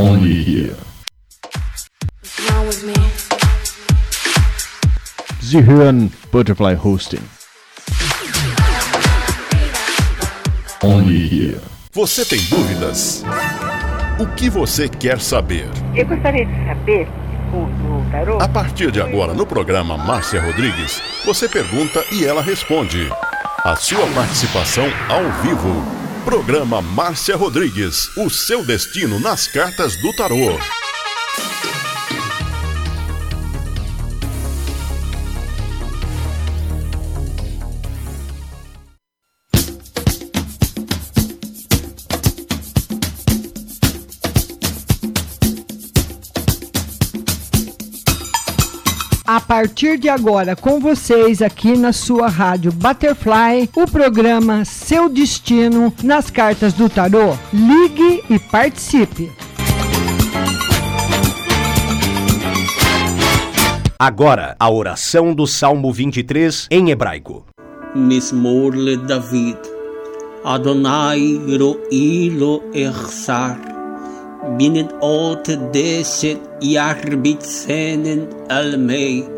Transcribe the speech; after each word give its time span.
Only 0.00 0.44
here. 0.44 0.76
Sie 5.40 5.60
hören 5.66 6.12
Butterfly 6.30 6.76
Hosting. 6.76 7.22
Only 10.84 11.26
here. 11.26 11.60
Você 11.92 12.24
tem 12.24 12.38
dúvidas? 12.48 13.24
O 14.20 14.26
que 14.36 14.48
você 14.48 14.88
quer 14.88 15.20
saber? 15.20 15.68
Eu 15.96 16.06
gostaria 16.06 16.46
de 16.46 16.66
saber, 16.66 17.08
o, 17.52 17.56
o 17.56 18.10
tarô, 18.12 18.38
A 18.40 18.48
partir 18.48 18.92
de 18.92 19.00
agora, 19.00 19.34
no 19.34 19.44
programa 19.44 19.98
Márcia 19.98 20.40
Rodrigues, 20.40 21.02
você 21.24 21.48
pergunta 21.48 22.04
e 22.12 22.24
ela 22.24 22.40
responde. 22.40 23.10
A 23.64 23.74
sua 23.74 24.06
participação 24.14 24.84
ao 25.08 25.28
vivo. 25.42 25.97
Programa 26.28 26.82
Márcia 26.82 27.34
Rodrigues. 27.36 28.14
O 28.14 28.28
seu 28.28 28.62
destino 28.62 29.18
nas 29.18 29.48
cartas 29.48 29.96
do 29.96 30.12
tarô. 30.12 30.58
partir 49.48 49.96
de 49.96 50.10
agora 50.10 50.54
com 50.54 50.78
vocês 50.78 51.40
aqui 51.40 51.74
na 51.74 51.90
sua 51.90 52.28
rádio 52.28 52.70
Butterfly, 52.70 53.70
o 53.74 53.90
programa 53.90 54.62
Seu 54.66 55.08
Destino 55.08 55.90
nas 56.04 56.28
Cartas 56.28 56.74
do 56.74 56.86
Tarô. 56.86 57.34
Ligue 57.50 58.22
e 58.28 58.38
participe. 58.38 59.32
Agora, 63.98 64.54
a 64.60 64.70
oração 64.70 65.34
do 65.34 65.46
Salmo 65.46 65.90
23 65.90 66.68
em 66.70 66.90
hebraico. 66.90 67.46
Mismor 67.94 68.74
le 68.74 68.98
David. 68.98 69.56
Adonai 70.44 71.40
ro 71.58 71.80
ilo 71.90 72.62
echsar. 72.74 73.58
Binen 74.58 74.88
ot 75.00 75.56
deset 75.72 76.38
yarbitzenen 76.62 78.28
almei. 78.50 79.37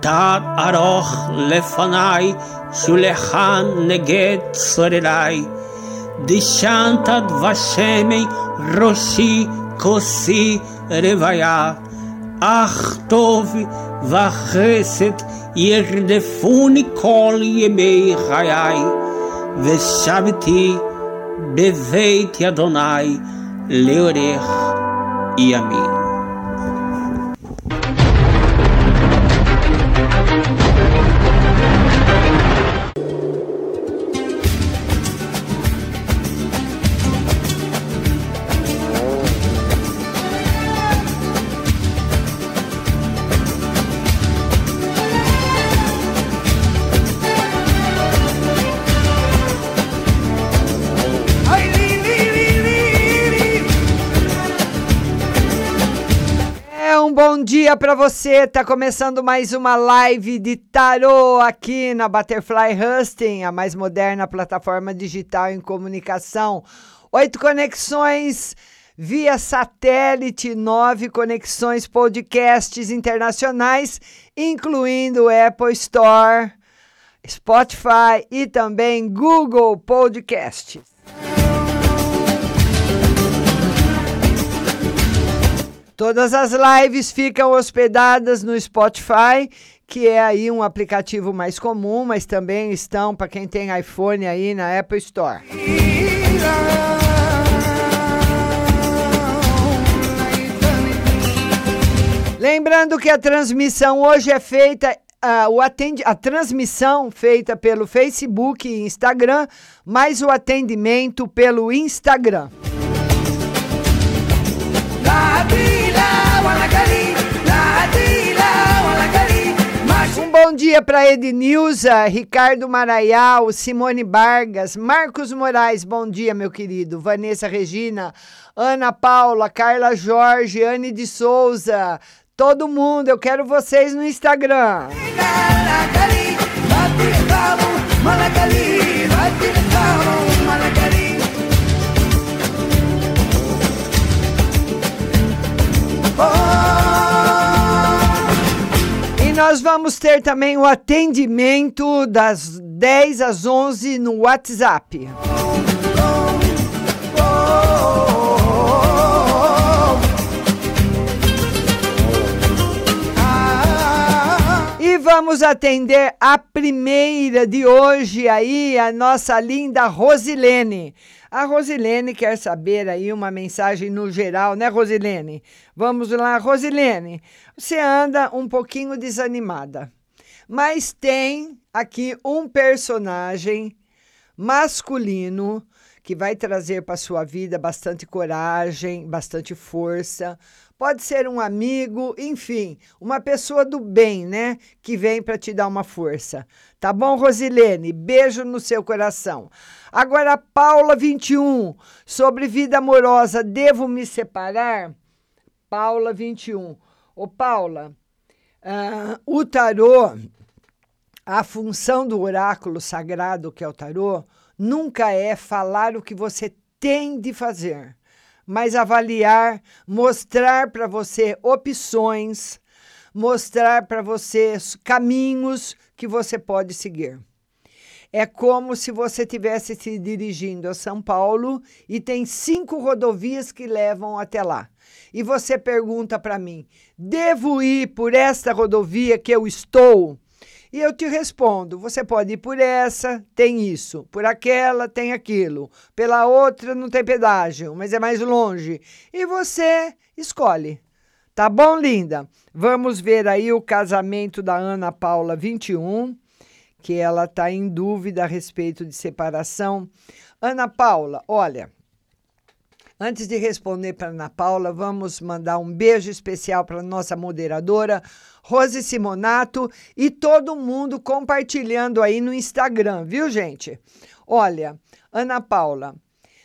תת 0.00 0.42
ארוך 0.58 1.28
לפניי, 1.36 2.34
שולחן 2.72 3.64
נגד 3.86 4.38
צורריי. 4.52 5.44
דשנת 6.24 7.08
דבשמי 7.28 8.24
ראשי 8.80 9.46
כוסי 9.78 10.58
רוויה. 10.90 11.72
אך 12.40 12.96
טוב 13.08 13.56
וחסד 14.02 15.12
ירדפוני 15.56 16.84
כל 16.94 17.40
ימי 17.42 18.14
חיי, 18.28 18.78
ושבתי 19.62 20.76
בבית 21.54 22.42
אדוני 22.42 23.18
לאורך 23.68 24.74
ימים. 25.38 25.97
Para 57.79 57.95
você. 57.95 58.45
Tá 58.45 58.65
começando 58.65 59.23
mais 59.23 59.53
uma 59.53 59.77
live 59.77 60.37
de 60.37 60.57
tarô 60.57 61.39
aqui 61.39 61.93
na 61.93 62.09
Butterfly 62.09 62.75
Husting, 62.75 63.43
a 63.43 63.53
mais 63.53 63.73
moderna 63.73 64.27
plataforma 64.27 64.93
digital 64.93 65.49
em 65.49 65.61
comunicação. 65.61 66.61
Oito 67.09 67.39
conexões 67.39 68.53
via 68.97 69.37
satélite, 69.37 70.53
nove 70.55 71.07
conexões 71.07 71.87
podcasts 71.87 72.91
internacionais, 72.91 74.01
incluindo 74.35 75.29
Apple 75.29 75.71
Store, 75.71 76.51
Spotify 77.25 78.27
e 78.29 78.45
também 78.45 79.07
Google 79.07 79.77
Podcasts. 79.77 80.81
Todas 85.99 86.33
as 86.33 86.53
lives 86.53 87.11
ficam 87.11 87.51
hospedadas 87.51 88.41
no 88.41 88.57
Spotify, 88.57 89.49
que 89.85 90.07
é 90.07 90.21
aí 90.21 90.49
um 90.49 90.63
aplicativo 90.63 91.33
mais 91.33 91.59
comum, 91.59 92.05
mas 92.05 92.25
também 92.25 92.71
estão 92.71 93.13
para 93.13 93.27
quem 93.27 93.45
tem 93.45 93.77
iPhone 93.77 94.25
aí 94.25 94.55
na 94.55 94.79
Apple 94.79 94.97
Store. 94.97 95.43
Lembrando 102.39 102.97
que 102.97 103.09
a 103.09 103.17
transmissão 103.17 103.99
hoje 104.01 104.31
é 104.31 104.39
feita 104.39 104.97
ah, 105.21 105.49
o 105.49 105.59
atende, 105.59 106.01
a 106.05 106.15
transmissão 106.15 107.11
feita 107.11 107.57
pelo 107.57 107.85
Facebook 107.85 108.69
e 108.69 108.83
Instagram, 108.83 109.47
mais 109.85 110.21
o 110.21 110.29
atendimento 110.29 111.27
pelo 111.27 111.73
Instagram. 111.73 112.47
Dia 120.59 120.81
para 120.81 121.09
Ednilza, 121.09 122.05
Ricardo 122.07 122.67
Maraial, 122.67 123.49
Simone 123.53 124.03
Vargas, 124.03 124.75
Marcos 124.75 125.31
Moraes, 125.31 125.85
bom 125.85 126.05
dia, 126.05 126.33
meu 126.33 126.51
querido. 126.51 126.99
Vanessa 126.99 127.47
Regina, 127.47 128.13
Ana 128.57 128.91
Paula, 128.91 129.49
Carla 129.49 129.95
Jorge, 129.95 130.61
Anne 130.61 130.91
de 130.91 131.07
Souza, 131.07 131.97
todo 132.35 132.67
mundo, 132.67 133.07
eu 133.07 133.17
quero 133.17 133.45
vocês 133.45 133.95
no 133.95 134.03
Instagram. 134.03 134.89
E 134.91 135.09
nós 149.39 149.61
vamos 149.61 149.97
ter 149.97 150.21
também 150.21 150.57
o 150.57 150.65
atendimento 150.65 152.05
das 152.05 152.59
10 152.59 153.21
às 153.21 153.45
11 153.45 153.97
no 153.97 154.17
WhatsApp. 154.17 155.07
E 164.77 164.97
vamos 164.97 165.41
atender 165.41 166.15
a 166.19 166.37
primeira 166.37 167.47
de 167.47 167.65
hoje 167.65 168.27
aí, 168.27 168.77
a 168.77 168.91
nossa 168.91 169.39
linda 169.39 169.87
Rosilene. 169.87 170.93
A 171.31 171.45
Rosilene 171.45 172.15
quer 172.15 172.35
saber 172.37 172.89
aí 172.89 173.13
uma 173.13 173.29
mensagem 173.29 173.91
no 173.91 174.09
geral, 174.09 174.55
né, 174.55 174.67
Rosilene? 174.67 175.43
Vamos 175.75 176.09
lá, 176.09 176.39
Rosilene. 176.39 177.21
Você 177.55 177.77
anda 177.77 178.35
um 178.35 178.47
pouquinho 178.47 178.97
desanimada, 178.97 179.91
mas 180.47 180.91
tem 180.91 181.59
aqui 181.71 182.17
um 182.25 182.49
personagem 182.49 183.77
masculino 184.35 185.63
que 186.01 186.15
vai 186.15 186.35
trazer 186.35 186.81
para 186.81 186.97
sua 186.97 187.23
vida 187.23 187.59
bastante 187.59 188.07
coragem, 188.07 189.07
bastante 189.07 189.53
força. 189.53 190.39
Pode 190.79 191.03
ser 191.03 191.27
um 191.27 191.41
amigo, 191.41 192.15
enfim, 192.17 192.77
uma 193.01 193.19
pessoa 193.19 193.65
do 193.65 193.81
bem, 193.81 194.25
né? 194.25 194.57
Que 194.81 194.95
vem 194.95 195.21
para 195.21 195.37
te 195.37 195.53
dar 195.53 195.67
uma 195.67 195.83
força. 195.83 196.47
Tá 196.79 196.93
bom, 196.93 197.17
Rosilene? 197.17 197.91
Beijo 197.91 198.45
no 198.45 198.61
seu 198.61 198.81
coração. 198.81 199.51
Agora, 199.91 200.37
Paula 200.37 200.95
21, 200.95 201.75
sobre 202.05 202.47
vida 202.47 202.77
amorosa, 202.77 203.43
devo 203.43 203.89
me 203.89 204.05
separar? 204.05 204.95
Paula 205.69 206.13
21. 206.13 206.77
Ô, 207.13 207.27
Paula, 207.27 207.93
ah, 208.63 209.19
o 209.25 209.45
tarô, 209.45 210.17
a 211.25 211.43
função 211.43 212.07
do 212.07 212.21
oráculo 212.21 212.79
sagrado, 212.79 213.51
que 213.51 213.65
é 213.65 213.67
o 213.67 213.73
tarô, 213.73 214.23
nunca 214.57 215.11
é 215.11 215.35
falar 215.35 215.97
o 215.97 216.01
que 216.01 216.15
você 216.15 216.55
tem 216.79 217.19
de 217.19 217.33
fazer, 217.33 217.97
mas 218.49 218.73
avaliar, 218.73 219.61
mostrar 219.87 220.71
para 220.71 220.87
você 220.87 221.37
opções, 221.43 222.59
mostrar 223.13 223.85
para 223.85 224.01
você 224.01 224.57
caminhos 224.83 225.75
que 225.95 226.07
você 226.07 226.39
pode 226.39 226.73
seguir. 226.73 227.19
É 228.11 228.25
como 228.25 228.75
se 228.75 228.91
você 228.91 229.21
estivesse 229.21 229.75
se 229.75 229.99
dirigindo 229.99 230.67
a 230.67 230.73
São 230.73 230.99
Paulo 230.99 231.61
e 231.87 231.99
tem 231.99 232.25
cinco 232.25 232.79
rodovias 232.79 233.51
que 233.51 233.67
levam 233.67 234.17
até 234.17 234.41
lá. 234.41 234.67
E 235.13 235.21
você 235.21 235.55
pergunta 235.55 236.17
para 236.17 236.39
mim: 236.39 236.65
devo 236.97 237.61
ir 237.61 237.93
por 237.93 238.15
esta 238.15 238.51
rodovia 238.51 239.19
que 239.19 239.31
eu 239.31 239.45
estou? 239.45 240.17
E 240.71 240.79
eu 240.79 240.93
te 240.93 241.07
respondo: 241.07 241.79
você 241.79 242.03
pode 242.03 242.33
ir 242.33 242.37
por 242.37 242.59
essa, 242.59 243.23
tem 243.35 243.67
isso, 243.67 244.07
por 244.11 244.25
aquela, 244.25 244.87
tem 244.87 245.13
aquilo, 245.13 245.69
pela 245.95 246.25
outra, 246.25 246.75
não 246.75 246.89
tem 246.89 247.03
pedágio, 247.03 247.75
mas 247.75 247.93
é 247.93 247.99
mais 247.99 248.19
longe. 248.19 248.81
E 249.11 249.25
você 249.25 249.93
escolhe. 250.15 250.81
Tá 251.33 251.47
bom, 251.49 251.77
linda? 251.77 252.27
Vamos 252.53 252.99
ver 252.99 253.27
aí 253.27 253.53
o 253.53 253.61
casamento 253.61 254.41
da 254.41 254.57
Ana 254.57 254.91
Paula 254.91 255.35
21 255.35 256.15
que 256.81 256.93
ela 256.93 257.25
está 257.25 257.51
em 257.51 257.67
dúvida 257.67 258.23
a 258.23 258.27
respeito 258.27 258.85
de 258.85 258.95
separação. 258.95 259.89
Ana 260.41 260.67
Paula, 260.67 261.23
olha, 261.27 261.71
antes 262.99 263.27
de 263.27 263.37
responder 263.37 263.93
para 263.93 264.09
Ana 264.09 264.29
Paula, 264.29 264.71
vamos 264.71 265.19
mandar 265.19 265.57
um 265.57 265.71
beijo 265.71 266.09
especial 266.09 266.63
para 266.63 266.81
nossa 266.81 267.15
moderadora, 267.15 268.01
Rose 268.43 268.81
Simonato, 268.83 269.69
e 269.95 270.09
todo 270.09 270.55
mundo 270.55 270.99
compartilhando 270.99 272.01
aí 272.01 272.21
no 272.21 272.33
Instagram, 272.33 273.05
viu, 273.05 273.29
gente? 273.29 273.79
Olha, 274.25 274.79
Ana 275.11 275.41
Paula, 275.41 275.95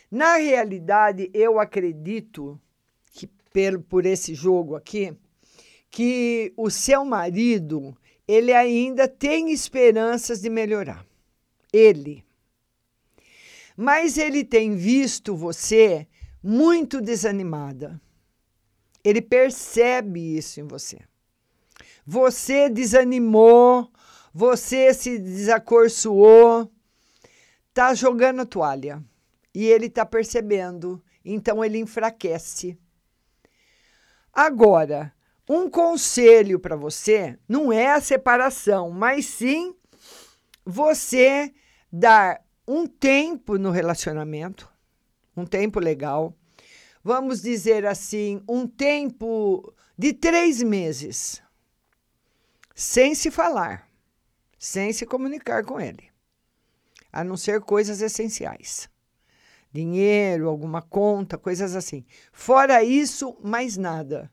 na 0.09 0.37
realidade, 0.37 1.29
eu 1.33 1.59
acredito 1.59 2.59
que 3.11 3.27
pelo, 3.51 3.81
por 3.81 4.05
esse 4.05 4.33
jogo 4.33 4.75
aqui, 4.75 5.15
que 5.89 6.53
o 6.57 6.69
seu 6.69 7.05
marido 7.05 7.95
ele 8.27 8.53
ainda 8.53 9.07
tem 9.07 9.51
esperanças 9.51 10.41
de 10.41 10.49
melhorar. 10.49 11.05
Ele. 11.71 12.23
Mas 13.77 14.17
ele 14.17 14.43
tem 14.43 14.75
visto 14.75 15.35
você 15.35 16.07
muito 16.41 17.01
desanimada. 17.01 17.99
Ele 19.03 19.21
percebe 19.21 20.37
isso 20.37 20.59
em 20.59 20.63
você. 20.63 20.99
Você 22.05 22.69
desanimou, 22.69 23.91
você 24.33 24.93
se 24.93 25.17
desacorçoou, 25.17 26.71
tá 27.73 27.93
jogando 27.93 28.41
a 28.41 28.45
toalha. 28.45 29.03
E 29.53 29.65
ele 29.65 29.89
tá 29.89 30.05
percebendo, 30.05 31.01
então 31.23 31.63
ele 31.63 31.77
enfraquece. 31.77 32.77
Agora, 34.33 35.13
um 35.47 35.69
conselho 35.69 36.59
para 36.59 36.75
você 36.75 37.39
não 37.47 37.71
é 37.71 37.91
a 37.91 38.01
separação, 38.01 38.91
mas 38.91 39.25
sim 39.25 39.73
você 40.65 41.53
dar 41.91 42.43
um 42.67 42.85
tempo 42.85 43.57
no 43.57 43.71
relacionamento, 43.71 44.69
um 45.37 45.45
tempo 45.45 45.79
legal. 45.79 46.35
Vamos 47.03 47.41
dizer 47.41 47.85
assim, 47.85 48.41
um 48.49 48.67
tempo 48.67 49.73
de 49.97 50.11
três 50.11 50.61
meses, 50.61 51.41
sem 52.75 53.15
se 53.15 53.31
falar, 53.31 53.89
sem 54.59 54.93
se 54.93 55.05
comunicar 55.05 55.63
com 55.63 55.79
ele, 55.79 56.11
a 57.11 57.23
não 57.23 57.35
ser 57.35 57.61
coisas 57.61 58.01
essenciais. 58.01 58.87
Dinheiro, 59.71 60.47
alguma 60.47 60.81
conta, 60.81 61.37
coisas 61.37 61.75
assim. 61.75 62.05
Fora 62.31 62.83
isso, 62.83 63.35
mais 63.41 63.75
nada 63.75 64.31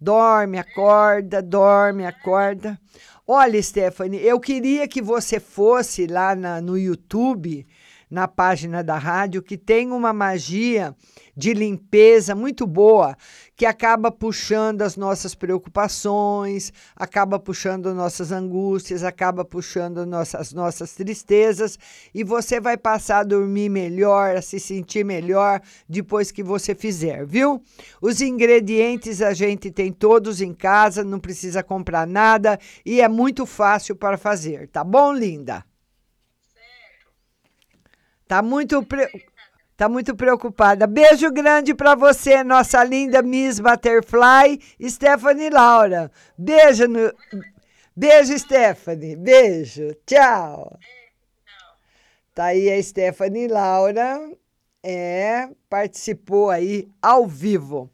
Dorme, 0.00 0.56
acorda, 0.56 1.42
dorme, 1.42 2.06
acorda. 2.06 2.78
Olha, 3.26 3.60
Stephanie, 3.60 4.20
eu 4.24 4.38
queria 4.38 4.86
que 4.86 5.02
você 5.02 5.40
fosse 5.40 6.06
lá 6.06 6.36
na, 6.36 6.60
no 6.60 6.78
YouTube, 6.78 7.66
na 8.10 8.28
página 8.28 8.82
da 8.82 8.98
rádio, 8.98 9.42
que 9.42 9.56
tem 9.56 9.90
uma 9.90 10.12
magia 10.12 10.94
de 11.36 11.52
limpeza 11.52 12.34
muito 12.34 12.66
boa, 12.66 13.16
que 13.56 13.66
acaba 13.66 14.10
puxando 14.10 14.82
as 14.82 14.96
nossas 14.96 15.34
preocupações, 15.34 16.72
acaba 16.94 17.38
puxando 17.38 17.94
nossas 17.94 18.32
angústias, 18.32 19.02
acaba 19.02 19.44
puxando 19.44 20.06
nossas, 20.06 20.52
nossas 20.52 20.94
tristezas, 20.94 21.78
e 22.14 22.22
você 22.22 22.60
vai 22.60 22.76
passar 22.76 23.20
a 23.20 23.24
dormir 23.24 23.68
melhor, 23.68 24.36
a 24.36 24.42
se 24.42 24.60
sentir 24.60 25.04
melhor 25.04 25.60
depois 25.88 26.30
que 26.30 26.42
você 26.42 26.74
fizer, 26.74 27.26
viu? 27.26 27.62
Os 28.00 28.20
ingredientes 28.20 29.20
a 29.20 29.32
gente 29.34 29.70
tem 29.70 29.92
todos 29.92 30.40
em 30.40 30.54
casa, 30.54 31.04
não 31.04 31.18
precisa 31.18 31.62
comprar 31.62 32.06
nada 32.06 32.58
e 32.84 33.00
é 33.00 33.08
muito 33.08 33.46
fácil 33.46 33.96
para 33.96 34.16
fazer, 34.16 34.68
tá 34.68 34.84
bom, 34.84 35.12
linda? 35.12 35.64
Tá 38.34 38.42
muito 38.42 38.82
pre... 38.82 39.08
Tá 39.76 39.88
muito 39.88 40.16
preocupada. 40.16 40.88
Beijo 40.88 41.30
grande 41.30 41.72
para 41.72 41.94
você, 41.94 42.42
nossa 42.42 42.82
linda 42.82 43.22
Miss 43.22 43.60
Butterfly, 43.60 44.60
Stephanie 44.88 45.50
Laura. 45.50 46.10
Beijo 46.36 46.88
no 46.88 47.12
Beijo, 47.94 48.36
Stephanie. 48.36 49.14
Beijo. 49.14 49.94
Tchau. 50.04 50.76
Tá 52.34 52.46
aí 52.46 52.72
a 52.72 52.82
Stephanie 52.82 53.46
Laura. 53.46 54.18
É, 54.82 55.48
participou 55.70 56.50
aí 56.50 56.88
ao 57.00 57.28
vivo. 57.28 57.88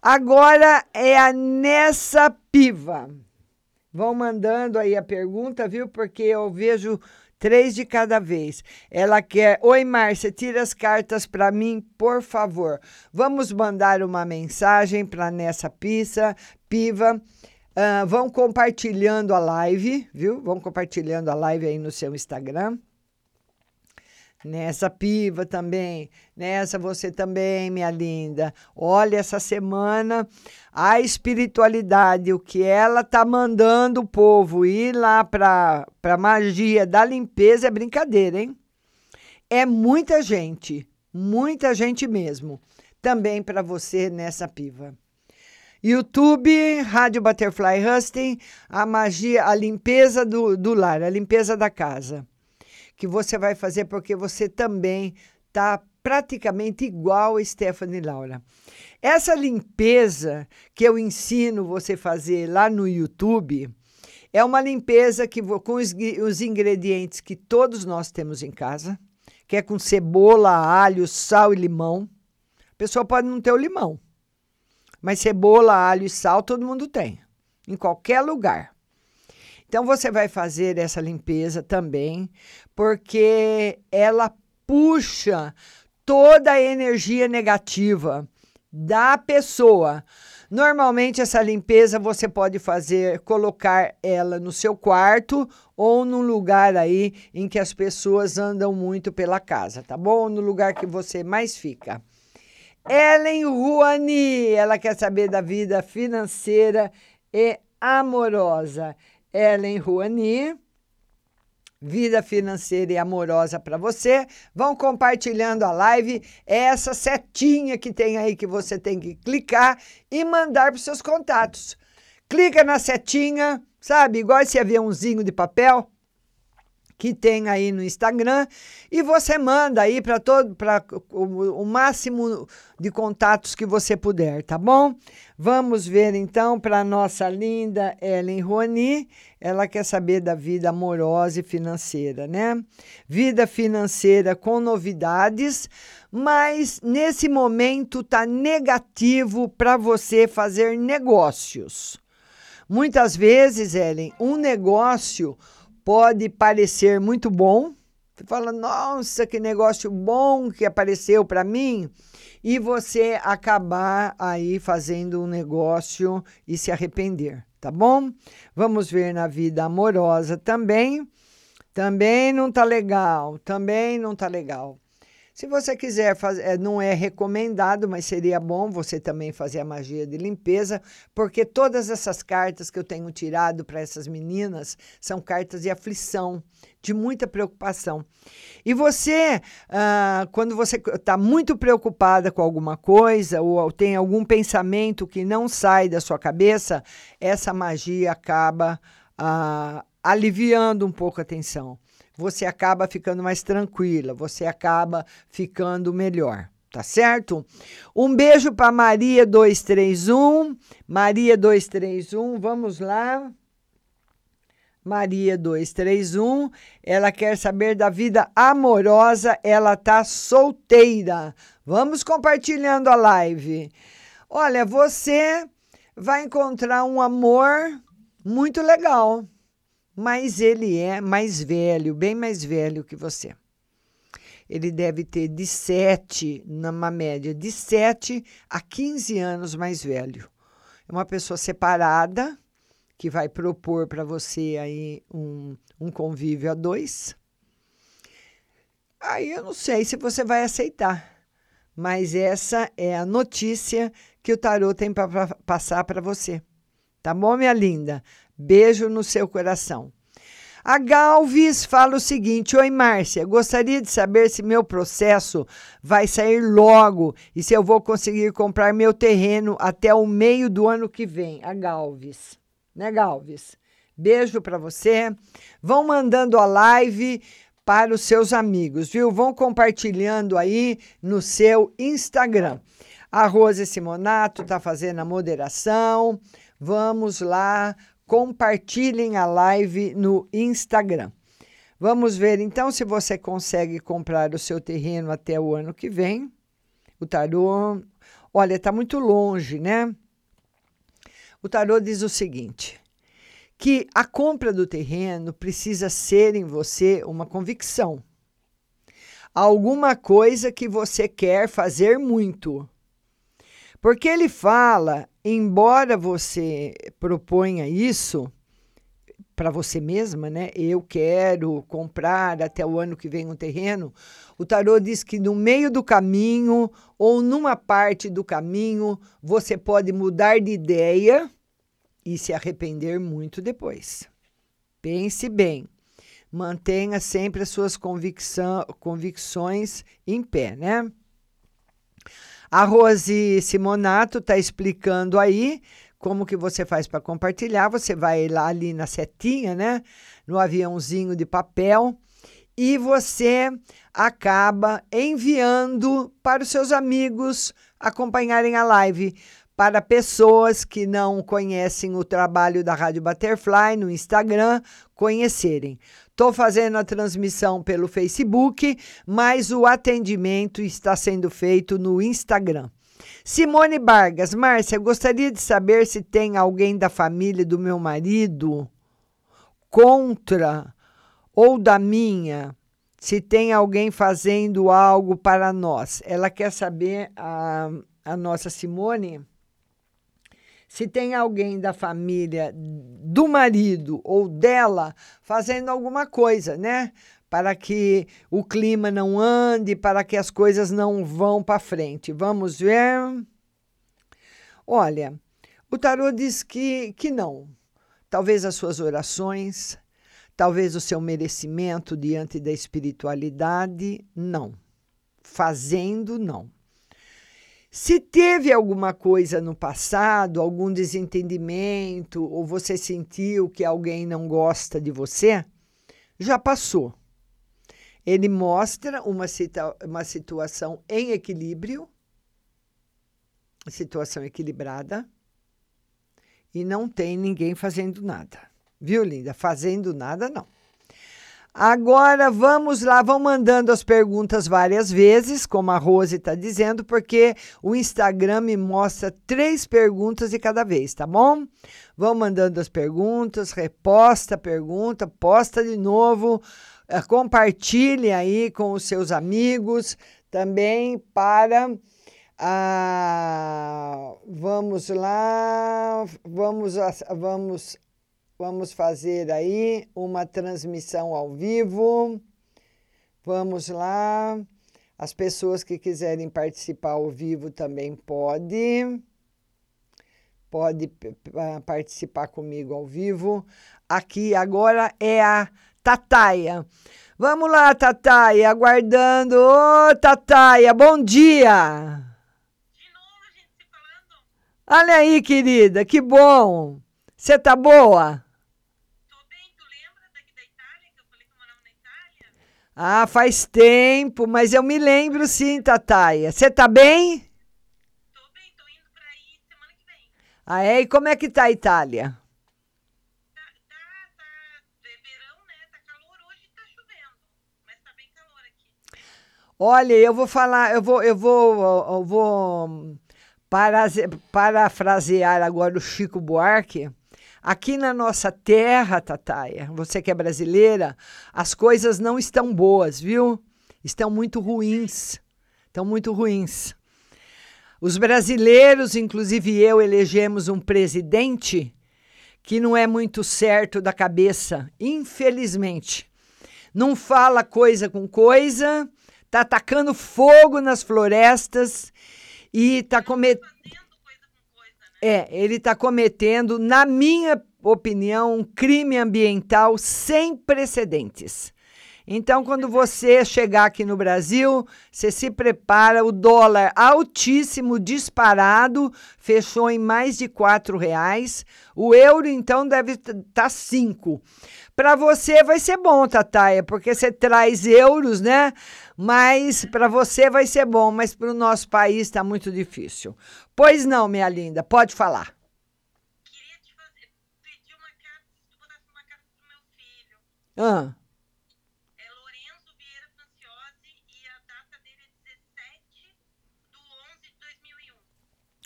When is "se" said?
166.56-166.70, 175.34-175.48, 249.84-249.96, 264.30-264.42, 267.42-267.52, 292.70-292.84, 332.16-332.32, 375.88-376.02, 383.00-383.20, 390.74-390.88, 417.76-417.98, 493.56-493.64, 565.10-565.30, 588.38-588.46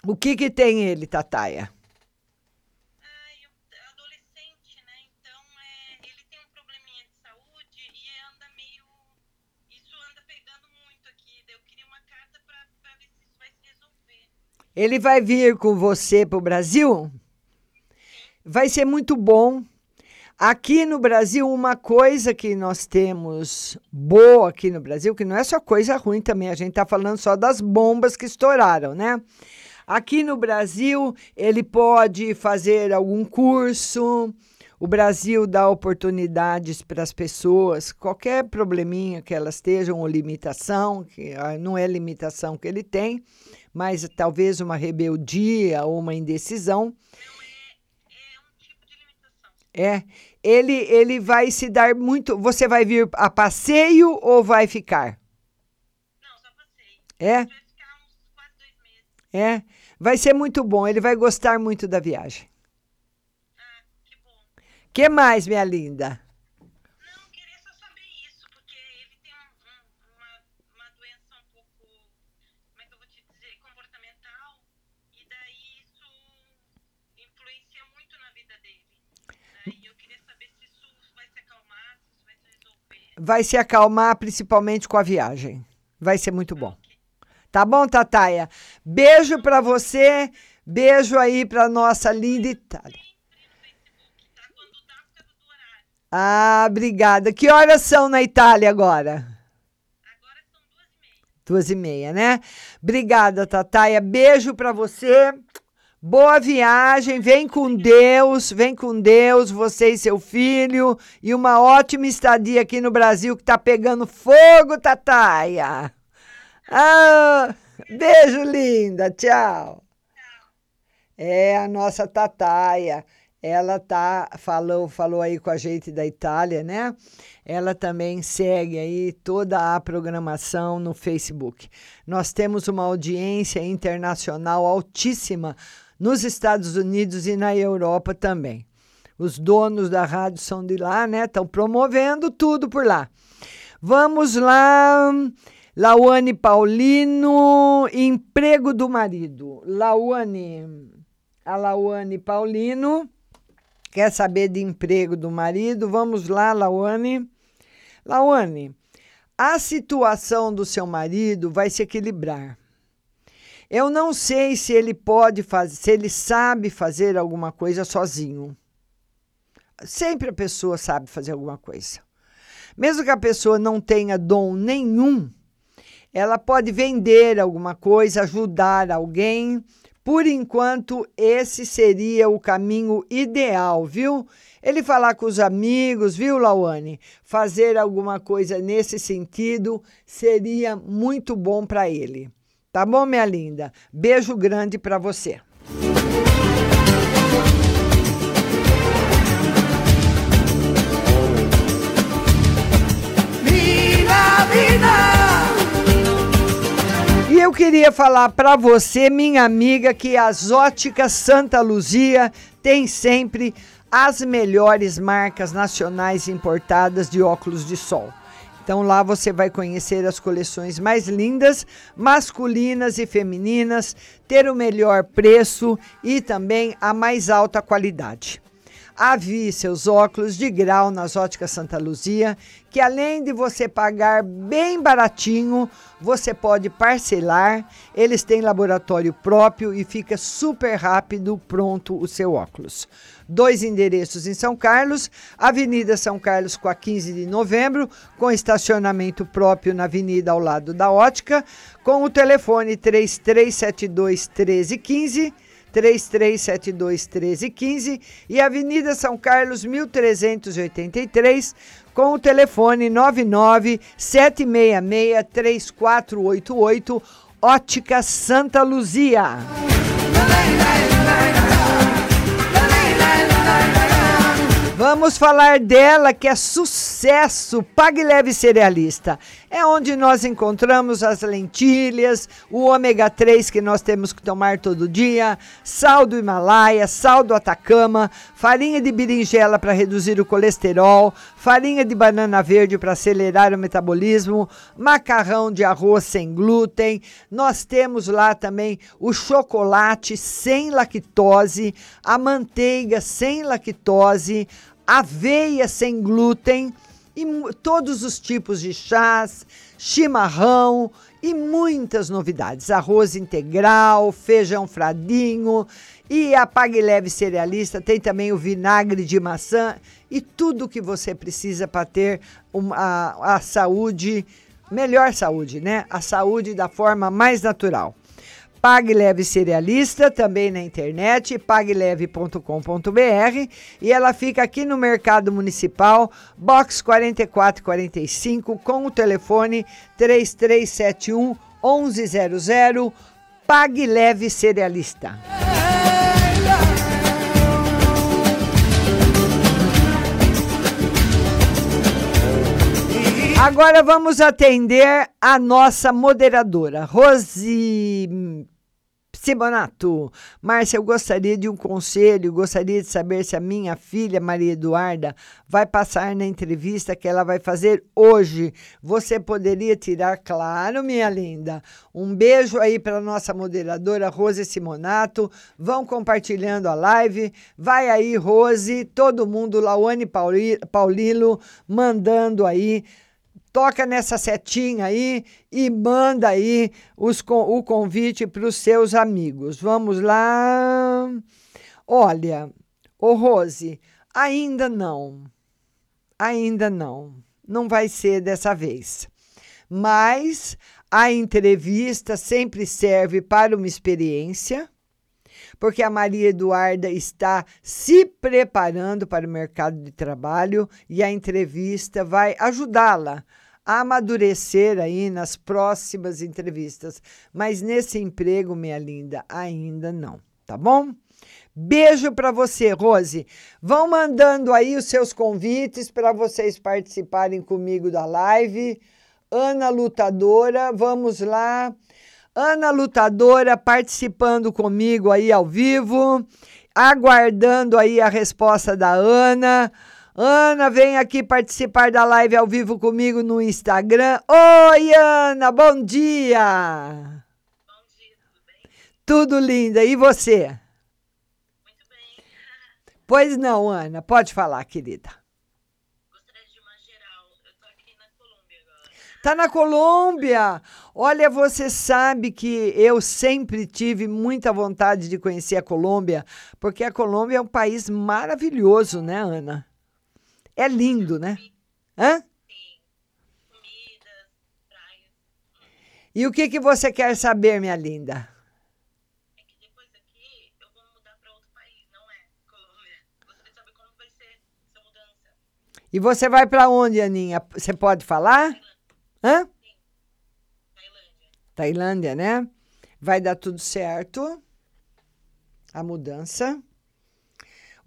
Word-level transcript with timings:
2001. 0.05 0.13
O 0.13 0.17
que 0.17 0.37
que 0.37 0.51
tem 0.51 0.85
ele, 0.85 1.07
Tataia? 1.07 1.73
Ele 14.79 14.97
vai 15.01 15.21
vir 15.21 15.57
com 15.57 15.75
você 15.75 16.25
para 16.25 16.39
o 16.39 16.41
Brasil? 16.41 17.11
Vai 18.45 18.69
ser 18.69 18.85
muito 18.85 19.17
bom. 19.17 19.65
Aqui 20.39 20.87
no 20.87 21.01
Brasil, 21.01 21.51
uma 21.51 21.75
coisa 21.75 22.33
que 22.33 22.55
nós 22.55 22.87
temos 22.87 23.77
boa 23.91 24.51
aqui 24.51 24.71
no 24.71 24.81
Brasil, 24.81 25.17
que 25.17 25.25
não 25.25 25.37
é 25.37 25.43
só 25.43 25.59
coisa 25.59 25.97
ruim 25.97 26.21
também, 26.21 26.49
a 26.49 26.55
gente 26.55 26.69
está 26.69 26.87
falando 26.87 27.19
só 27.19 27.35
das 27.35 27.61
bombas 27.61 28.17
que 28.17 28.25
estouraram, 28.25 28.95
né? 28.95 29.21
Aqui 29.85 30.23
no 30.23 30.37
Brasil, 30.37 31.13
ele 31.37 31.65
pode 31.65 32.33
fazer 32.37 32.93
algum 32.93 33.25
curso, 33.25 34.33
o 34.79 34.87
Brasil 34.87 35.45
dá 35.45 35.69
oportunidades 35.69 36.83
para 36.83 37.03
as 37.03 37.13
pessoas, 37.13 37.91
qualquer 37.91 38.45
probleminha 38.45 39.21
que 39.21 39.35
elas 39.35 39.57
estejam, 39.57 39.99
ou 39.99 40.07
limitação, 40.07 41.03
que 41.03 41.35
ah, 41.35 41.59
não 41.59 41.77
é 41.77 41.85
limitação 41.85 42.57
que 42.57 42.69
ele 42.69 42.85
tem, 42.85 43.25
mas 43.73 44.09
talvez 44.17 44.61
uma 44.61 44.77
rebeldia 44.77 45.85
ou 45.85 45.99
uma 45.99 46.15
indecisão. 46.15 46.95
É, 49.73 50.03
ele, 50.43 50.73
ele 50.73 51.21
vai 51.21 51.51
se 51.51 51.69
dar 51.69 51.95
muito. 51.95 52.37
Você 52.39 52.67
vai 52.67 52.85
vir 52.85 53.09
a 53.13 53.31
passeio 53.31 54.19
ou 54.23 54.43
vai 54.43 54.67
ficar? 54.67 55.21
Não, 56.21 56.39
só 56.39 56.49
passeio. 56.57 57.01
É? 57.19 57.45
Vai 57.45 57.47
ficar 57.47 57.97
uns 58.05 58.29
quase 58.35 58.51
dois 58.59 58.75
meses. 58.83 59.05
É, 59.33 59.63
vai 60.01 60.17
ser 60.17 60.33
muito 60.35 60.65
bom. 60.65 60.87
Ele 60.89 61.01
vai 61.01 61.15
gostar 61.15 61.59
muito 61.59 61.87
da 61.87 62.01
viagem. 62.01 62.49
Ah, 63.57 63.83
que 64.05 64.17
bom. 64.25 64.63
que 64.93 65.09
mais, 65.09 65.47
minha 65.47 65.63
linda? 65.65 66.21
Vai 83.21 83.43
se 83.45 83.57
acalmar 83.57 84.17
principalmente 84.17 84.89
com 84.89 84.97
a 84.97 85.03
viagem. 85.03 85.65
Vai 86.01 86.19
ser 86.19 86.31
muito 86.31 86.55
bom. 86.55 86.77
Tá 87.51 87.65
bom, 87.65 87.87
Tataia? 87.87 88.49
Beijo 88.85 89.41
para 89.41 89.61
você, 89.61 90.31
beijo 90.65 91.19
aí 91.19 91.45
para 91.47 91.69
nossa 91.69 92.13
linda 92.13 92.49
Itália. 92.49 93.09
Ah, 96.11 96.67
obrigada. 96.69 97.33
Que 97.33 97.51
horas 97.51 97.83
são 97.83 98.09
na 98.09 98.23
Itália 98.23 98.71
agora? 98.71 99.27
Agora 100.03 100.41
são 100.51 100.61
duas 100.71 100.87
e 100.89 101.01
meia. 101.01 101.23
Duas 101.45 101.71
e 101.71 101.75
meia, 101.75 102.13
né? 102.13 102.41
Obrigada, 102.83 103.47
Tataia. 103.47 104.01
Beijo 104.01 104.55
para 104.55 104.73
você. 104.73 105.35
Boa 106.01 106.39
viagem, 106.39 107.19
vem 107.19 107.49
com 107.49 107.75
Deus, 107.75 108.53
vem 108.53 108.73
com 108.73 109.01
Deus, 109.01 109.51
você 109.51 109.91
e 109.91 109.99
seu 109.99 110.21
filho, 110.21 110.97
e 111.21 111.35
uma 111.35 111.61
ótima 111.61 112.07
estadia 112.07 112.61
aqui 112.61 112.81
no 112.81 112.89
Brasil 112.89 113.37
que 113.37 113.43
tá 113.43 113.59
pegando 113.59 114.07
fogo, 114.07 114.79
Tataia. 114.81 115.93
Ah, 116.71 117.53
beijo 117.91 118.45
linda, 118.45 119.11
tchau. 119.11 119.83
É 121.17 121.59
a 121.59 121.67
nossa 121.67 122.07
Tataia. 122.07 123.05
ela 123.43 123.81
tá 123.81 124.31
falou 124.39 124.89
falou 124.89 125.21
aí 125.21 125.37
com 125.41 125.51
a 125.51 125.57
gente 125.57 125.91
da 125.91 126.07
Itália, 126.07 126.63
né? 126.63 126.95
Ela 127.45 127.75
também 127.75 128.23
segue 128.23 128.79
aí 128.79 129.13
toda 129.13 129.75
a 129.75 129.81
programação 129.81 130.79
no 130.79 130.95
Facebook. 130.95 131.69
Nós 132.07 132.33
temos 132.33 132.69
uma 132.69 132.85
audiência 132.85 133.61
internacional 133.61 134.65
altíssima 134.65 135.57
nos 135.99 136.25
Estados 136.25 136.77
Unidos 136.77 137.27
e 137.27 137.37
na 137.37 137.57
Europa 137.57 138.15
também. 138.15 138.67
Os 139.19 139.39
donos 139.39 139.91
da 139.91 140.05
rádio 140.05 140.41
são 140.41 140.65
de 140.65 140.77
lá, 140.77 141.07
né? 141.07 141.25
Estão 141.25 141.47
promovendo 141.47 142.31
tudo 142.31 142.69
por 142.69 142.87
lá. 142.87 143.11
Vamos 143.83 144.37
lá. 144.37 145.11
Lauane 145.77 146.35
Paulino, 146.35 147.89
emprego 147.93 148.75
do 148.75 148.89
marido. 148.89 149.63
Lauane, 149.65 150.91
a 151.45 151.57
Lauane 151.57 152.19
Paulino 152.19 153.09
quer 153.91 154.11
saber 154.11 154.49
de 154.49 154.61
emprego 154.61 155.17
do 155.17 155.31
marido. 155.31 155.89
Vamos 155.89 156.29
lá, 156.29 156.53
Lauane. 156.53 157.29
Lauane, 158.05 158.75
a 159.37 159.59
situação 159.59 160.53
do 160.53 160.65
seu 160.65 160.87
marido 160.87 161.51
vai 161.51 161.71
se 161.71 161.83
equilibrar. 161.83 162.59
Eu 163.71 163.91
não 163.91 164.15
sei 164.15 164.57
se 164.57 164.73
ele 164.73 164.95
pode 164.95 165.43
fazer, 165.43 165.77
se 165.77 165.91
ele 165.91 166.09
sabe 166.09 166.71
fazer 166.71 167.19
alguma 167.19 167.53
coisa 167.53 167.85
sozinho. 167.85 168.57
Sempre 169.85 170.31
a 170.31 170.33
pessoa 170.33 170.79
sabe 170.79 171.07
fazer 171.07 171.33
alguma 171.33 171.59
coisa. 171.59 172.01
Mesmo 172.75 173.05
que 173.05 173.11
a 173.11 173.17
pessoa 173.17 173.59
não 173.59 173.79
tenha 173.79 174.17
dom 174.17 174.55
nenhum, 174.55 175.31
ela 176.15 176.39
pode 176.39 176.73
vender 176.73 177.39
alguma 177.39 177.75
coisa, 177.75 178.23
ajudar 178.23 178.91
alguém. 178.91 179.63
Por 180.03 180.27
enquanto, 180.27 181.07
esse 181.15 181.67
seria 181.67 182.27
o 182.27 182.41
caminho 182.41 183.05
ideal, 183.11 183.85
viu? 183.85 184.27
Ele 184.63 184.83
falar 184.83 185.15
com 185.15 185.27
os 185.27 185.39
amigos, 185.39 186.17
viu, 186.17 186.39
Lawane? 186.39 186.99
Fazer 187.23 187.77
alguma 187.77 188.19
coisa 188.19 188.59
nesse 188.59 188.99
sentido 188.99 189.83
seria 190.07 190.75
muito 190.75 191.37
bom 191.37 191.67
para 191.67 191.91
ele. 191.91 192.33
Tá 192.71 192.85
bom, 192.85 193.07
minha 193.07 193.25
linda? 193.25 193.73
Beijo 193.91 194.37
grande 194.37 194.77
para 194.77 194.99
você. 194.99 195.41
E 207.31 207.41
eu 207.41 207.51
queria 207.53 207.91
falar 207.91 208.29
para 208.33 208.55
você, 208.55 209.09
minha 209.09 209.45
amiga, 209.45 209.95
que 209.95 210.19
as 210.19 210.51
óticas 210.51 211.13
Santa 211.13 211.63
Luzia 211.63 212.31
tem 212.63 212.87
sempre 212.87 213.55
as 213.91 214.21
melhores 214.21 214.99
marcas 214.99 215.53
nacionais 215.53 216.29
importadas 216.29 217.09
de 217.09 217.23
óculos 217.23 217.67
de 217.67 217.79
sol. 217.79 218.13
Então 218.69 218.83
lá 218.83 219.03
você 219.03 219.33
vai 219.33 219.49
conhecer 219.49 220.05
as 220.05 220.21
coleções 220.21 220.79
mais 220.79 221.09
lindas, 221.09 221.67
masculinas 221.97 222.99
e 222.99 223.07
femininas, 223.07 223.97
ter 224.29 224.47
o 224.47 224.55
melhor 224.55 225.05
preço 225.05 225.79
e 226.05 226.21
também 226.21 226.77
a 226.79 226.93
mais 226.93 227.31
alta 227.31 227.63
qualidade. 227.63 228.43
Avie 228.95 229.53
seus 229.53 229.87
óculos 229.87 230.37
de 230.37 230.51
grau 230.51 230.91
nas 230.91 231.17
óticas 231.17 231.53
Santa 231.53 231.79
Luzia, 231.79 232.37
que 232.69 232.79
além 232.79 233.23
de 233.25 233.33
você 233.33 233.67
pagar 233.67 234.23
bem 234.23 234.83
baratinho, 234.83 235.71
você 235.99 236.35
pode 236.35 236.69
parcelar. 236.69 237.67
Eles 237.95 238.23
têm 238.23 238.43
laboratório 238.43 239.15
próprio 239.15 239.73
e 239.73 239.83
fica 239.83 240.19
super 240.19 240.75
rápido 240.75 241.39
pronto 241.39 241.97
o 241.97 242.07
seu 242.07 242.35
óculos. 242.35 242.87
Dois 243.29 243.63
endereços 243.63 244.27
em 244.27 244.33
São 244.33 244.57
Carlos, 244.57 245.11
Avenida 245.37 245.99
São 245.99 246.19
Carlos 246.19 246.57
com 246.57 246.67
a 246.67 246.75
15 246.75 247.13
de 247.13 247.27
novembro, 247.27 247.91
com 248.17 248.31
estacionamento 248.31 249.27
próprio 249.27 249.75
na 249.75 249.85
avenida 249.85 250.33
ao 250.33 250.39
lado 250.39 250.73
da 250.73 250.91
ótica, 250.91 251.45
com 251.85 252.03
o 252.03 252.09
telefone 252.09 252.75
3372 252.75 254.29
1315 254.29 255.35
3372 255.71 257.07
1315 257.07 258.01
e 258.29 258.41
Avenida 258.41 258.95
São 258.95 259.19
Carlos 259.19 259.65
1383 259.65 261.55
com 261.93 262.15
o 262.15 262.19
telefone 262.19 262.89
99 262.89 263.79
766 263.97 265.27
3488 265.33 267.03
Ótica 267.41 268.03
Santa 268.03 268.63
Luzia. 268.63 269.39
Vamos 274.79 275.19
falar 275.19 275.59
dela 275.59 276.15
que 276.15 276.29
é 276.29 276.37
sucesso, 276.37 277.65
Pague 277.75 278.05
Leve 278.05 278.33
Cerealista. 278.33 279.19
É 279.51 279.65
onde 279.65 279.97
nós 279.97 280.27
encontramos 280.27 281.03
as 281.03 281.23
lentilhas, 281.23 282.29
o 282.51 282.65
ômega 282.67 283.09
3 283.09 283.49
que 283.49 283.63
nós 283.63 283.81
temos 283.81 284.13
que 284.13 284.21
tomar 284.21 284.59
todo 284.59 284.87
dia, 284.87 285.39
sal 285.65 286.05
do 286.05 286.19
Himalaia, 286.19 286.87
sal 286.87 287.25
do 287.25 287.33
Atacama, 287.33 288.11
farinha 288.35 288.79
de 288.79 288.93
berinjela 288.93 289.59
para 289.59 289.73
reduzir 289.73 290.21
o 290.21 290.25
colesterol, 290.27 291.15
farinha 291.35 291.83
de 291.83 291.95
banana 291.95 292.43
verde 292.43 292.77
para 292.77 292.93
acelerar 292.93 293.55
o 293.55 293.59
metabolismo, 293.59 294.47
macarrão 294.77 295.51
de 295.51 295.65
arroz 295.65 296.05
sem 296.05 296.35
glúten. 296.35 297.01
Nós 297.31 297.65
temos 297.65 298.07
lá 298.07 298.35
também 298.35 298.79
o 299.01 299.15
chocolate 299.15 300.15
sem 300.15 300.69
lactose, 300.69 301.75
a 302.05 302.19
manteiga 302.19 303.01
sem 303.01 303.43
lactose, 303.45 304.47
aveia 304.87 305.67
sem 305.67 306.03
glúten 306.03 306.71
e 307.19 307.53
todos 307.53 308.05
os 308.05 308.21
tipos 308.21 308.61
de 308.61 308.73
chás, 308.73 309.45
chimarrão 309.77 310.89
e 311.21 311.35
muitas 311.35 312.09
novidades. 312.09 312.71
Arroz 312.71 313.17
integral, 313.17 314.13
feijão 314.13 314.69
fradinho 314.69 315.67
e 316.09 316.33
a 316.33 316.47
Pague 316.47 316.81
Leve 316.81 317.11
Cerealista 317.11 317.81
tem 317.81 317.99
também 317.99 318.33
o 318.33 318.37
vinagre 318.37 319.05
de 319.05 319.19
maçã 319.19 319.75
e 320.09 320.21
tudo 320.21 320.67
o 320.67 320.69
que 320.69 320.81
você 320.81 321.13
precisa 321.13 321.67
para 321.67 321.85
ter 321.85 322.21
uma, 322.53 322.77
a, 322.77 323.35
a 323.35 323.41
saúde, 323.41 324.25
melhor 324.71 325.13
saúde, 325.13 325.61
né? 325.61 325.87
A 325.91 326.01
saúde 326.01 326.55
da 326.55 326.69
forma 326.69 327.11
mais 327.11 327.43
natural. 327.43 327.97
Pague 328.61 328.93
Leve 328.93 329.25
Cerealista, 329.25 330.11
também 330.11 330.51
na 330.51 330.61
internet, 330.61 331.39
pagleve.com.br. 331.39 333.53
E 333.81 333.93
ela 333.93 334.13
fica 334.13 334.43
aqui 334.43 334.65
no 334.65 334.77
Mercado 334.77 335.33
Municipal, 335.33 336.11
box 336.37 336.83
4445, 336.83 338.59
com 338.59 338.87
o 338.87 338.91
telefone 338.91 339.65
3371 339.97 341.37
1100. 341.63 342.93
Pague 343.47 343.87
Leve 343.87 344.29
Cerealista. 344.29 345.58
Agora 353.41 353.85
vamos 353.85 354.21
atender 354.21 355.09
a 355.21 355.39
nossa 355.39 355.93
moderadora, 355.93 356.85
Rose 356.85 358.09
Simonato. 359.15 360.13
Márcia, 360.43 360.77
eu 360.77 360.83
gostaria 360.83 361.39
de 361.39 361.49
um 361.49 361.57
conselho, 361.57 362.33
gostaria 362.33 362.83
de 362.83 362.89
saber 362.89 363.25
se 363.25 363.37
a 363.37 363.41
minha 363.41 363.77
filha, 363.77 364.21
Maria 364.21 364.53
Eduarda, 364.53 365.15
vai 365.49 365.65
passar 365.65 366.17
na 366.17 366.27
entrevista 366.27 366.97
que 366.97 367.07
ela 367.07 367.23
vai 367.23 367.39
fazer 367.39 367.85
hoje. 367.95 368.53
Você 368.83 369.21
poderia 369.21 369.77
tirar, 369.77 370.19
claro, 370.19 370.83
minha 370.83 371.09
linda. 371.09 371.63
Um 371.95 372.15
beijo 372.15 372.59
aí 372.59 372.77
para 372.77 373.01
nossa 373.01 373.33
moderadora, 373.33 374.09
Rose 374.09 374.45
Simonato. 374.45 375.31
Vão 375.57 375.87
compartilhando 375.87 376.67
a 376.67 376.75
live. 376.75 377.33
Vai 377.57 377.89
aí, 377.89 378.17
Rose, 378.17 378.85
todo 378.85 379.29
mundo, 379.29 379.61
Lawane 379.61 380.07
Paulilo, 380.07 381.41
mandando 381.69 382.45
aí 382.45 382.85
toca 383.59 383.85
nessa 383.85 384.17
setinha 384.17 384.85
aí 384.85 385.25
e 385.51 385.69
manda 385.69 386.29
aí 386.29 386.71
os, 386.97 387.25
o 387.27 387.61
convite 387.61 388.25
para 388.25 388.47
os 388.47 388.55
seus 388.55 388.95
amigos. 388.95 389.61
Vamos 389.61 390.01
lá. 390.01 391.11
Olha, 391.85 392.49
ô 392.97 393.15
Rose, 393.15 393.81
ainda 394.15 394.69
não. 394.69 395.25
Ainda 396.17 396.71
não. 396.71 397.17
Não 397.45 397.67
vai 397.67 397.89
ser 397.89 398.21
dessa 398.21 398.55
vez. 398.55 399.09
Mas 399.69 400.57
a 400.89 401.11
entrevista 401.11 402.17
sempre 402.17 402.65
serve 402.65 403.21
para 403.21 403.57
uma 403.57 403.67
experiência 403.67 404.71
porque 405.59 405.83
a 405.83 405.91
Maria 405.91 406.29
Eduarda 406.29 406.89
está 406.89 407.45
se 407.61 408.05
preparando 408.05 409.05
para 409.05 409.27
o 409.27 409.31
mercado 409.31 409.83
de 409.83 409.91
trabalho 409.91 410.69
e 410.89 411.03
a 411.03 411.11
entrevista 411.11 412.05
vai 412.05 412.37
ajudá-la 412.39 413.25
amadurecer 413.69 414.81
aí 414.81 415.11
nas 415.11 415.37
próximas 415.37 416.23
entrevistas. 416.23 417.03
Mas 417.31 417.61
nesse 417.61 417.99
emprego, 417.99 418.57
minha 418.57 418.79
linda, 418.79 419.23
ainda 419.29 419.93
não, 419.93 420.19
tá 420.47 420.57
bom? 420.57 420.95
Beijo 421.55 422.11
para 422.13 422.33
você, 422.33 422.71
Rose. 422.73 423.27
Vão 423.61 423.91
mandando 423.91 424.55
aí 424.55 424.75
os 424.75 424.87
seus 424.87 425.13
convites 425.13 425.91
para 425.91 426.15
vocês 426.15 426.59
participarem 426.59 427.43
comigo 427.43 427.91
da 427.91 428.07
live. 428.07 428.81
Ana 429.31 429.69
Lutadora, 429.69 430.73
vamos 430.73 431.21
lá. 431.21 431.75
Ana 432.35 432.71
Lutadora 432.71 433.55
participando 433.55 434.51
comigo 434.51 435.11
aí 435.11 435.31
ao 435.31 435.45
vivo, 435.45 436.25
aguardando 436.75 437.77
aí 437.77 438.01
a 438.01 438.09
resposta 438.09 438.75
da 438.75 438.93
Ana. 438.93 439.71
Ana, 440.21 440.69
vem 440.69 440.99
aqui 440.99 441.23
participar 441.23 441.93
da 441.93 442.05
live 442.05 442.35
ao 442.35 442.45
vivo 442.45 442.77
comigo 442.77 443.23
no 443.23 443.41
Instagram. 443.41 444.19
Oi, 444.27 444.93
Ana, 444.93 445.53
bom 445.53 445.81
dia. 445.85 447.25
Bom 447.65 447.87
dia, 447.97 448.17
tudo 448.21 448.41
bem? 448.45 448.71
Tudo 449.07 449.39
linda. 449.39 449.85
E 449.85 449.95
você? 449.95 450.59
Muito 451.63 451.87
bem. 451.89 452.25
Pois 453.07 453.37
não, 453.37 453.69
Ana, 453.69 454.03
pode 454.03 454.35
falar, 454.35 454.65
querida. 454.65 455.09
Tá 459.23 459.37
na 459.37 459.49
Colômbia. 459.49 460.61
Olha, 460.93 461.31
você 461.31 461.71
sabe 461.71 462.33
que 462.33 462.73
eu 462.75 463.01
sempre 463.01 463.69
tive 463.69 464.09
muita 464.09 464.53
vontade 464.53 465.09
de 465.09 465.17
conhecer 465.17 465.55
a 465.55 465.63
Colômbia, 465.63 466.27
porque 466.59 466.83
a 466.83 466.91
Colômbia 466.91 467.37
é 467.37 467.41
um 467.41 467.47
país 467.47 467.89
maravilhoso, 467.89 469.01
né, 469.01 469.23
Ana? 469.23 469.68
É 470.59 470.67
lindo, 470.67 471.21
né? 471.21 471.39
Hã? 471.97 472.19
Sim. 472.19 472.25
Comidas, 473.49 474.27
praias. 474.69 475.13
E 476.13 476.27
o 476.27 476.33
que 476.33 476.49
que 476.49 476.59
você 476.59 476.93
quer 476.93 477.17
saber, 477.17 477.61
minha 477.61 477.77
linda? 477.77 478.29
É 479.37 479.43
que 479.43 479.55
depois 479.61 479.87
daqui 479.93 480.53
eu 480.61 480.67
vou 480.75 480.83
mudar 480.97 481.17
para 481.23 481.31
outro 481.33 481.49
país, 481.55 481.87
não 481.93 482.01
é 482.11 482.17
Colômbia. 482.51 482.99
Gostaria 483.25 483.53
de 483.53 483.57
saber 483.57 483.73
como 483.73 483.89
vai 483.97 484.09
ser 484.11 484.41
essa 484.67 484.81
mudança. 484.85 485.31
E 485.93 486.01
você 486.01 486.29
vai 486.29 486.45
para 486.45 486.69
onde, 486.69 487.01
Aninha? 487.01 487.41
Você 487.53 487.73
pode 487.73 488.05
falar? 488.05 488.51
Hã? 489.23 489.45
Sim. 489.45 489.77
Tailândia. 490.75 491.31
Tailândia, 491.55 492.15
né? 492.17 492.49
Vai 493.01 493.21
dar 493.21 493.37
tudo 493.37 493.61
certo. 493.61 494.43
A 495.73 495.85
mudança. 495.85 496.61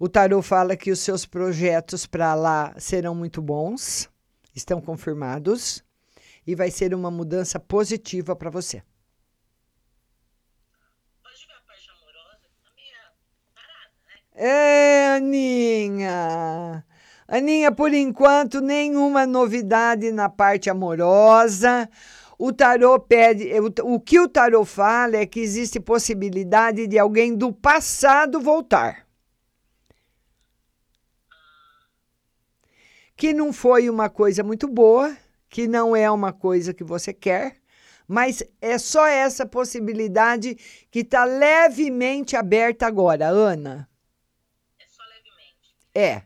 O 0.04 0.08
tarô 0.08 0.42
fala 0.42 0.76
que 0.76 0.90
os 0.90 0.98
seus 0.98 1.24
projetos 1.24 2.06
para 2.06 2.34
lá 2.34 2.74
serão 2.76 3.14
muito 3.14 3.40
bons, 3.40 4.10
estão 4.52 4.80
confirmados, 4.80 5.80
e 6.44 6.56
vai 6.56 6.72
ser 6.72 6.92
uma 6.92 7.08
mudança 7.08 7.60
positiva 7.60 8.34
para 8.34 8.50
você. 8.50 8.82
Pode 11.22 11.46
ver 11.46 11.52
a 11.52 11.60
parte 11.64 11.88
amorosa, 11.88 12.48
meio 12.74 12.96
parada, 13.54 13.92
né? 14.08 14.14
É, 14.34 15.14
Aninha. 15.14 16.84
Aninha, 17.28 17.70
por 17.70 17.94
enquanto, 17.94 18.60
nenhuma 18.60 19.24
novidade 19.24 20.10
na 20.10 20.28
parte 20.28 20.68
amorosa. 20.68 21.88
O 22.36 22.52
tarô 22.52 22.98
pede. 22.98 23.52
O, 23.60 23.94
o 23.94 24.00
que 24.00 24.18
o 24.18 24.28
tarô 24.28 24.64
fala 24.64 25.18
é 25.18 25.26
que 25.26 25.38
existe 25.38 25.78
possibilidade 25.78 26.88
de 26.88 26.98
alguém 26.98 27.36
do 27.36 27.52
passado 27.52 28.40
voltar. 28.40 29.01
Que 33.22 33.32
não 33.32 33.52
foi 33.52 33.88
uma 33.88 34.10
coisa 34.10 34.42
muito 34.42 34.66
boa, 34.66 35.16
que 35.48 35.68
não 35.68 35.94
é 35.94 36.10
uma 36.10 36.32
coisa 36.32 36.74
que 36.74 36.82
você 36.82 37.14
quer, 37.14 37.56
mas 38.08 38.42
é 38.60 38.76
só 38.78 39.06
essa 39.06 39.46
possibilidade 39.46 40.56
que 40.90 40.98
está 40.98 41.22
levemente 41.22 42.34
aberta 42.34 42.84
agora, 42.84 43.28
Ana. 43.28 43.88
É 44.76 44.84
só 44.88 45.04
levemente. 45.04 45.76
É 45.94 46.22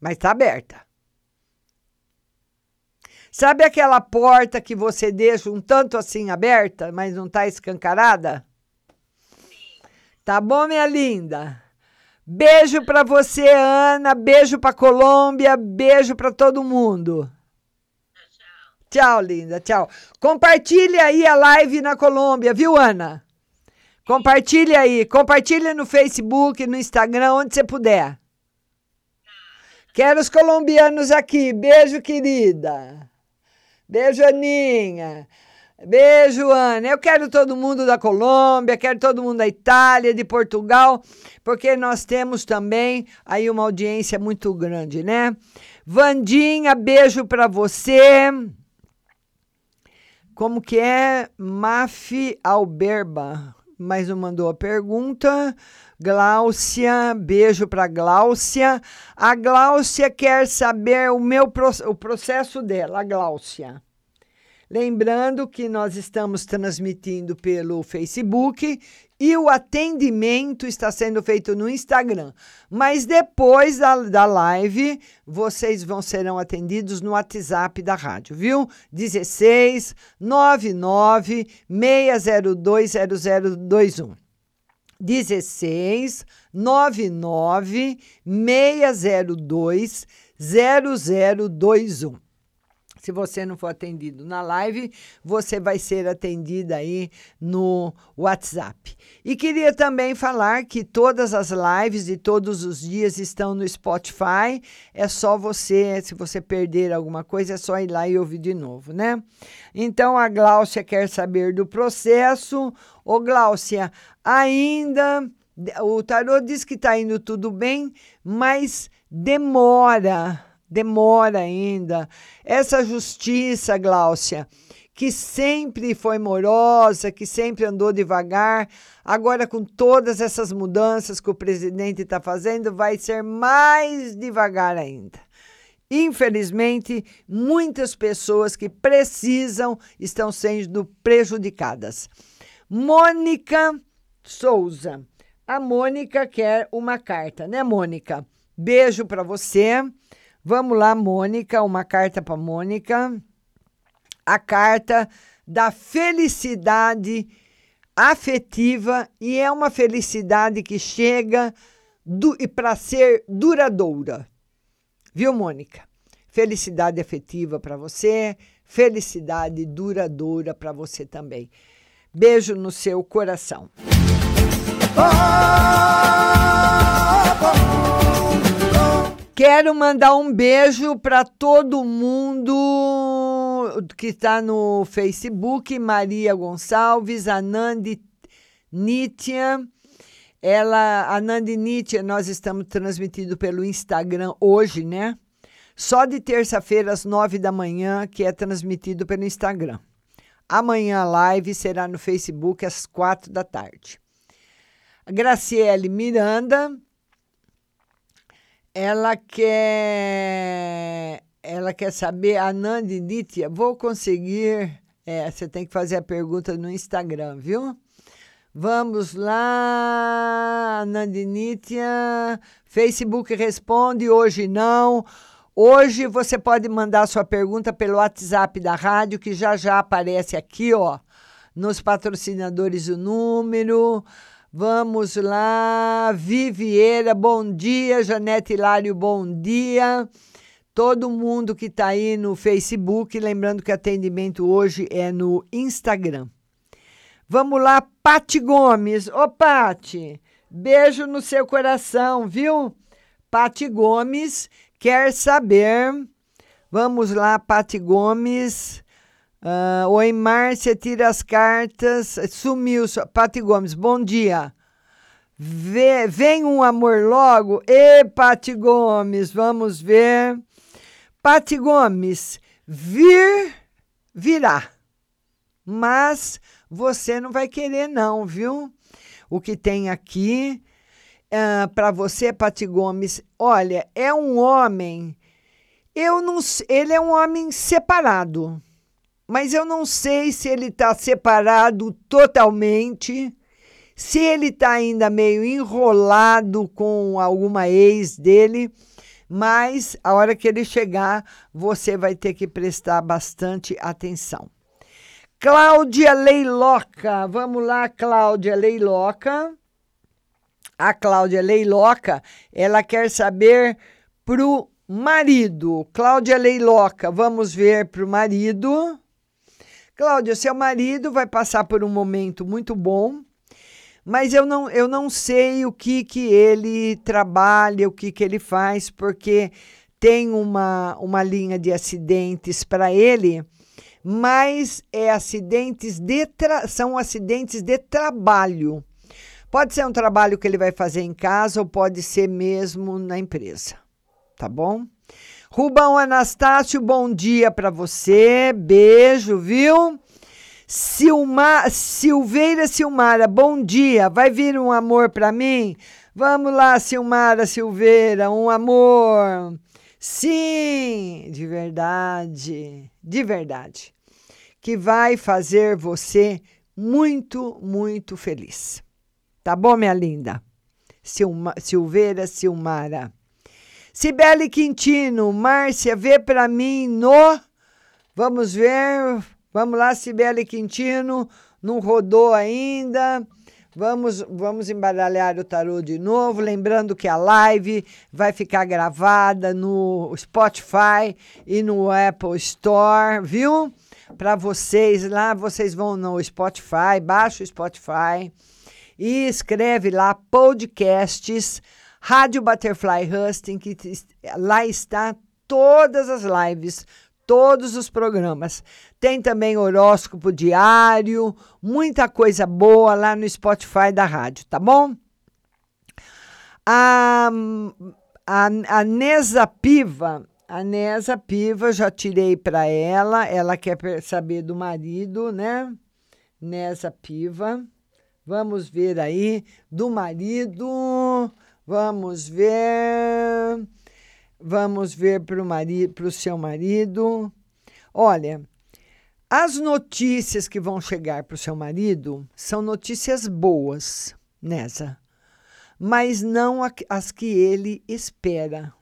mas 0.00 0.14
está 0.14 0.32
aberta. 0.32 0.84
Sabe 3.30 3.62
aquela 3.62 4.00
porta 4.00 4.60
que 4.60 4.74
você 4.74 5.12
deixa 5.12 5.48
um 5.48 5.60
tanto 5.60 5.96
assim 5.96 6.30
aberta, 6.30 6.90
mas 6.90 7.14
não 7.14 7.26
está 7.26 7.46
escancarada? 7.46 8.44
Tá 10.24 10.40
bom, 10.40 10.66
minha 10.66 10.88
linda? 10.88 11.63
Beijo 12.26 12.82
para 12.84 13.02
você, 13.02 13.48
Ana. 13.48 14.14
Beijo 14.14 14.58
para 14.58 14.72
Colômbia. 14.72 15.56
Beijo 15.56 16.16
para 16.16 16.32
todo 16.32 16.64
mundo. 16.64 17.30
Tchau. 18.90 19.20
Linda. 19.20 19.60
Tchau. 19.60 19.88
Compartilhe 20.18 20.98
aí 20.98 21.26
a 21.26 21.34
live 21.34 21.82
na 21.82 21.96
Colômbia, 21.96 22.54
viu, 22.54 22.76
Ana? 22.76 23.24
Compartilhe 24.06 24.74
aí. 24.74 25.04
Compartilhe 25.04 25.74
no 25.74 25.84
Facebook, 25.84 26.66
no 26.66 26.76
Instagram, 26.76 27.34
onde 27.34 27.54
você 27.54 27.64
puder. 27.64 28.18
Quero 29.92 30.20
os 30.20 30.28
colombianos 30.28 31.10
aqui. 31.10 31.52
Beijo, 31.52 32.00
querida. 32.02 33.08
Beijo, 33.88 34.24
Aninha. 34.24 35.28
Beijo, 35.82 36.50
Ana. 36.50 36.88
Eu 36.88 36.98
quero 36.98 37.28
todo 37.28 37.56
mundo 37.56 37.84
da 37.84 37.98
Colômbia, 37.98 38.76
quero 38.76 38.98
todo 38.98 39.22
mundo 39.22 39.38
da 39.38 39.48
Itália, 39.48 40.14
de 40.14 40.24
Portugal, 40.24 41.02
porque 41.42 41.76
nós 41.76 42.04
temos 42.04 42.44
também 42.44 43.06
aí 43.24 43.50
uma 43.50 43.64
audiência 43.64 44.18
muito 44.18 44.54
grande, 44.54 45.02
né? 45.02 45.36
Vandinha, 45.84 46.74
beijo 46.74 47.26
para 47.26 47.48
você. 47.48 48.30
Como 50.34 50.60
que 50.62 50.78
é? 50.78 51.28
Mafi 51.36 52.38
Alberba. 52.42 53.54
Mais 53.76 54.08
um 54.08 54.16
mandou 54.16 54.48
a 54.48 54.54
pergunta. 54.54 55.54
Gláucia, 56.00 57.14
beijo 57.14 57.66
para 57.66 57.88
Gláucia. 57.88 58.80
A 59.16 59.34
Gláucia 59.34 60.08
quer 60.08 60.46
saber 60.46 61.10
o 61.10 61.18
meu 61.18 61.52
o 61.86 61.94
processo 61.94 62.62
dela, 62.62 63.00
a 63.00 63.04
Gláucia. 63.04 63.82
Lembrando 64.70 65.46
que 65.46 65.68
nós 65.68 65.96
estamos 65.96 66.44
transmitindo 66.46 67.36
pelo 67.36 67.82
Facebook 67.82 68.80
e 69.20 69.36
o 69.36 69.48
atendimento 69.48 70.66
está 70.66 70.90
sendo 70.90 71.22
feito 71.22 71.54
no 71.54 71.68
Instagram. 71.68 72.32
Mas 72.70 73.06
depois 73.06 73.78
da, 73.78 73.96
da 73.96 74.24
live, 74.24 74.98
vocês 75.26 75.84
vão 75.84 76.02
serão 76.02 76.38
atendidos 76.38 77.00
no 77.00 77.12
WhatsApp 77.12 77.82
da 77.82 77.94
rádio, 77.94 78.34
viu? 78.34 78.68
16 78.92 79.94
99 80.18 81.46
602 81.68 82.92
0021. 82.92 84.14
16 85.00 86.24
99 86.52 87.98
602 88.24 90.06
0021. 90.38 92.23
Se 93.04 93.12
você 93.12 93.44
não 93.44 93.54
for 93.54 93.66
atendido 93.66 94.24
na 94.24 94.40
live, 94.40 94.90
você 95.22 95.60
vai 95.60 95.78
ser 95.78 96.08
atendida 96.08 96.76
aí 96.76 97.10
no 97.38 97.92
WhatsApp. 98.16 98.96
E 99.22 99.36
queria 99.36 99.74
também 99.74 100.14
falar 100.14 100.64
que 100.64 100.82
todas 100.82 101.34
as 101.34 101.50
lives 101.50 102.06
de 102.06 102.16
todos 102.16 102.64
os 102.64 102.80
dias 102.80 103.18
estão 103.18 103.54
no 103.54 103.68
Spotify. 103.68 104.58
É 104.94 105.06
só 105.06 105.36
você, 105.36 106.00
se 106.00 106.14
você 106.14 106.40
perder 106.40 106.94
alguma 106.94 107.22
coisa, 107.22 107.52
é 107.52 107.56
só 107.58 107.78
ir 107.78 107.90
lá 107.90 108.08
e 108.08 108.18
ouvir 108.18 108.38
de 108.38 108.54
novo, 108.54 108.94
né? 108.94 109.22
Então 109.74 110.16
a 110.16 110.26
Gláucia 110.26 110.82
quer 110.82 111.06
saber 111.06 111.52
do 111.52 111.66
processo. 111.66 112.72
Ô 113.04 113.20
Gláucia, 113.20 113.92
ainda 114.24 115.30
o 115.82 116.02
tarô 116.02 116.40
diz 116.40 116.64
que 116.64 116.72
está 116.72 116.98
indo 116.98 117.20
tudo 117.20 117.50
bem, 117.50 117.92
mas 118.24 118.90
demora 119.10 120.53
demora 120.68 121.38
ainda. 121.40 122.08
Essa 122.44 122.84
justiça, 122.84 123.76
Gláucia, 123.78 124.48
que 124.94 125.10
sempre 125.10 125.94
foi 125.94 126.18
morosa, 126.18 127.10
que 127.10 127.26
sempre 127.26 127.64
andou 127.64 127.92
devagar, 127.92 128.68
agora 129.04 129.46
com 129.46 129.64
todas 129.64 130.20
essas 130.20 130.52
mudanças 130.52 131.20
que 131.20 131.30
o 131.30 131.34
presidente 131.34 132.02
está 132.02 132.20
fazendo, 132.20 132.72
vai 132.72 132.96
ser 132.96 133.22
mais 133.22 134.14
devagar 134.14 134.76
ainda. 134.76 135.18
Infelizmente, 135.90 137.04
muitas 137.28 137.94
pessoas 137.94 138.56
que 138.56 138.68
precisam 138.68 139.78
estão 139.98 140.32
sendo 140.32 140.84
prejudicadas. 141.02 142.08
Mônica 142.68 143.78
Souza. 144.22 145.04
A 145.46 145.60
Mônica 145.60 146.26
quer 146.26 146.66
uma 146.72 146.98
carta, 146.98 147.46
né, 147.46 147.62
Mônica? 147.62 148.26
Beijo 148.56 149.04
para 149.04 149.22
você. 149.22 149.84
Vamos 150.44 150.76
lá, 150.76 150.94
Mônica, 150.94 151.62
uma 151.62 151.84
carta 151.84 152.20
para 152.20 152.36
Mônica. 152.36 153.18
A 154.26 154.38
carta 154.38 155.08
da 155.46 155.70
felicidade 155.70 157.26
afetiva 157.96 159.08
e 159.18 159.38
é 159.38 159.50
uma 159.50 159.70
felicidade 159.70 160.62
que 160.62 160.78
chega 160.78 161.54
e 162.38 162.46
para 162.46 162.76
ser 162.76 163.24
duradoura. 163.26 164.28
Viu, 165.14 165.32
Mônica? 165.32 165.82
Felicidade 166.28 167.00
afetiva 167.00 167.58
para 167.58 167.76
você, 167.76 168.36
felicidade 168.64 169.64
duradoura 169.64 170.52
para 170.52 170.72
você 170.72 171.06
também. 171.06 171.48
Beijo 172.12 172.54
no 172.54 172.70
seu 172.70 173.02
coração. 173.02 173.70
Oh! 174.96 176.33
Quero 179.34 179.74
mandar 179.74 180.14
um 180.14 180.32
beijo 180.32 180.96
para 180.96 181.24
todo 181.24 181.84
mundo 181.84 182.54
que 183.96 184.06
está 184.08 184.40
no 184.40 184.84
Facebook, 184.84 185.76
Maria 185.76 186.32
Gonçalves, 186.36 187.26
Anandi 187.26 188.00
Nitya. 188.70 189.58
Ela, 190.40 191.12
a 191.12 191.20
Nandi 191.20 191.56
Nitya, 191.56 192.00
nós 192.00 192.28
estamos 192.28 192.66
transmitindo 192.68 193.36
pelo 193.36 193.64
Instagram 193.64 194.32
hoje, 194.40 194.84
né? 194.84 195.18
Só 195.74 196.04
de 196.04 196.20
terça-feira 196.20 196.92
às 196.92 197.04
nove 197.04 197.36
da 197.36 197.50
manhã, 197.50 198.06
que 198.06 198.22
é 198.22 198.30
transmitido 198.30 199.04
pelo 199.04 199.24
Instagram. 199.24 199.80
Amanhã 200.48 201.00
a 201.00 201.04
live 201.04 201.52
será 201.56 201.88
no 201.88 201.98
Facebook 201.98 202.64
às 202.64 202.86
quatro 202.86 203.32
da 203.32 203.42
tarde. 203.42 203.98
Graciele 205.10 205.88
Miranda, 205.88 206.70
ela 208.74 209.16
quer, 209.16 209.52
ela 211.40 211.72
quer 211.72 211.92
saber, 211.92 212.38
a 212.38 212.52
Nandi 212.52 213.00
Nitya, 213.00 213.48
vou 213.48 213.76
conseguir, 213.76 214.82
é, 215.06 215.30
você 215.30 215.46
tem 215.46 215.64
que 215.64 215.72
fazer 215.72 215.94
a 215.96 216.02
pergunta 216.02 216.56
no 216.56 216.68
Instagram, 216.68 217.36
viu? 217.36 217.78
Vamos 218.52 219.14
lá, 219.14 220.84
Nandi 220.88 221.24
Nitya, 221.24 222.40
Facebook 222.64 223.32
responde, 223.34 224.10
hoje 224.10 224.48
não. 224.48 225.04
Hoje 225.54 226.08
você 226.08 226.36
pode 226.36 226.68
mandar 226.68 227.06
sua 227.06 227.24
pergunta 227.24 227.72
pelo 227.72 227.98
WhatsApp 227.98 228.58
da 228.58 228.74
rádio, 228.74 229.20
que 229.20 229.34
já 229.34 229.56
já 229.56 229.78
aparece 229.78 230.36
aqui, 230.36 230.74
ó, 230.74 230.98
nos 231.54 231.80
patrocinadores 231.80 232.88
o 232.88 232.96
número. 232.96 234.04
Vamos 234.56 235.16
lá, 235.16 236.12
Vivieira, 236.14 237.12
bom 237.12 237.52
dia, 237.52 238.04
Janete 238.04 238.52
Hilário, 238.52 238.94
bom 238.94 239.26
dia. 239.40 240.08
Todo 240.72 241.10
mundo 241.10 241.56
que 241.56 241.66
está 241.66 241.88
aí 241.88 242.16
no 242.16 242.36
Facebook, 242.36 243.18
lembrando 243.18 243.64
que 243.64 243.72
atendimento 243.72 244.48
hoje 244.48 244.86
é 244.92 245.10
no 245.10 245.44
Instagram. 245.52 246.28
Vamos 247.28 247.60
lá, 247.60 247.84
Pati 248.00 248.38
Gomes. 248.38 249.08
Ô, 249.08 249.28
Pati, 249.28 250.22
beijo 250.48 251.04
no 251.04 251.20
seu 251.20 251.44
coração, 251.44 252.28
viu? 252.28 252.72
Pati 253.28 253.68
Gomes 253.68 254.48
quer 254.78 255.12
saber. 255.12 255.92
Vamos 256.70 257.10
lá, 257.10 257.40
Pati 257.40 257.80
Gomes. 257.80 258.83
Uh, 259.44 259.86
Oi, 259.90 260.10
Márcia, 260.10 260.74
tira 260.74 261.06
as 261.06 261.22
cartas. 261.22 262.18
Sumiu. 262.30 262.86
Pati 263.12 263.42
Gomes, 263.42 263.74
bom 263.74 264.02
dia. 264.02 264.54
Vê, 265.36 266.06
vem 266.08 266.46
um 266.46 266.62
amor 266.62 267.02
logo. 267.02 267.62
E 267.68 268.06
Pati 268.06 268.54
Gomes, 268.54 269.30
vamos 269.30 269.82
ver. 269.82 270.40
Pati 271.20 271.58
Gomes, 271.58 272.40
vir, 272.66 273.54
virá. 274.14 274.70
Mas 275.62 276.40
você 276.70 277.20
não 277.20 277.30
vai 277.30 277.46
querer, 277.46 277.86
não, 277.86 278.24
viu? 278.24 278.72
O 279.28 279.42
que 279.42 279.58
tem 279.58 279.90
aqui 279.90 280.62
uh, 281.26 281.68
para 281.74 281.90
você, 281.90 282.32
Pati 282.32 282.64
Gomes, 282.64 283.22
olha, 283.38 283.86
é 283.94 284.12
um 284.14 284.38
homem. 284.38 285.14
Eu 285.94 286.22
não, 286.22 286.38
ele 286.66 286.94
é 286.94 287.00
um 287.00 287.10
homem 287.10 287.52
separado 287.52 288.62
mas 289.34 289.52
eu 289.52 289.64
não 289.64 289.84
sei 289.84 290.30
se 290.30 290.48
ele 290.48 290.66
está 290.66 290.94
separado 290.94 291.90
totalmente, 292.08 293.36
se 293.96 294.20
ele 294.20 294.46
está 294.46 294.70
ainda 294.70 295.10
meio 295.10 295.44
enrolado 295.44 296.68
com 296.68 297.18
alguma 297.18 297.68
ex 297.68 298.16
dele, 298.16 298.72
mas 299.28 299.96
a 300.04 300.14
hora 300.14 300.36
que 300.36 300.46
ele 300.46 300.64
chegar, 300.64 301.24
você 301.52 301.96
vai 301.96 302.14
ter 302.14 302.32
que 302.32 302.46
prestar 302.46 303.02
bastante 303.02 303.76
atenção. 303.80 304.48
Cláudia 305.40 306.12
Leiloca, 306.12 307.26
vamos 307.26 307.66
lá, 307.66 307.88
Cláudia 307.88 308.54
Leiloca. 308.54 309.52
A 310.78 310.94
Cláudia 310.94 311.42
Leiloca, 311.42 312.22
ela 312.52 312.84
quer 312.84 313.10
saber 313.10 313.76
pro 314.24 314.70
marido. 314.86 315.84
Cláudia 315.92 316.38
Leiloca, 316.38 317.10
vamos 317.10 317.52
ver 317.52 317.88
pro 317.88 318.06
marido. 318.06 319.00
Cláudia, 319.96 320.34
seu 320.34 320.52
marido 320.52 321.12
vai 321.12 321.24
passar 321.24 321.62
por 321.62 321.84
um 321.84 321.88
momento 321.88 322.44
muito 322.44 322.74
bom, 322.74 323.22
mas 324.04 324.34
eu 324.34 324.44
não, 324.44 324.68
eu 324.68 324.88
não 324.88 325.08
sei 325.08 325.64
o 325.64 325.72
que, 325.72 326.02
que 326.02 326.32
ele 326.32 326.96
trabalha, 326.96 327.86
o 327.86 327.92
que, 327.92 328.10
que 328.10 328.24
ele 328.24 328.40
faz, 328.40 328.90
porque 328.90 329.52
tem 330.00 330.30
uma, 330.30 330.96
uma 330.98 331.22
linha 331.22 331.56
de 331.56 331.72
acidentes 331.72 332.64
para 332.64 332.92
ele, 332.92 333.44
mas 334.02 334.82
é 334.92 335.12
acidentes 335.12 336.00
de 336.00 336.28
são 336.66 336.98
acidentes 336.98 337.62
de 337.62 337.78
trabalho. 337.78 338.82
Pode 339.48 339.74
ser 339.74 339.86
um 339.86 339.92
trabalho 339.92 340.36
que 340.36 340.48
ele 340.48 340.58
vai 340.58 340.72
fazer 340.72 341.02
em 341.02 341.14
casa 341.14 341.60
ou 341.60 341.66
pode 341.66 342.02
ser 342.02 342.28
mesmo 342.28 342.98
na 342.98 343.16
empresa, 343.16 343.76
tá 344.36 344.48
bom? 344.48 344.84
Rubão 345.56 345.96
Anastácio, 345.96 346.80
bom 346.80 347.14
dia 347.14 347.48
para 347.48 347.70
você. 347.70 348.52
Beijo, 348.52 349.38
viu? 349.38 350.00
Silma, 350.66 351.70
Silveira 351.70 352.66
Silmara, 352.66 353.28
bom 353.28 353.62
dia. 353.62 354.08
Vai 354.08 354.30
vir 354.30 354.58
um 354.58 354.72
amor 354.72 355.10
para 355.10 355.30
mim? 355.30 355.76
Vamos 356.12 356.52
lá, 356.52 356.76
Silmara 356.80 357.46
Silveira, 357.46 358.32
um 358.32 358.50
amor. 358.50 359.56
Sim, 359.96 361.30
de 361.30 361.46
verdade, 361.46 362.90
de 363.00 363.22
verdade. 363.22 363.94
Que 364.60 364.76
vai 364.76 365.16
fazer 365.16 365.76
você 365.76 366.42
muito, 366.76 367.60
muito 367.62 368.16
feliz. 368.16 368.82
Tá 369.40 369.54
bom, 369.54 369.76
minha 369.76 369.94
linda? 369.94 370.42
Silma, 371.00 371.54
Silveira 371.58 372.26
Silmara. 372.26 373.13
Cibele 373.96 374.50
Quintino, 374.50 375.32
Márcia, 375.32 375.94
vê 375.94 376.18
para 376.18 376.48
mim 376.48 376.88
no. 376.88 377.38
Vamos 378.12 378.52
ver. 378.52 379.22
Vamos 379.52 379.78
lá, 379.78 379.94
Cibele 379.94 380.44
Quintino. 380.44 381.28
Não 381.62 381.78
rodou 381.78 382.34
ainda. 382.34 383.24
Vamos, 383.76 384.20
vamos 384.28 384.68
embaralhar 384.68 385.38
o 385.38 385.44
tarô 385.44 385.80
de 385.80 385.96
novo. 385.96 386.40
Lembrando 386.40 386.96
que 386.96 387.06
a 387.06 387.16
live 387.16 387.84
vai 388.12 388.32
ficar 388.32 388.64
gravada 388.64 389.54
no 389.54 390.12
Spotify 390.16 391.16
e 391.46 391.62
no 391.62 391.88
Apple 391.88 392.36
Store, 392.36 393.24
viu? 393.24 393.72
Para 394.18 394.34
vocês 394.34 395.08
lá, 395.08 395.34
vocês 395.34 395.72
vão 395.72 395.96
no 395.96 396.22
Spotify, 396.22 396.98
baixa 397.00 397.44
o 397.44 397.46
Spotify 397.46 398.32
e 398.98 399.28
escreve 399.28 399.90
lá 399.90 400.16
podcasts 400.32 401.62
Rádio 402.06 402.42
Butterfly 402.42 403.08
Husting, 403.10 403.56
que 403.56 403.74
lá 404.36 404.66
está 404.66 405.16
todas 405.48 406.10
as 406.10 406.22
lives, 406.22 406.86
todos 407.26 407.76
os 407.76 407.88
programas. 407.88 408.62
Tem 409.00 409.22
também 409.22 409.56
horóscopo 409.56 410.30
diário, 410.30 411.34
muita 411.62 412.06
coisa 412.06 412.44
boa 412.44 412.94
lá 412.94 413.16
no 413.16 413.26
Spotify 413.26 413.90
da 413.90 414.04
rádio, 414.04 414.44
tá 414.44 414.58
bom? 414.58 414.94
A, 416.66 417.30
a, 418.26 418.46
a 418.68 418.84
Nesa 418.84 419.46
Piva, 419.46 420.28
a 420.46 420.62
Nesa 420.62 421.16
Piva, 421.16 421.72
já 421.72 421.90
tirei 421.90 422.36
para 422.36 422.66
ela, 422.66 423.26
ela 423.26 423.56
quer 423.56 423.78
saber 424.02 424.42
do 424.42 424.54
marido, 424.54 425.32
né? 425.32 425.74
Nesa 426.38 426.90
Piva. 426.90 427.64
Vamos 428.26 428.68
ver 428.68 429.00
aí 429.00 429.42
do 429.72 429.88
marido. 429.88 431.32
Vamos 431.66 432.28
ver. 432.28 433.66
Vamos 434.38 434.92
ver 434.94 435.20
para 435.20 436.06
o 436.06 436.12
seu 436.12 436.36
marido. 436.36 437.32
Olha, 437.92 438.42
as 439.30 439.56
notícias 439.56 440.46
que 440.46 440.60
vão 440.60 440.80
chegar 440.80 441.24
para 441.24 441.34
o 441.34 441.38
seu 441.38 441.56
marido 441.56 442.28
são 442.36 442.60
notícias 442.60 443.26
boas, 443.26 444.14
nessa, 444.40 444.98
mas 445.78 446.22
não 446.22 446.60
as 446.88 447.10
que 447.10 447.26
ele 447.26 447.82
espera, 447.88 448.72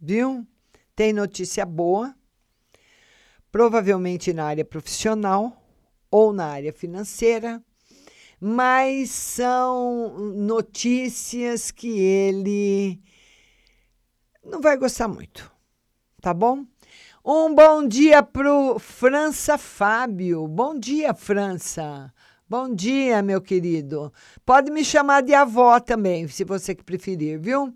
viu? 0.00 0.46
Tem 0.94 1.12
notícia 1.12 1.66
boa, 1.66 2.14
provavelmente 3.50 4.32
na 4.32 4.44
área 4.44 4.64
profissional 4.64 5.60
ou 6.10 6.32
na 6.32 6.46
área 6.46 6.72
financeira 6.72 7.62
mas 8.40 9.10
são 9.10 10.32
notícias 10.34 11.70
que 11.70 11.98
ele 12.00 12.98
não 14.42 14.60
vai 14.60 14.76
gostar 14.76 15.08
muito, 15.08 15.52
tá 16.22 16.32
bom? 16.32 16.64
Um 17.22 17.54
bom 17.54 17.86
dia 17.86 18.22
pro 18.22 18.78
França 18.78 19.58
Fábio. 19.58 20.48
Bom 20.48 20.78
dia, 20.78 21.12
França. 21.12 22.10
Bom 22.48 22.74
dia, 22.74 23.22
meu 23.22 23.42
querido. 23.42 24.12
Pode 24.44 24.70
me 24.70 24.82
chamar 24.82 25.22
de 25.22 25.34
avó 25.34 25.78
também, 25.78 26.26
se 26.26 26.42
você 26.42 26.74
preferir, 26.74 27.38
viu? 27.38 27.72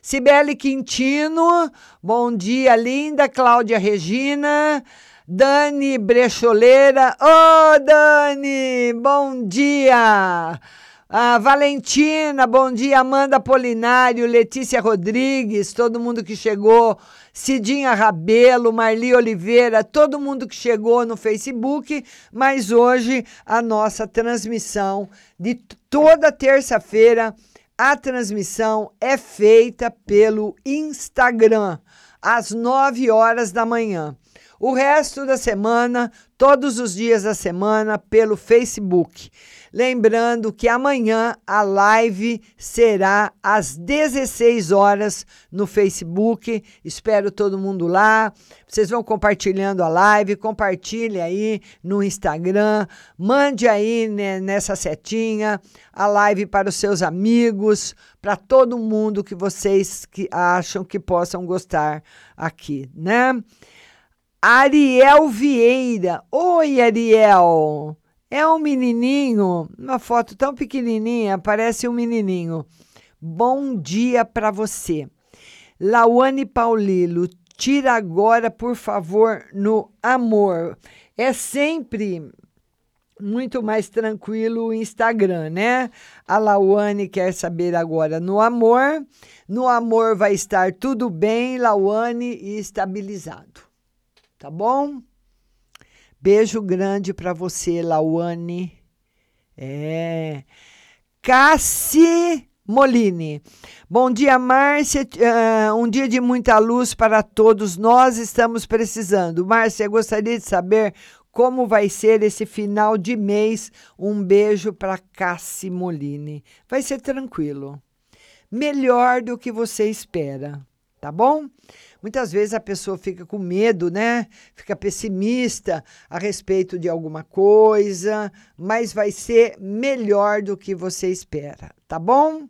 Cibele 0.00 0.54
Quintino, 0.54 1.70
bom 2.02 2.34
dia, 2.34 2.76
linda. 2.76 3.28
Cláudia 3.28 3.78
Regina. 3.78 4.84
Dani 5.26 5.96
Brecholeira. 5.96 7.16
Ô, 7.18 7.78
Dani, 7.78 8.92
bom 8.92 9.48
dia. 9.48 10.60
Ah, 11.08 11.38
Valentina, 11.38 12.46
bom 12.46 12.70
dia. 12.70 13.00
Amanda 13.00 13.40
Polinário, 13.40 14.26
Letícia 14.26 14.82
Rodrigues, 14.82 15.72
todo 15.72 15.98
mundo 15.98 16.22
que 16.22 16.36
chegou. 16.36 16.98
Cidinha 17.32 17.94
Rabelo, 17.94 18.70
Marli 18.70 19.14
Oliveira, 19.14 19.82
todo 19.82 20.20
mundo 20.20 20.46
que 20.46 20.54
chegou 20.54 21.06
no 21.06 21.16
Facebook. 21.16 22.04
Mas 22.30 22.70
hoje 22.70 23.24
a 23.46 23.62
nossa 23.62 24.06
transmissão 24.06 25.08
de 25.40 25.54
toda 25.88 26.30
terça-feira, 26.30 27.34
a 27.78 27.96
transmissão 27.96 28.90
é 29.00 29.16
feita 29.16 29.90
pelo 29.90 30.54
Instagram, 30.66 31.78
às 32.20 32.50
9 32.50 33.10
horas 33.10 33.52
da 33.52 33.64
manhã. 33.64 34.14
O 34.66 34.72
resto 34.72 35.26
da 35.26 35.36
semana, 35.36 36.10
todos 36.38 36.78
os 36.78 36.94
dias 36.94 37.24
da 37.24 37.34
semana, 37.34 37.98
pelo 37.98 38.34
Facebook. 38.34 39.28
Lembrando 39.70 40.50
que 40.54 40.68
amanhã 40.68 41.36
a 41.46 41.60
live 41.60 42.40
será 42.56 43.30
às 43.42 43.76
16 43.76 44.72
horas 44.72 45.26
no 45.52 45.66
Facebook. 45.66 46.64
Espero 46.82 47.30
todo 47.30 47.58
mundo 47.58 47.86
lá. 47.86 48.32
Vocês 48.66 48.88
vão 48.88 49.04
compartilhando 49.04 49.82
a 49.82 49.88
live, 49.88 50.34
compartilhe 50.34 51.20
aí 51.20 51.60
no 51.82 52.02
Instagram, 52.02 52.86
mande 53.18 53.68
aí 53.68 54.08
né, 54.08 54.40
nessa 54.40 54.74
setinha 54.74 55.60
a 55.92 56.06
live 56.06 56.46
para 56.46 56.70
os 56.70 56.76
seus 56.76 57.02
amigos, 57.02 57.94
para 58.18 58.34
todo 58.34 58.78
mundo 58.78 59.22
que 59.22 59.34
vocês 59.34 60.06
que 60.06 60.26
acham 60.32 60.82
que 60.82 60.98
possam 60.98 61.44
gostar 61.44 62.02
aqui, 62.34 62.88
né? 62.94 63.38
Ariel 64.46 65.26
Vieira. 65.30 66.22
Oi, 66.30 66.78
Ariel. 66.78 67.96
É 68.30 68.46
um 68.46 68.58
menininho, 68.58 69.66
uma 69.78 69.98
foto 69.98 70.36
tão 70.36 70.54
pequenininha, 70.54 71.38
parece 71.38 71.88
um 71.88 71.94
menininho. 71.94 72.66
Bom 73.18 73.74
dia 73.74 74.22
para 74.22 74.50
você. 74.50 75.08
Lauane 75.80 76.44
Paulilo, 76.44 77.26
tira 77.56 77.94
agora, 77.94 78.50
por 78.50 78.76
favor, 78.76 79.46
no 79.54 79.90
amor. 80.02 80.76
É 81.16 81.32
sempre 81.32 82.30
muito 83.18 83.62
mais 83.62 83.88
tranquilo 83.88 84.66
o 84.66 84.74
Instagram, 84.74 85.48
né? 85.48 85.90
A 86.28 86.36
Lauane 86.36 87.08
quer 87.08 87.32
saber 87.32 87.74
agora 87.74 88.20
no 88.20 88.38
amor. 88.42 89.06
No 89.48 89.66
amor 89.66 90.14
vai 90.14 90.34
estar 90.34 90.70
tudo 90.74 91.08
bem, 91.08 91.56
Lauane, 91.56 92.34
e 92.34 92.58
estabilizado. 92.58 93.63
Tá 94.44 94.50
bom? 94.50 95.00
Beijo 96.20 96.60
grande 96.60 97.14
para 97.14 97.32
você, 97.32 97.80
Lauane. 97.80 98.78
É. 99.56 100.44
Cassi 101.22 102.46
Molini. 102.68 103.42
Bom 103.88 104.10
dia, 104.10 104.38
Márcia. 104.38 105.08
Uh, 105.16 105.74
um 105.76 105.88
dia 105.88 106.06
de 106.06 106.20
muita 106.20 106.58
luz 106.58 106.92
para 106.92 107.22
todos 107.22 107.78
nós 107.78 108.18
estamos 108.18 108.66
precisando. 108.66 109.46
Márcia, 109.46 109.88
gostaria 109.88 110.38
de 110.38 110.44
saber 110.44 110.92
como 111.32 111.66
vai 111.66 111.88
ser 111.88 112.22
esse 112.22 112.44
final 112.44 112.98
de 112.98 113.16
mês. 113.16 113.72
Um 113.98 114.22
beijo 114.22 114.74
para 114.74 114.98
Cassi 114.98 115.70
Molini. 115.70 116.44
Vai 116.68 116.82
ser 116.82 117.00
tranquilo. 117.00 117.82
Melhor 118.50 119.22
do 119.22 119.38
que 119.38 119.50
você 119.50 119.88
espera, 119.88 120.60
tá 121.04 121.12
bom? 121.12 121.50
Muitas 122.00 122.32
vezes 122.32 122.54
a 122.54 122.60
pessoa 122.60 122.96
fica 122.96 123.26
com 123.26 123.38
medo, 123.38 123.90
né? 123.90 124.26
Fica 124.54 124.74
pessimista 124.74 125.84
a 126.08 126.18
respeito 126.18 126.78
de 126.78 126.88
alguma 126.88 127.22
coisa, 127.22 128.32
mas 128.56 128.90
vai 128.94 129.10
ser 129.10 129.54
melhor 129.60 130.40
do 130.40 130.56
que 130.56 130.74
você 130.74 131.08
espera, 131.08 131.72
tá 131.86 131.98
bom? 131.98 132.48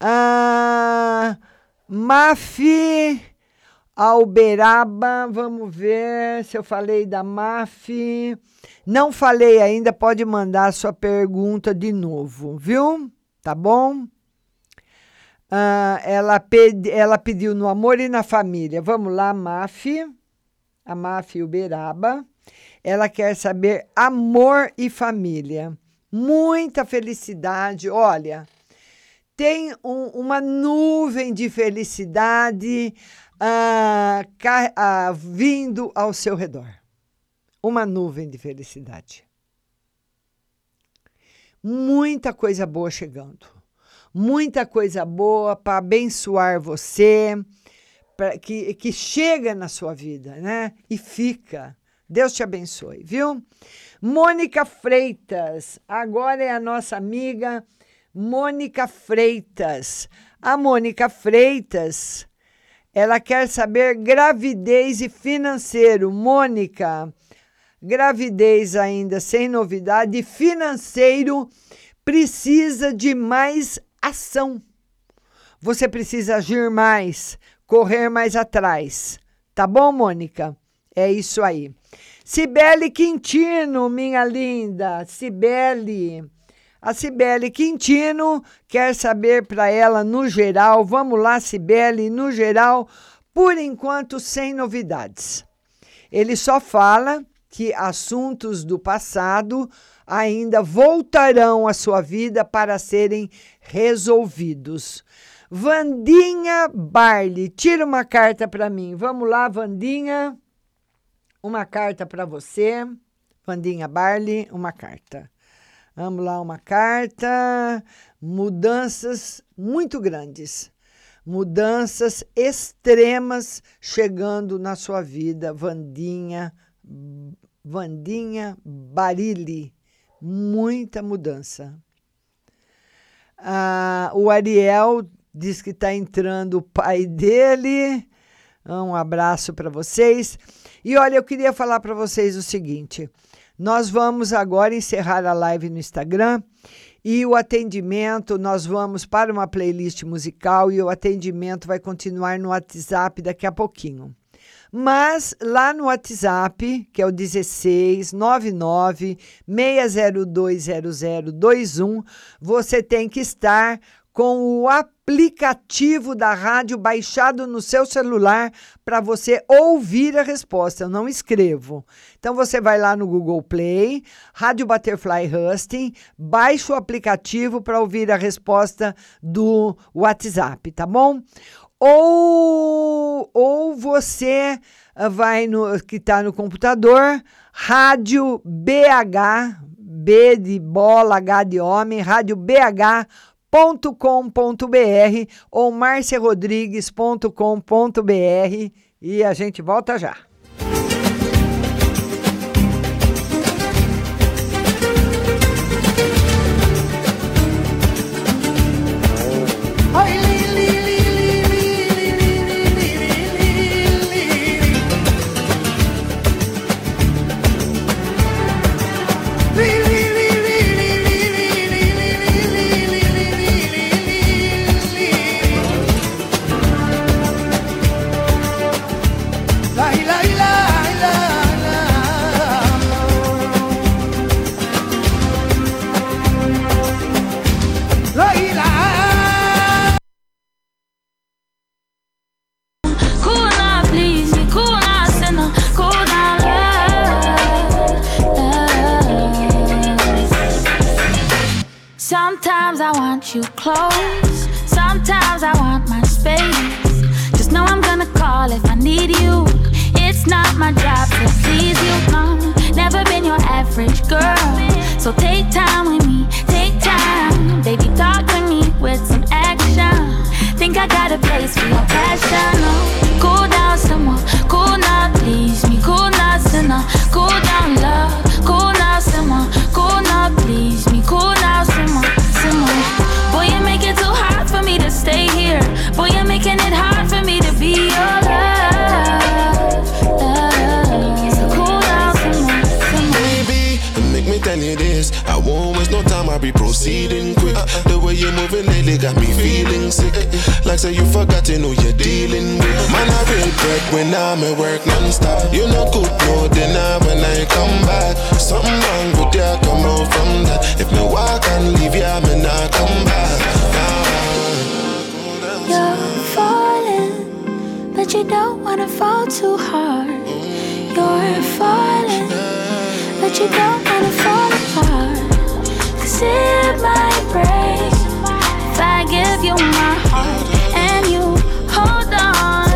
Ah, 0.00 1.36
Mafi 1.86 3.20
Alberaba, 3.94 5.28
vamos 5.30 5.76
ver 5.76 6.46
se 6.46 6.56
eu 6.56 6.64
falei 6.64 7.04
da 7.04 7.22
Mafi. 7.22 8.34
Não 8.86 9.12
falei 9.12 9.60
ainda, 9.60 9.92
pode 9.92 10.24
mandar 10.24 10.72
sua 10.72 10.94
pergunta 10.94 11.74
de 11.74 11.92
novo, 11.92 12.56
viu? 12.56 13.12
Tá 13.42 13.54
bom? 13.54 14.06
Ah, 15.50 16.00
ela, 16.04 16.38
pedi, 16.38 16.90
ela 16.90 17.16
pediu 17.16 17.54
no 17.54 17.68
amor 17.68 17.98
e 18.00 18.08
na 18.08 18.22
família. 18.22 18.82
Vamos 18.82 19.12
lá, 19.12 19.32
Mafi. 19.32 20.04
A 20.84 20.94
Mafi 20.94 21.42
Uberaba. 21.42 22.24
Ela 22.84 23.08
quer 23.08 23.34
saber 23.34 23.88
amor 23.96 24.72
e 24.76 24.90
família. 24.90 25.76
Muita 26.12 26.84
felicidade. 26.84 27.88
Olha, 27.88 28.46
tem 29.36 29.74
um, 29.82 30.06
uma 30.08 30.40
nuvem 30.40 31.32
de 31.32 31.48
felicidade 31.48 32.94
ah, 33.40 34.22
ah, 34.76 35.12
vindo 35.12 35.90
ao 35.94 36.12
seu 36.12 36.34
redor. 36.34 36.68
Uma 37.62 37.86
nuvem 37.86 38.28
de 38.28 38.38
felicidade. 38.38 39.24
Muita 41.62 42.32
coisa 42.32 42.66
boa 42.66 42.90
chegando 42.90 43.57
muita 44.12 44.66
coisa 44.66 45.04
boa 45.04 45.54
para 45.56 45.78
abençoar 45.78 46.60
você, 46.60 47.36
pra, 48.16 48.38
que, 48.38 48.74
que 48.74 48.92
chega 48.92 49.54
na 49.54 49.68
sua 49.68 49.94
vida, 49.94 50.36
né? 50.36 50.72
E 50.88 50.98
fica. 50.98 51.76
Deus 52.08 52.32
te 52.32 52.42
abençoe, 52.42 53.02
viu? 53.04 53.42
Mônica 54.00 54.64
Freitas, 54.64 55.78
agora 55.86 56.42
é 56.42 56.50
a 56.50 56.60
nossa 56.60 56.96
amiga 56.96 57.64
Mônica 58.14 58.88
Freitas. 58.88 60.08
A 60.40 60.56
Mônica 60.56 61.08
Freitas, 61.08 62.26
ela 62.94 63.20
quer 63.20 63.46
saber 63.46 63.96
gravidez 63.96 65.00
e 65.00 65.08
financeiro. 65.08 66.10
Mônica, 66.10 67.12
gravidez 67.82 68.74
ainda 68.74 69.20
sem 69.20 69.48
novidade, 69.48 70.22
financeiro 70.22 71.48
precisa 72.04 72.94
de 72.94 73.14
mais 73.14 73.78
ação. 74.00 74.62
Você 75.60 75.88
precisa 75.88 76.36
agir 76.36 76.70
mais, 76.70 77.38
correr 77.66 78.08
mais 78.08 78.36
atrás. 78.36 79.18
Tá 79.54 79.66
bom, 79.66 79.90
Mônica? 79.90 80.56
É 80.94 81.10
isso 81.10 81.42
aí. 81.42 81.74
Cibele 82.24 82.90
Quintino, 82.90 83.88
minha 83.88 84.24
linda. 84.24 85.04
Cibele. 85.06 86.24
A 86.80 86.94
Cibele 86.94 87.50
Quintino 87.50 88.42
quer 88.68 88.94
saber 88.94 89.46
para 89.46 89.68
ela 89.68 90.04
no 90.04 90.28
geral. 90.28 90.84
Vamos 90.84 91.20
lá, 91.20 91.40
Cibele, 91.40 92.08
no 92.08 92.30
geral, 92.30 92.88
por 93.34 93.58
enquanto 93.58 94.20
sem 94.20 94.54
novidades. 94.54 95.44
Ele 96.10 96.36
só 96.36 96.60
fala 96.60 97.24
que 97.48 97.72
assuntos 97.74 98.64
do 98.64 98.78
passado 98.78 99.68
ainda 100.06 100.62
voltarão 100.62 101.66
à 101.66 101.72
sua 101.72 102.00
vida 102.00 102.44
para 102.44 102.78
serem 102.78 103.30
resolvidos. 103.60 105.04
Vandinha 105.50 106.68
Barley, 106.68 107.48
tira 107.48 107.84
uma 107.84 108.04
carta 108.04 108.46
para 108.46 108.68
mim. 108.68 108.94
Vamos 108.94 109.28
lá, 109.28 109.48
Vandinha. 109.48 110.36
Uma 111.42 111.64
carta 111.64 112.04
para 112.04 112.26
você. 112.26 112.86
Vandinha 113.46 113.88
Barley, 113.88 114.46
uma 114.52 114.72
carta. 114.72 115.30
Vamos 115.96 116.22
lá, 116.22 116.38
uma 116.40 116.58
carta. 116.58 117.82
Mudanças 118.20 119.42
muito 119.56 119.98
grandes. 120.00 120.70
Mudanças 121.24 122.22
extremas 122.36 123.62
chegando 123.80 124.58
na 124.58 124.76
sua 124.76 125.00
vida, 125.00 125.52
Vandinha. 125.52 126.52
Vandinha 127.64 128.56
Barili 128.64 129.74
muita 130.20 131.02
mudança. 131.02 131.74
Ah, 133.36 134.10
o 134.14 134.30
Ariel 134.30 135.08
diz 135.32 135.62
que 135.62 135.70
está 135.70 135.94
entrando 135.94 136.58
o 136.58 136.62
pai 136.62 137.06
dele. 137.06 138.06
Um 138.66 138.94
abraço 138.94 139.54
para 139.54 139.70
vocês. 139.70 140.38
E 140.84 140.96
olha, 140.96 141.16
eu 141.16 141.22
queria 141.22 141.52
falar 141.52 141.80
para 141.80 141.94
vocês 141.94 142.36
o 142.36 142.42
seguinte: 142.42 143.08
nós 143.58 143.88
vamos 143.88 144.32
agora 144.32 144.74
encerrar 144.74 145.24
a 145.24 145.32
live 145.32 145.70
no 145.70 145.78
Instagram 145.78 146.42
e 147.04 147.24
o 147.24 147.36
atendimento, 147.36 148.36
nós 148.36 148.66
vamos 148.66 149.06
para 149.06 149.32
uma 149.32 149.46
playlist 149.46 150.02
musical 150.02 150.70
e 150.70 150.82
o 150.82 150.90
atendimento 150.90 151.66
vai 151.66 151.78
continuar 151.78 152.38
no 152.38 152.48
WhatsApp 152.48 153.22
daqui 153.22 153.46
a 153.46 153.52
pouquinho. 153.52 154.14
Mas 154.72 155.36
lá 155.40 155.72
no 155.72 155.84
WhatsApp, 155.84 156.88
que 156.92 157.00
é 157.00 157.06
o 157.06 157.12
1699 157.12 159.16
6020021, 159.48 162.04
você 162.40 162.82
tem 162.82 163.08
que 163.08 163.20
estar 163.20 163.78
com 164.18 164.62
o 164.62 164.68
aplicativo 164.68 166.12
da 166.12 166.34
rádio 166.34 166.76
baixado 166.76 167.46
no 167.46 167.62
seu 167.62 167.86
celular 167.86 168.52
para 168.84 169.00
você 169.00 169.40
ouvir 169.46 170.18
a 170.18 170.24
resposta. 170.24 170.82
Eu 170.82 170.88
não 170.88 171.08
escrevo. 171.08 171.86
Então 172.18 172.34
você 172.34 172.60
vai 172.60 172.80
lá 172.80 172.96
no 172.96 173.06
Google 173.06 173.40
Play, 173.40 174.02
Rádio 174.34 174.66
Butterfly 174.66 175.30
Husting, 175.32 175.92
baixa 176.18 176.72
o 176.72 176.76
aplicativo 176.76 177.62
para 177.62 177.80
ouvir 177.80 178.10
a 178.10 178.16
resposta 178.16 178.92
do 179.22 179.78
WhatsApp, 179.94 180.72
tá 180.72 180.84
bom? 180.84 181.22
Ou, 181.80 183.30
ou 183.32 183.74
você 183.74 184.58
ah, 184.94 185.08
vai 185.08 185.46
no 185.46 185.80
que 185.80 185.96
está 185.96 186.22
no 186.22 186.32
computador, 186.32 187.22
Rádio 187.52 188.42
BH, 188.44 189.56
B 189.78 190.36
de 190.36 190.58
bola, 190.58 191.16
H 191.16 191.44
de 191.44 191.60
homem, 191.60 192.00
Rádio 192.00 192.36
BH 192.36 193.06
com.br 193.98 195.26
ou 195.50 195.72
marciarodrigues.com.br 195.72 198.72
e 199.00 199.24
a 199.24 199.32
gente 199.32 199.62
volta 199.62 199.98
já. 199.98 200.27
I 252.88 252.92
want 252.92 253.34
you 253.34 253.42
close. 253.54 254.48
Sometimes 254.64 255.42
I 255.42 255.52
want 255.60 255.90
my 255.90 256.00
space. 256.04 257.36
Just 257.36 257.52
know 257.52 257.62
I'm 257.62 257.82
gonna 257.82 258.06
call 258.16 258.50
if 258.50 258.64
I 258.64 258.76
need 258.76 259.10
you. 259.20 259.44
It's 260.06 260.26
not 260.26 260.56
my 260.56 260.72
job 260.72 261.06
to 261.20 261.28
please 261.44 261.76
you. 261.84 261.96
No, 262.10 262.24
never 262.72 263.04
been 263.04 263.26
your 263.26 263.40
average 263.44 264.00
girl. 264.08 264.40
So 264.98 265.12
take 265.12 265.50
time 265.50 265.92
with 265.92 266.06
me. 266.06 266.26
Take 266.46 266.80
time, 266.80 267.60
baby. 267.60 267.92
Talk 267.94 268.24
to 268.28 268.40
me 268.48 268.72
with 268.80 269.04
some 269.06 269.24
action. 269.30 270.24
Think 270.56 270.78
I 270.78 270.86
got 270.86 271.12
a 271.12 271.18
place 271.18 271.58
for 271.58 271.68
your 271.68 271.84
passion. 271.92 272.56
Oh, 272.72 273.18
cool 273.20 273.48
down, 273.50 273.76
some 273.76 274.04
more, 274.06 274.22
Cool 274.48 274.78
now, 274.78 275.12
please 275.16 275.60
me. 275.68 275.78
Cool 275.82 276.08
now, 276.16 276.38
sinner. 276.38 276.82
Cool 277.12 277.36
down, 277.50 277.76
love. 277.84 278.24
Cool 278.46 278.72
now, 278.80 278.98
someone. 278.98 279.52
Cool 279.76 280.00
now, 280.08 280.34
please 280.38 280.90
me. 280.90 281.02
Cool 281.06 281.34
now, 281.44 281.64
someone. 281.64 282.04
Someone. 282.04 282.27
Boy, 283.32 283.46
you 283.52 283.60
make 283.64 283.82
it 283.82 283.96
too 283.96 284.12
hard 284.22 284.48
for 284.48 284.62
me 284.62 284.78
to 284.78 284.90
stay 284.90 285.26
here. 285.28 285.60
Boy, 285.96 286.08
you're 286.14 286.24
making 286.24 286.58
it 286.58 286.72
hard 286.72 287.08
for 287.08 287.22
me 287.24 287.40
to 287.40 287.52
be 287.58 287.74
your 287.94 288.14
love. 288.26 289.88
cool 291.54 291.80
down, 291.80 292.14
someone. 292.16 292.64
someone. 292.64 293.12
baby. 293.12 293.80
And 293.96 294.12
make 294.12 294.26
me 294.26 294.38
tell 294.38 294.58
you 294.58 294.76
this. 294.76 295.12
I 295.26 295.36
won't 295.36 295.76
waste 295.76 295.90
no 295.90 296.02
time, 296.02 296.28
I'll 296.28 296.38
be 296.38 296.52
proceeding 296.52 297.37
moving 298.38 298.66
lately 298.66 298.98
got 298.98 299.16
me 299.16 299.26
feeling 299.34 299.90
sick. 299.90 300.14
Like 300.64 300.78
say 300.78 300.92
you 300.92 301.04
forgot 301.06 301.44
to 301.46 301.58
know 301.58 301.72
you're 301.72 301.98
dealing 301.98 302.58
with. 302.58 302.92
Man, 302.92 303.08
I 303.08 303.20
break 303.62 303.82
when 303.92 304.14
I'm 304.14 304.42
at 304.44 304.58
work 304.58 304.84
non-stop. 304.86 305.52
You 305.52 305.66
good, 306.24 306.52
when 307.06 307.18
I 307.24 307.44
come 307.56 307.78
back. 307.86 308.16
Something 308.38 308.78
wrong 308.84 309.08
with 309.18 309.34
ya, 309.34 309.58
come 309.62 309.84
out 309.92 310.06
from 310.14 310.30
that. 310.48 310.80
If 310.80 310.90
me 310.92 311.02
walk 311.02 311.44
and 311.54 311.74
leave 311.78 311.94
ya, 311.94 312.20
me 312.20 312.42
not 312.42 312.70
come 312.72 312.98
back. 313.10 313.38
You're 315.70 315.96
falling, 316.34 317.92
but 317.94 318.12
you 318.14 318.24
don't 318.24 318.62
wanna 318.62 318.88
fall 318.88 319.26
too 319.26 319.56
hard. 319.56 320.08
You're 320.96 321.42
falling, 321.58 322.28
but 323.20 323.32
you 323.38 323.48
don't 323.60 323.82
wanna 323.88 324.12
fall 324.22 324.50
apart. 324.60 325.18
Cause 326.00 326.22
it 326.22 326.74
might 326.82 327.24
break 327.32 327.97
give 329.10 329.42
you 329.42 329.54
my 329.54 329.94
heart 330.10 330.46
and 330.76 331.06
you 331.06 331.22
hold 331.72 332.12
on. 332.12 332.68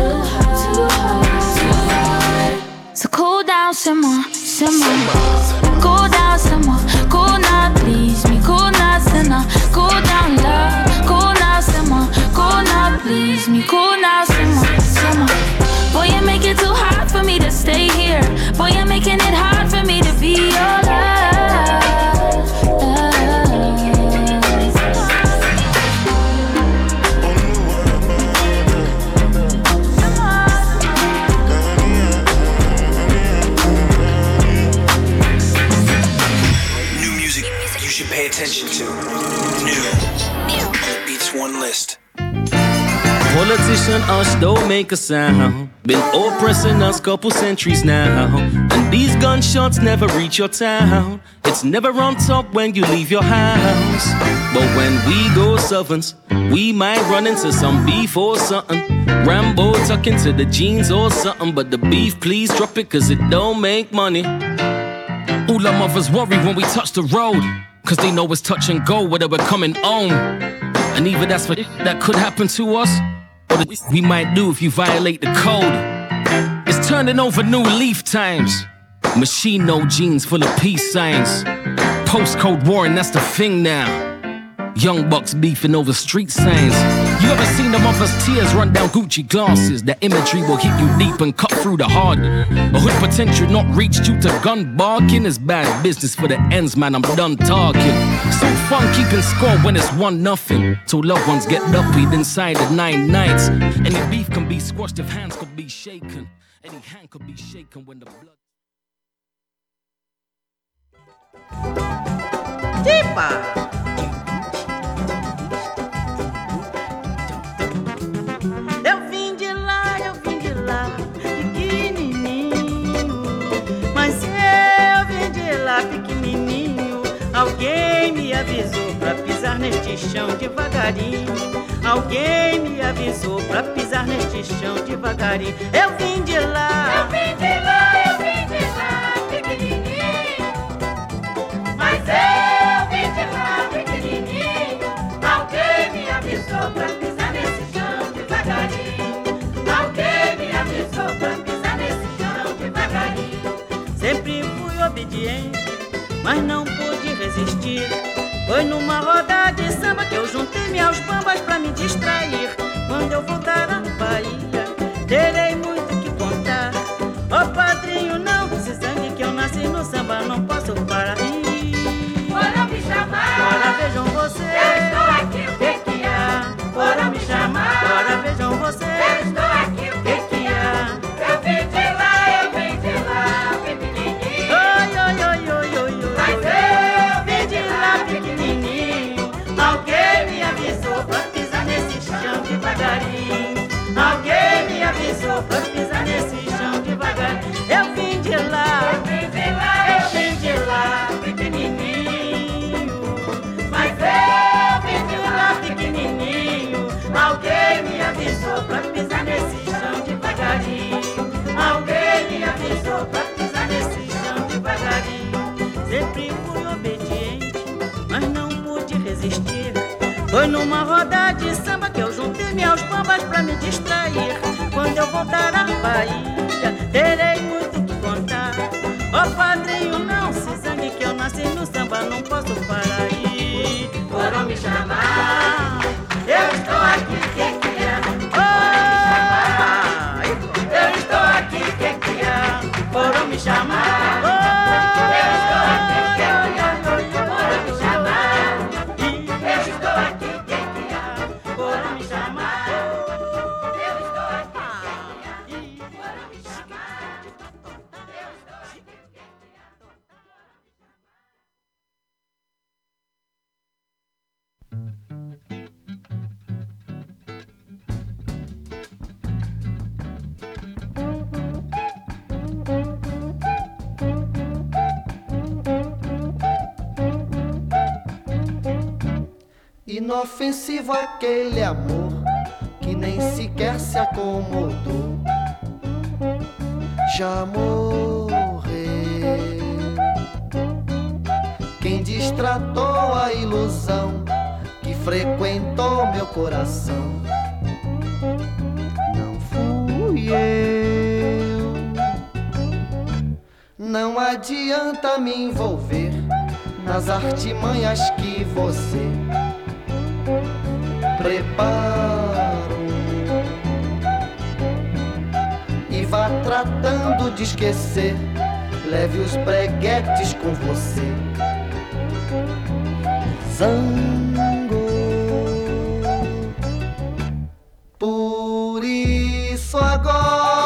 So 2.95 3.07
cool 3.09 3.43
down, 3.43 3.73
simmer, 3.73 4.23
simmer. 4.33 4.95
Cool 5.81 6.09
down, 6.09 6.39
simmer. 6.39 6.79
Cool 7.09 7.37
now, 7.39 7.73
please 7.77 8.27
me. 8.29 8.39
Cool 8.43 8.71
now, 8.71 8.99
sinner. 8.99 9.43
Cool 9.71 9.97
down, 10.09 10.37
love. 10.37 11.05
Cool 11.05 11.33
now, 11.43 11.59
simmer. 11.61 12.05
Cool 12.33 12.63
now, 12.73 12.99
please 13.03 13.47
me. 13.47 13.63
Cool 13.67 14.01
now, 14.01 14.25
simmer, 14.25 14.79
simmer. 14.81 15.27
Boy, 15.93 16.07
you 16.13 16.21
make 16.25 16.45
it 16.45 16.57
too 16.57 16.73
hard 16.73 17.11
for 17.11 17.23
me 17.23 17.37
to 17.39 17.51
stay 17.51 17.87
here. 17.89 18.23
Boy, 18.57 18.69
you're 18.69 18.87
making 18.87 19.19
it 19.29 19.35
hard 19.43 19.69
for 19.69 19.83
me 19.85 20.01
to 20.01 20.13
be 20.19 20.33
your 20.33 20.81
love. 20.89 21.12
Politician 43.55 44.01
us 44.09 44.33
don't 44.41 44.67
make 44.67 44.91
a 44.91 44.97
sound. 44.97 45.69
Been 45.83 46.01
oppressing 46.15 46.81
us 46.81 46.99
couple 46.99 47.29
centuries 47.29 47.85
now. 47.85 48.35
And 48.71 48.91
these 48.91 49.15
gunshots 49.17 49.77
never 49.77 50.07
reach 50.17 50.39
your 50.39 50.47
town. 50.47 51.21
It's 51.45 51.63
never 51.63 51.91
on 52.01 52.15
top 52.15 52.51
when 52.55 52.73
you 52.73 52.83
leave 52.85 53.11
your 53.11 53.21
house. 53.21 54.07
But 54.55 54.67
when 54.75 54.93
we 55.07 55.35
go 55.35 55.57
servants, 55.57 56.15
we 56.51 56.73
might 56.73 57.01
run 57.11 57.27
into 57.27 57.53
some 57.53 57.85
beef 57.85 58.17
or 58.17 58.39
something. 58.39 58.81
Rambo 59.23 59.73
tuck 59.85 60.07
into 60.07 60.33
the 60.33 60.45
jeans 60.45 60.89
or 60.89 61.11
something. 61.11 61.53
But 61.53 61.69
the 61.69 61.77
beef, 61.77 62.19
please 62.19 62.49
drop 62.57 62.79
it, 62.79 62.89
cause 62.89 63.11
it 63.11 63.19
don't 63.29 63.61
make 63.61 63.93
money. 63.93 64.25
All 64.25 65.67
our 65.67 65.77
mothers 65.77 66.09
worry 66.09 66.37
when 66.37 66.55
we 66.55 66.63
touch 66.63 66.93
the 66.93 67.03
road. 67.03 67.43
Cause 67.85 67.97
they 67.97 68.11
know 68.11 68.25
it's 68.31 68.41
touch 68.41 68.69
and 68.69 68.83
go 68.83 69.03
whether 69.03 69.27
we're 69.27 69.45
coming 69.45 69.75
home. 69.75 70.11
And 70.95 71.07
even 71.07 71.29
that's 71.29 71.47
what 71.47 71.59
that 71.59 72.01
could 72.01 72.15
happen 72.15 72.47
to 72.47 72.77
us. 72.77 72.89
We 73.91 74.01
might 74.01 74.33
do 74.33 74.49
if 74.49 74.61
you 74.61 74.71
violate 74.71 75.21
the 75.21 75.33
code. 75.33 75.73
It's 76.67 76.87
turning 76.87 77.19
over 77.19 77.43
new 77.43 77.61
leaf 77.61 78.03
times. 78.03 78.65
Machine 79.17 79.65
no 79.65 79.85
jeans 79.85 80.25
full 80.25 80.43
of 80.43 80.59
peace 80.59 80.91
signs. 80.91 81.43
Postcode 82.09 82.65
war, 82.67 82.85
and 82.85 82.97
that's 82.97 83.11
the 83.11 83.19
thing 83.19 83.61
now. 83.61 84.13
Young 84.75 85.07
bucks 85.09 85.33
beefing 85.35 85.75
over 85.75 85.93
street 85.93 86.31
signs. 86.31 86.73
You 87.23 87.29
ever 87.29 87.45
seen 87.45 87.71
the 87.71 87.79
mother's 87.79 88.25
tears 88.25 88.53
run 88.55 88.73
down 88.73 88.89
Gucci 88.89 89.27
glasses? 89.27 89.83
That 89.83 90.03
imagery 90.03 90.41
will 90.41 90.57
hit 90.57 90.73
you 90.79 90.97
deep 90.97 91.21
and 91.21 91.35
cut 91.37 91.51
through 91.51 91.77
the 91.77 91.87
heart. 91.87 92.19
A 92.19 92.79
hood 92.79 93.09
potential 93.09 93.47
not 93.49 93.65
reached 93.75 94.03
due 94.03 94.19
to 94.21 94.41
gun 94.43 94.75
barking 94.75 95.25
is 95.25 95.37
bad 95.37 95.83
business 95.83 96.15
for 96.15 96.27
the 96.27 96.39
ends, 96.51 96.75
man. 96.75 96.95
I'm 96.95 97.01
done 97.01 97.37
talking. 97.37 97.81
Fun 98.73 98.91
keeping 98.95 99.21
score 99.21 99.55
when 99.59 99.75
it's 99.75 99.91
one 99.93 100.23
nothing. 100.23 100.79
So 100.87 100.97
loved 100.97 101.27
ones 101.27 101.45
get 101.45 101.61
upbeat 101.61 102.11
inside 102.11 102.55
the 102.55 102.67
nine 102.71 103.11
nights. 103.11 103.49
Any 103.87 104.01
beef 104.09 104.31
can 104.31 104.49
be 104.49 104.59
squashed 104.59 104.97
if 104.97 105.07
hands 105.11 105.35
could 105.35 105.55
be 105.55 105.67
shaken. 105.67 106.27
Any 106.63 106.79
hand 106.79 107.11
could 107.11 107.27
be 107.27 107.35
shaken 107.35 107.85
when 107.85 107.99
the 107.99 108.05
blood. 108.05 108.37
Eu 112.85 113.82
neste 129.63 129.97
chão 129.97 130.27
devagarinho. 130.35 131.33
Alguém 131.85 132.59
me 132.59 132.81
avisou 132.81 133.41
pra 133.43 133.63
pisar 133.63 134.05
neste 134.05 134.43
chão 134.55 134.75
devagarinho. 134.85 135.55
Eu 135.71 135.95
vim 135.97 136.21
de 136.23 136.37
lá. 136.37 136.97
Eu 136.97 137.07
vim 137.07 137.35
de 137.37 137.53
lá, 137.63 137.93
eu 138.05 138.17
vim 138.17 138.45
de 138.51 138.61
lá, 138.75 139.13
pequenininho. 139.29 140.51
Mas 141.77 142.01
eu 142.09 142.89
vim 142.91 143.07
de 143.13 143.25
lá, 143.33 143.69
pequenininho. 143.71 144.83
Alguém 145.23 145.91
me 145.93 146.09
avisou 146.11 146.71
pra 146.71 146.87
pisar 146.99 147.31
nesse 147.31 147.63
chão 147.71 148.11
devagarinho. 148.11 149.13
Alguém 149.79 150.35
me 150.39 150.57
avisou 150.57 151.15
pra 151.19 151.29
pisar 151.37 151.77
nesse 151.77 152.07
chão 152.17 152.53
devagarinho. 152.59 153.55
Sempre 153.97 154.43
fui 154.43 154.83
obediente, 154.83 155.57
mas 156.21 156.43
não 156.43 156.65
pude 156.65 157.13
resistir. 157.13 158.12
Foi 158.45 158.63
numa 158.63 158.99
roda 158.99 159.51
de 159.51 159.71
samba 159.71 160.05
que 160.05 160.15
eu 160.15 160.27
juntei 160.27 160.67
meus 160.69 160.99
bambas 160.99 161.39
pra 161.41 161.59
me 161.59 161.71
distrair. 161.71 162.55
Quando 162.87 163.11
eu 163.13 163.21
voltar 163.21 163.69
à 163.69 163.79
Bahia, 163.97 164.65
terei 165.07 165.55
muito 165.55 165.87
que 166.01 166.09
contar. 166.11 166.71
Ó 167.31 167.45
padrinho, 167.49 168.19
não 168.19 168.49
se 168.61 168.73
zangue 168.75 169.11
que 169.15 169.23
eu 169.23 169.31
nasci 169.31 169.67
no 169.67 169.83
samba, 169.83 170.21
não 170.21 170.43
posso 170.45 170.52
distrair. 223.63 224.39
Quando 224.73 224.97
eu 224.97 225.07
voltar 225.07 225.53
à 225.55 225.65
Bahia, 225.81 226.73
terei 226.91 227.41
muito 227.41 227.81
que 227.85 227.95
contar. 228.01 228.53
Ó 229.13 229.29
padrinho, 229.35 229.99
não 229.99 230.33
se 230.33 230.55
zangue 230.57 230.89
que 230.91 231.03
eu 231.03 231.13
nasci 231.13 231.43
no 231.43 231.65
samba, 231.65 232.01
não 232.01 232.21
posso 232.21 232.53
parar 232.67 233.07
aí. 233.09 233.89
Foram 234.09 234.45
me 234.45 234.57
chamar. 234.57 235.12
Inofensivo 280.43 280.91
aquele 280.91 281.63
amor 281.63 282.11
que 282.81 282.93
nem 282.93 283.17
sequer 283.31 283.79
se 283.79 283.97
acomodou. 283.97 285.17
Já 287.17 287.45
morreu. 287.45 288.27
Quem 291.81 292.03
distratou 292.03 293.13
a 293.13 293.31
ilusão 293.31 294.25
que 294.81 294.93
frequentou 294.93 296.11
meu 296.11 296.25
coração. 296.25 297.21
Não 299.15 299.39
fui 299.39 300.27
eu. 300.27 301.73
Não 303.77 304.19
adianta 304.19 305.17
me 305.19 305.45
envolver 305.45 306.11
nas 306.83 307.09
artimanhas 307.09 308.09
que 308.11 308.43
você 308.43 309.22
preparo 311.23 312.83
e 315.89 316.03
vá 316.05 316.29
tratando 316.43 317.31
de 317.31 317.43
esquecer. 317.43 318.13
Leve 318.91 319.19
os 319.19 319.35
breguetes 319.37 320.33
com 320.33 320.53
você. 320.53 321.01
Zango. 323.55 324.83
Por 327.97 328.83
isso 328.83 329.77
agora 329.77 330.62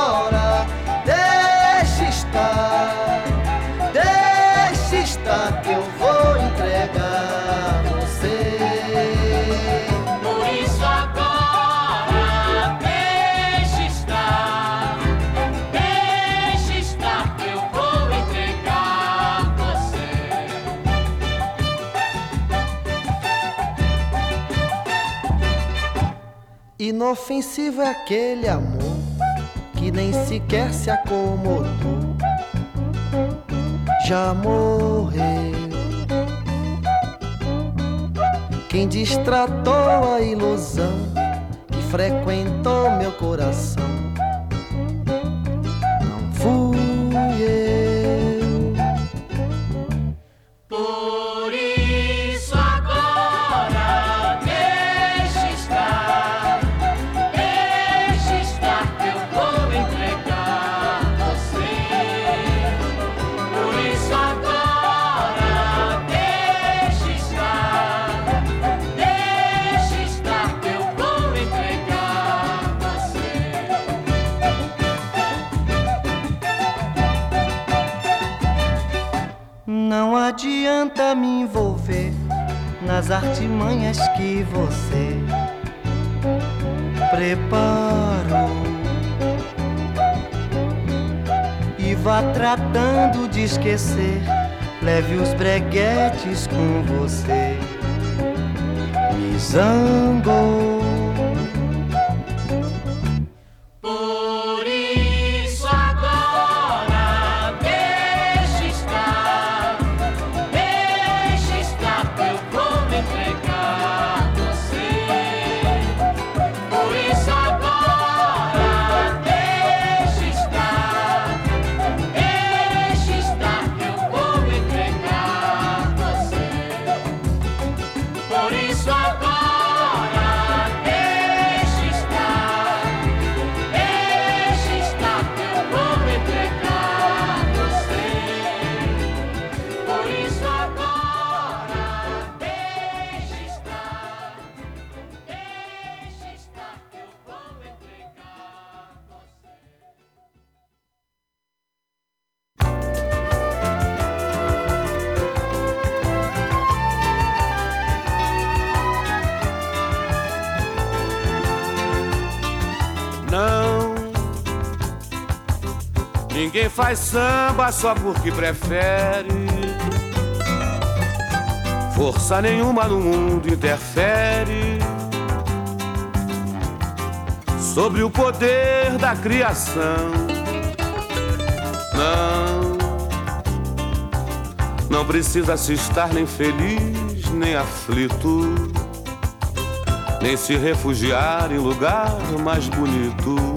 Inofensivo 27.08 27.82
é 27.82 27.89
aquele 27.89 28.49
amor 28.49 28.97
que 29.78 29.89
nem 29.91 30.12
sequer 30.12 30.74
se 30.74 30.89
acomodou. 30.89 32.18
Já 34.05 34.34
morreu. 34.34 35.24
Quem 38.68 38.89
distratou 38.89 40.16
a 40.16 40.20
ilusão 40.20 40.91
que 41.72 41.82
frequentou 41.84 42.91
meu 42.97 43.14
coração. 43.14 43.76
Esquecer. 93.68 94.22
Leve 94.82 95.15
os 95.15 95.34
breguetes 95.34 96.47
com 96.47 96.84
você. 96.84 97.57
zangou. 99.38 100.36
Por 100.36 100.37
samba 167.68 167.72
só 167.72 167.93
porque 167.95 168.32
prefere. 168.32 169.47
Força 171.95 172.41
nenhuma 172.41 172.86
no 172.88 172.99
mundo 172.99 173.51
interfere 173.51 174.80
sobre 177.74 178.03
o 178.03 178.09
poder 178.09 178.97
da 178.99 179.15
criação. 179.15 180.11
Não. 181.95 182.78
Não 184.89 185.05
precisa 185.05 185.57
se 185.57 185.74
estar 185.74 186.13
nem 186.13 186.26
feliz 186.26 187.30
nem 187.34 187.55
aflito 187.55 188.55
nem 190.22 190.36
se 190.36 190.55
refugiar 190.55 191.51
em 191.51 191.57
lugar 191.57 192.11
mais 192.43 192.68
bonito. 192.70 193.57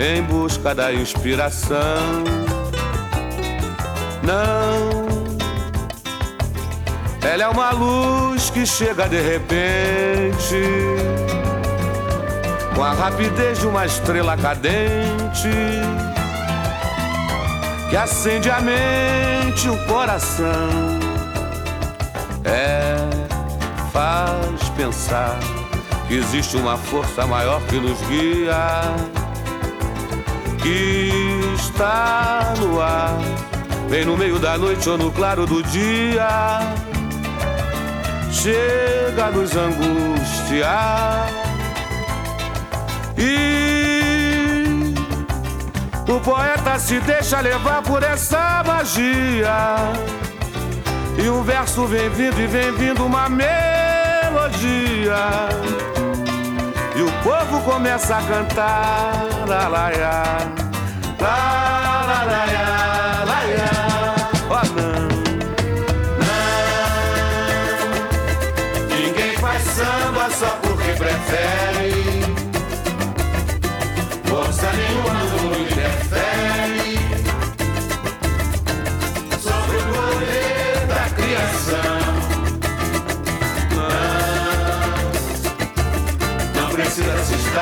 Em 0.00 0.22
busca 0.22 0.74
da 0.74 0.90
inspiração, 0.92 2.24
não. 4.22 5.10
Ela 7.22 7.42
é 7.42 7.48
uma 7.48 7.70
luz 7.72 8.48
que 8.48 8.64
chega 8.64 9.06
de 9.06 9.20
repente, 9.20 10.62
com 12.74 12.82
a 12.82 12.92
rapidez 12.94 13.58
de 13.58 13.66
uma 13.66 13.84
estrela 13.84 14.38
cadente, 14.38 15.50
que 17.90 17.96
acende 17.96 18.50
a 18.50 18.60
mente, 18.60 19.68
o 19.68 19.76
coração. 19.86 20.70
É 22.42 22.96
faz 23.92 24.68
pensar 24.76 25.38
que 26.08 26.14
existe 26.14 26.56
uma 26.56 26.76
força 26.76 27.26
maior 27.26 27.60
que 27.62 27.76
nos 27.76 28.00
guia, 28.02 28.56
que 30.62 31.10
está 31.56 32.54
no 32.58 32.80
ar, 32.80 33.18
vem 33.88 34.04
no 34.04 34.16
meio 34.16 34.38
da 34.38 34.56
noite 34.58 34.88
ou 34.88 34.98
no 34.98 35.10
claro 35.10 35.46
do 35.46 35.62
dia, 35.62 36.60
chega 38.30 39.26
a 39.26 39.30
nos 39.30 39.56
angustiar 39.56 41.28
e 43.16 44.94
o 46.08 46.20
poeta 46.20 46.78
se 46.78 46.98
deixa 47.00 47.40
levar 47.40 47.82
por 47.82 48.02
essa 48.02 48.62
magia. 48.66 49.76
E 51.16 51.28
um 51.28 51.42
verso 51.42 51.86
vem 51.86 52.08
vindo 52.10 52.40
e 52.40 52.46
vem 52.46 52.72
vindo 52.72 53.04
uma 53.04 53.28
melodia. 53.28 53.50
E 57.00 57.02
o 57.02 57.10
povo 57.22 57.62
começa 57.62 58.14
a 58.14 58.22
cantar. 58.22 59.26
La, 59.48 59.68
la, 59.68 59.88